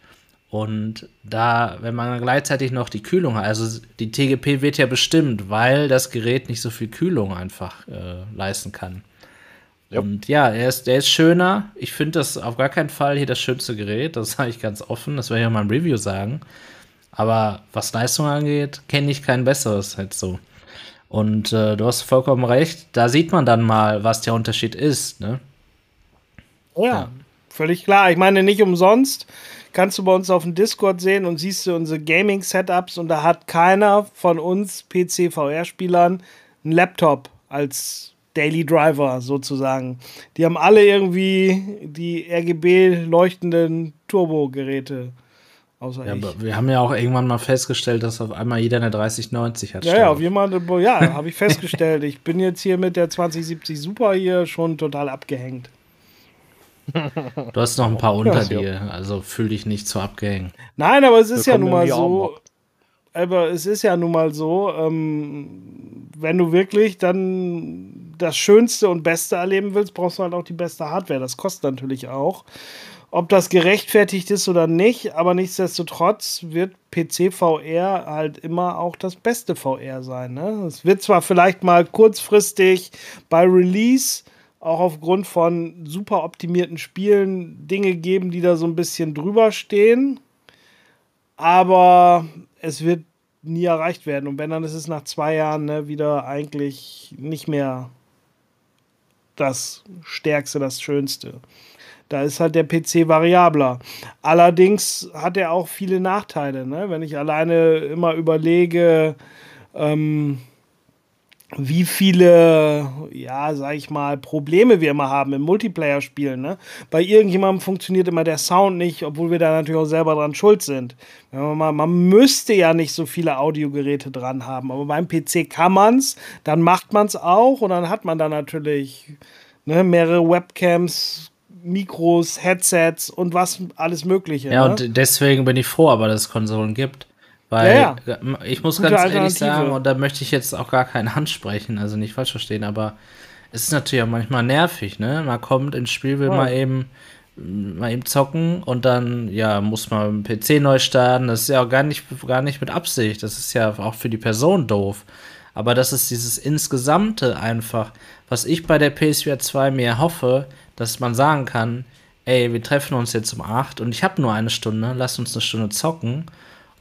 [0.51, 5.48] Und da, wenn man gleichzeitig noch die Kühlung hat, also die TGP wird ja bestimmt,
[5.48, 9.02] weil das Gerät nicht so viel Kühlung einfach äh, leisten kann.
[9.88, 10.01] Ja.
[10.01, 11.70] Und ja, er ist, der ist schöner.
[11.76, 14.16] Ich finde das auf gar keinen Fall hier das schönste Gerät.
[14.16, 15.16] Das sage ich ganz offen.
[15.16, 16.40] Das werde ich auch mal im Review sagen.
[17.16, 20.38] Aber was Leistung angeht, kenne ich kein besseres halt so.
[21.09, 22.88] Und äh, du hast vollkommen recht.
[22.93, 25.20] Da sieht man dann mal, was der Unterschied ist.
[25.20, 25.40] Ne?
[26.76, 27.09] Ja, Ja.
[27.48, 28.10] völlig klar.
[28.10, 29.26] Ich meine, nicht umsonst
[29.72, 33.22] kannst du bei uns auf dem Discord sehen und siehst du unsere Gaming-Setups und da
[33.22, 36.22] hat keiner von uns PC-VR-Spielern
[36.64, 39.98] einen Laptop als Daily Driver sozusagen.
[40.36, 45.12] Die haben alle irgendwie die RGB-leuchtenden Turbo-Geräte.
[45.78, 46.24] Außer Ja, ich.
[46.24, 49.85] aber wir haben ja auch irgendwann mal festgestellt, dass auf einmal jeder eine 3090 hat.
[49.85, 52.03] Ja, ja, auf jemanden, ja, habe ich festgestellt.
[52.05, 55.69] Ich bin jetzt hier mit der 2070 Super hier schon total abgehängt.
[57.53, 58.61] Du hast noch ein paar unter Ja.
[58.61, 60.53] dir, also fühl dich nicht so abgehängt.
[60.77, 62.36] Nein, aber es ist ja nun mal so.
[63.12, 69.03] Aber es ist ja nun mal so, ähm, wenn du wirklich dann das Schönste und
[69.03, 71.19] Beste erleben willst, brauchst du halt auch die beste Hardware.
[71.20, 72.44] Das kostet natürlich auch.
[73.16, 79.16] Ob das gerechtfertigt ist oder nicht, aber nichtsdestotrotz wird PC VR halt immer auch das
[79.16, 80.34] beste VR sein.
[80.34, 80.66] Ne?
[80.66, 82.90] Es wird zwar vielleicht mal kurzfristig
[83.30, 84.24] bei Release
[84.60, 90.20] auch aufgrund von super optimierten Spielen Dinge geben, die da so ein bisschen drüber stehen.
[91.38, 92.26] Aber
[92.60, 93.02] es wird
[93.40, 94.26] nie erreicht werden.
[94.26, 97.88] Und wenn, dann ist es nach zwei Jahren ne, wieder eigentlich nicht mehr
[99.36, 101.40] das Stärkste, das Schönste.
[102.08, 103.80] Da ist halt der PC variabler.
[104.22, 106.66] Allerdings hat er auch viele Nachteile.
[106.66, 106.88] Ne?
[106.88, 109.16] Wenn ich alleine immer überlege,
[109.74, 110.38] ähm,
[111.56, 116.40] wie viele, ja, sag ich mal, Probleme wir immer haben im Multiplayer-Spielen.
[116.40, 116.58] Ne?
[116.90, 120.62] Bei irgendjemandem funktioniert immer der Sound nicht, obwohl wir da natürlich auch selber dran schuld
[120.62, 120.96] sind.
[121.30, 125.98] Man, man müsste ja nicht so viele Audiogeräte dran haben, aber beim PC kann man
[125.98, 129.12] es, dann macht man es auch und dann hat man da natürlich
[129.66, 131.30] ne, mehrere Webcams,
[131.62, 134.48] Mikros, Headsets und was alles Mögliche.
[134.48, 134.70] Ja, ne?
[134.70, 137.06] und deswegen bin ich froh, aber dass es Konsolen gibt.
[137.48, 137.96] Weil Ja,
[138.44, 141.30] ich muss Gute ganz ehrlich sagen, und da möchte ich jetzt auch gar keinen Hand
[141.30, 142.94] sprechen, also nicht falsch verstehen, aber
[143.52, 145.22] es ist natürlich auch manchmal nervig, ne?
[145.24, 146.34] Man kommt ins Spiel, will Ja.
[146.34, 146.86] mal eben
[147.36, 151.28] mal eben zocken und dann ja muss man PC neu starten.
[151.28, 153.22] Das ist ja auch gar nicht gar nicht mit Absicht.
[153.22, 155.04] Das ist ja auch für die Person doof.
[155.52, 157.92] Aber das ist dieses insgesamte einfach,
[158.28, 160.46] was ich bei der PSVR 2 mir hoffe,
[160.77, 161.85] dass man sagen kann,
[162.24, 165.35] ey, wir treffen uns jetzt um 8 und ich habe nur eine Stunde, lass uns
[165.35, 166.27] eine Stunde zocken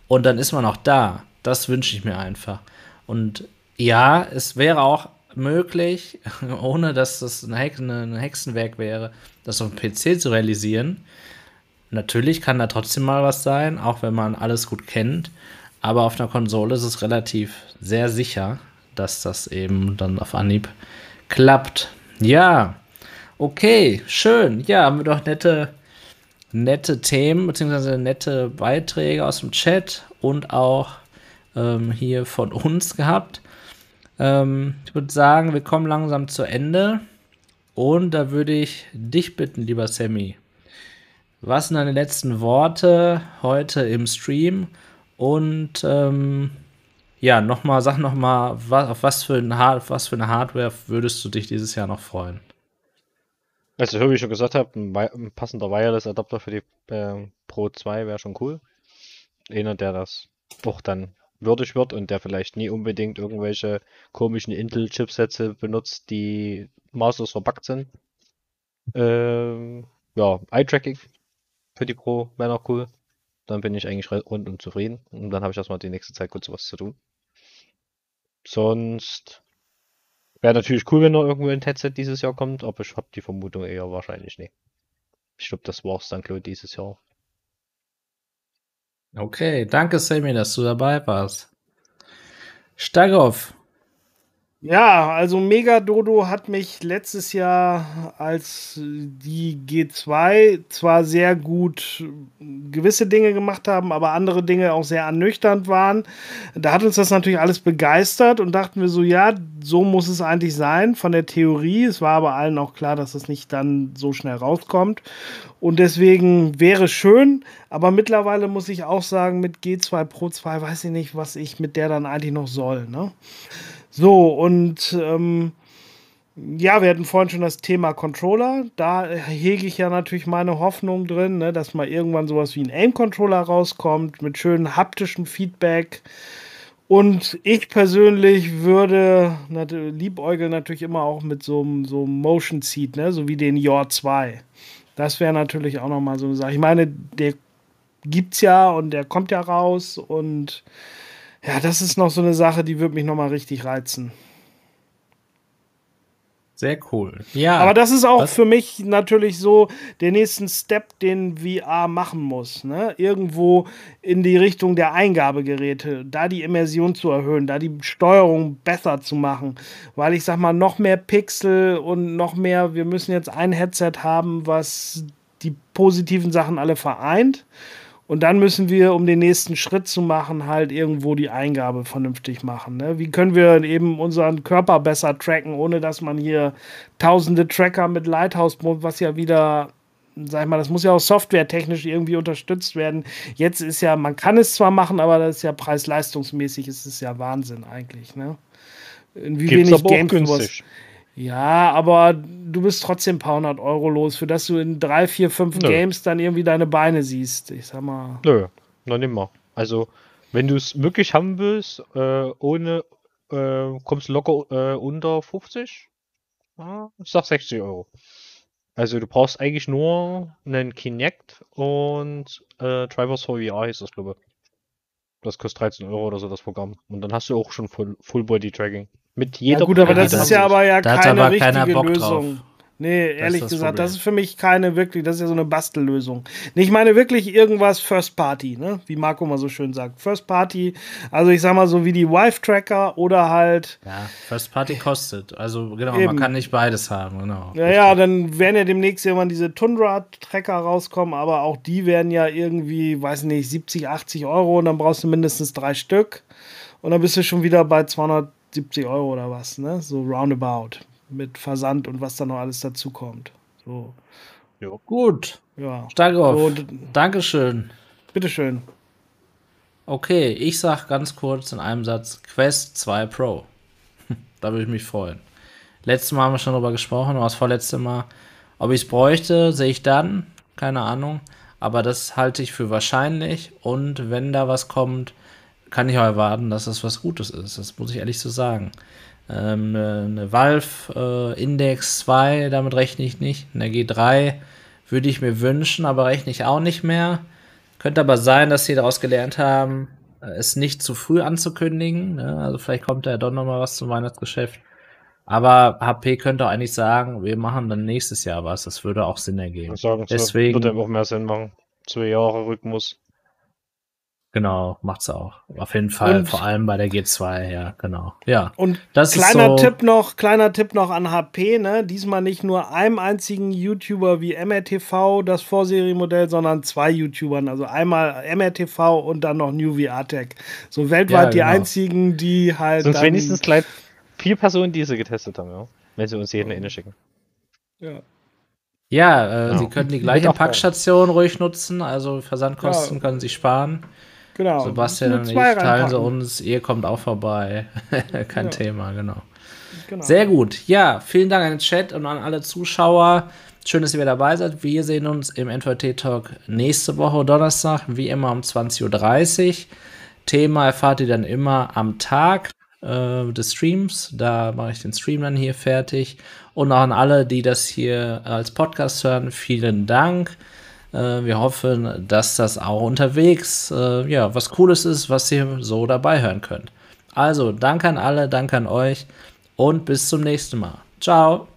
[0.08, 1.24] und dann ist man auch da.
[1.44, 2.60] Das wünsche ich mir einfach.
[3.06, 3.46] Und
[3.78, 6.20] ja, es wäre auch möglich,
[6.62, 9.12] ohne dass das ein, Hex ein Hexenwerk wäre,
[9.44, 11.04] das auf dem PC zu realisieren.
[11.92, 15.30] Natürlich kann da trotzdem mal was sein, auch wenn man alles gut kennt.
[15.82, 18.58] Aber auf einer Konsole ist es relativ sehr sicher,
[18.96, 20.68] dass das eben dann auf Anhieb
[21.30, 21.90] klappt.
[22.20, 22.76] Ja,
[23.38, 24.62] okay, schön.
[24.62, 25.74] Ja, haben wir doch nette,
[26.52, 30.92] nette Themen beziehungsweise nette Beiträge aus dem Chat und auch
[31.56, 33.42] ähm, hier von uns gehabt.
[34.20, 37.02] Ähm, ich würde sagen, wir kommen langsam zu Ende.
[37.74, 40.38] Und da würde ich dich bitten, lieber Sammy.
[41.42, 44.68] Was sind deine letzten Worte heute im Stream?
[45.18, 46.52] Und ähm,
[47.20, 51.30] ja, nochmal, sag nochmal, was, auf was für, ein was für eine Hardware würdest du
[51.30, 52.40] dich dieses Jahr noch freuen?
[53.78, 58.20] Also, wie ich schon gesagt habe, ein, passender Wireless-Adapter für die ähm, Pro 2 wäre
[58.20, 58.60] schon cool.
[59.50, 60.30] Einer, der das
[60.66, 63.82] auch dann würdig wird und der vielleicht nie unbedingt irgendwelche
[64.14, 67.88] komischen Intel-Chipsätze benutzt, die maßlos verbuggt sind.
[68.96, 69.86] Ähm,
[70.16, 70.98] ja, Eye-Tracking
[71.78, 72.88] für die Pro wäre noch cool.
[73.48, 76.32] Dann bin ich eigentlich re- rundum zufrieden und dann habe ich erstmal die nächste Zeit
[76.32, 76.96] kurz was zu tun.
[78.48, 79.44] Sonst
[80.46, 83.22] wäre natürlich cool, wenn noch irgendwo ein Headset dieses Jahr kommt, aber ich habe die
[83.22, 84.54] Vermutung eher wahrscheinlich nicht.
[85.40, 87.00] Ich glaube, das war's dann, glaube dieses Jahr.
[89.16, 91.50] Okay, danke Sammy, dass du dabei warst.
[92.76, 93.55] Starkov,
[94.68, 102.04] Ja, also Megadodo hat mich letztes Jahr als die G2 zwar sehr gut
[102.40, 106.02] gewisse Dinge gemacht haben, aber andere Dinge auch sehr ernüchternd waren.
[106.56, 110.20] Da hat uns das natürlich alles begeistert und dachten wir so, ja, so muss es
[110.20, 111.84] eigentlich sein von der Theorie.
[111.84, 115.04] Es war aber allen auch klar, dass es nicht dann so schnell rauskommt.
[115.60, 120.86] Und deswegen wäre schön, aber mittlerweile muss ich auch sagen, mit G2 Pro 2 weiß
[120.86, 122.88] ich nicht, was ich mit der dann eigentlich noch soll.
[122.90, 123.12] Ne?
[123.98, 125.54] So, und ähm,
[126.36, 128.66] ja, wir hatten vorhin schon das Thema Controller.
[128.76, 132.72] Da hege ich ja natürlich meine Hoffnung drin, ne, dass mal irgendwann sowas wie ein
[132.72, 136.02] Aim-Controller rauskommt mit schönem haptischem Feedback.
[136.90, 143.14] Und ich persönlich würde liebäugeln natürlich immer auch mit so einem so Motion Seat, ne,
[143.14, 144.42] so wie den Yor 2.
[144.98, 146.52] Das wäre natürlich auch nochmal so eine Sache.
[146.52, 147.34] Ich meine, der
[148.04, 150.66] gibt's ja und der kommt ja raus und
[151.48, 154.12] ja, das ist noch so eine Sache, die würde mich nochmal richtig reizen.
[156.58, 157.20] sehr cool.
[157.34, 159.68] Ja, Aber das ist auch was- für mich natürlich so
[160.00, 162.64] der nächsten Step, den VR machen muss.
[162.64, 162.96] Ne?
[162.98, 163.68] Irgendwo
[164.02, 169.16] in die Richtung der Eingabegeräte, da die Immersion zu erhöhen, da die Steuerung besser zu
[169.16, 169.56] machen.
[169.98, 173.92] Weil ich sag mal, noch mehr Pixel und noch mehr, wir müssen jetzt ein Headset
[174.04, 175.04] haben, was
[175.42, 177.46] die positiven Sachen alle vereint.
[178.08, 182.44] Und dann müssen wir, um den nächsten Schritt zu machen, halt irgendwo die Eingabe vernünftig
[182.44, 182.78] machen.
[182.78, 183.00] Ne?
[183.00, 186.54] Wie können wir eben unseren Körper besser tracken, ohne dass man hier
[187.00, 189.70] tausende Tracker mit Lighthouse, was ja wieder,
[190.16, 193.06] sag ich mal, das muss ja auch softwaretechnisch irgendwie unterstützt werden.
[193.34, 197.00] Jetzt ist ja, man kann es zwar machen, aber das ist ja preis-leistungsmäßig, ist es
[197.00, 198.16] ja Wahnsinn eigentlich.
[198.16, 198.38] Ne?
[199.16, 200.64] Wie Gibt's wenig aber auch Games.
[201.16, 205.08] Ja, aber du bist trotzdem ein paar hundert Euro los, für das du in drei,
[205.08, 205.68] vier, fünf Nö.
[205.68, 207.52] Games dann irgendwie deine Beine siehst.
[207.52, 208.20] Ich sag mal.
[208.26, 208.48] Nö,
[208.86, 209.30] noch mal.
[209.56, 209.88] Also,
[210.32, 212.84] wenn du es wirklich haben willst, äh, ohne,
[213.32, 215.90] äh, kommst du locker äh, unter 50.
[216.58, 217.88] Ah, Ich sag 60 Euro.
[218.76, 224.16] Also du brauchst eigentlich nur einen Kinect und äh, Drivers for VR hieß das, glaube
[224.20, 224.26] ich.
[225.22, 226.76] Das kostet 13 Euro oder so, das Programm.
[226.90, 228.90] Und dann hast du auch schon Full, Full Body Tracking.
[229.16, 231.88] Mit jeder Ja, gut, aber das ist ja aber ja da keine aber richtige Bock
[231.88, 232.36] Lösung.
[232.36, 232.44] drauf.
[232.78, 233.96] Nee, ehrlich das gesagt, das Problem.
[233.96, 236.26] ist für mich keine wirklich, das ist ja so eine Bastellösung.
[236.56, 238.82] Nee, ich meine wirklich irgendwas First Party, ne?
[238.86, 240.02] Wie Marco mal so schön sagt.
[240.02, 240.74] First Party,
[241.10, 245.38] also ich sag mal so wie die Wife-Tracker oder halt, Ja, First Party kostet.
[245.38, 246.08] Also genau, Eben.
[246.08, 247.54] man kann nicht beides haben, genau.
[247.56, 252.28] ja, ja, dann werden ja demnächst irgendwann diese Tundra-Tracker rauskommen, aber auch die werden ja
[252.28, 256.24] irgendwie, weiß nicht, 70, 80 Euro und dann brauchst du mindestens drei Stück
[256.82, 257.84] und dann bist du schon wieder bei
[258.56, 259.82] 270 Euro oder was, ne?
[259.82, 260.80] So roundabout.
[261.10, 263.32] Mit Versand und was da noch alles dazu kommt.
[263.64, 263.94] So,
[264.86, 265.88] Gut, ja.
[265.92, 266.64] Starkov, So,
[266.94, 267.70] Dankeschön.
[268.14, 268.62] bitteschön.
[269.86, 273.46] Okay, ich sag ganz kurz in einem Satz Quest 2 Pro.
[274.42, 275.20] da würde ich mich freuen.
[275.84, 278.06] Letztes Mal haben wir schon drüber gesprochen, oder das vorletzte Mal.
[278.58, 280.26] Ob ich es bräuchte, sehe ich dann.
[280.56, 281.20] Keine Ahnung.
[281.60, 283.52] Aber das halte ich für wahrscheinlich.
[283.62, 285.14] Und wenn da was kommt,
[285.70, 287.58] kann ich auch erwarten, dass es was Gutes ist.
[287.58, 288.72] Das muss ich ehrlich so sagen.
[289.30, 293.48] Ähm, eine, eine Valve äh, Index 2, damit rechne ich nicht.
[293.54, 294.36] Eine G3
[294.90, 297.20] würde ich mir wünschen, aber rechne ich auch nicht mehr.
[297.80, 299.88] Könnte aber sein, dass sie daraus gelernt haben,
[300.22, 302.16] äh, es nicht zu früh anzukündigen.
[302.16, 302.38] Ne?
[302.38, 304.60] Also vielleicht kommt da ja doch noch mal was zum Weihnachtsgeschäft.
[305.26, 308.64] Aber HP könnte auch eigentlich sagen, wir machen dann nächstes Jahr was.
[308.64, 309.76] Das würde auch Sinn ergeben.
[309.76, 311.52] Sagen, Deswegen- würde auch mehr Sinn machen.
[311.88, 313.00] Zwei Jahre Rhythmus.
[314.36, 315.36] Genau, macht's auch.
[315.56, 318.16] Auf jeden Fall, Und- vor allem bei der G2, ja, genau.
[318.26, 321.86] Ja, Und Das ist kleiner so- Tipp noch, kleiner Tipp noch an HP, ne?
[321.86, 327.48] Diesmal nicht nur einem einzigen YouTuber wie MRTV, das Vorserienmodell, sondern zwei YouTubern.
[327.48, 330.36] Also einmal MRTV und dann noch New VRTech.
[330.70, 331.50] So weltweit Ja, die genau.
[331.52, 332.84] einzigen, die halt.
[332.84, 333.64] Sonst wenigstens gleich
[334.18, 335.66] vier Personen, die sie getestet haben, ja.
[335.96, 336.94] Wenn sie uns jeden eine schicken.
[337.80, 338.02] Ja.
[338.90, 339.58] ja, äh, Ja.
[339.60, 343.02] Sie können die gleiche Packstation ruhig nutzen, also Versandkosten Ja.
[343.02, 343.84] können Sie sparen.
[344.36, 344.66] Genau.
[344.66, 345.96] Sebastian und ich teilen sie reinpacken.
[345.96, 347.66] uns, ihr kommt auch vorbei.
[348.28, 348.52] Kein Ja.
[348.52, 349.22] Thema, genau.
[349.88, 350.04] Genau.
[350.04, 350.68] Sehr gut.
[350.68, 353.30] Ja, vielen Dank an den Chat und an alle Zuschauer.
[353.66, 354.64] Schön, dass ihr wieder dabei seid.
[354.64, 359.56] Wir sehen uns im NVT Talk nächste Woche Donnerstag, wie immer um 20.30 Uhr.
[360.26, 362.52] Thema erfahrt ihr dann immer am Tag
[362.82, 364.10] äh, des Streams.
[364.14, 366.18] Da mache ich den Stream dann hier fertig.
[366.54, 370.38] Und auch an alle, die das hier als Podcast hören, vielen Dank.
[370.96, 375.86] Äh, wir hoffen, dass das auch unterwegs äh, ja, was Cooles ist, was ihr so
[375.86, 376.72] dabei hören könnt.
[377.14, 379.06] Also, danke an alle, danke an euch
[379.56, 380.80] und bis zum nächsten Mal.
[381.00, 381.48] Ciao.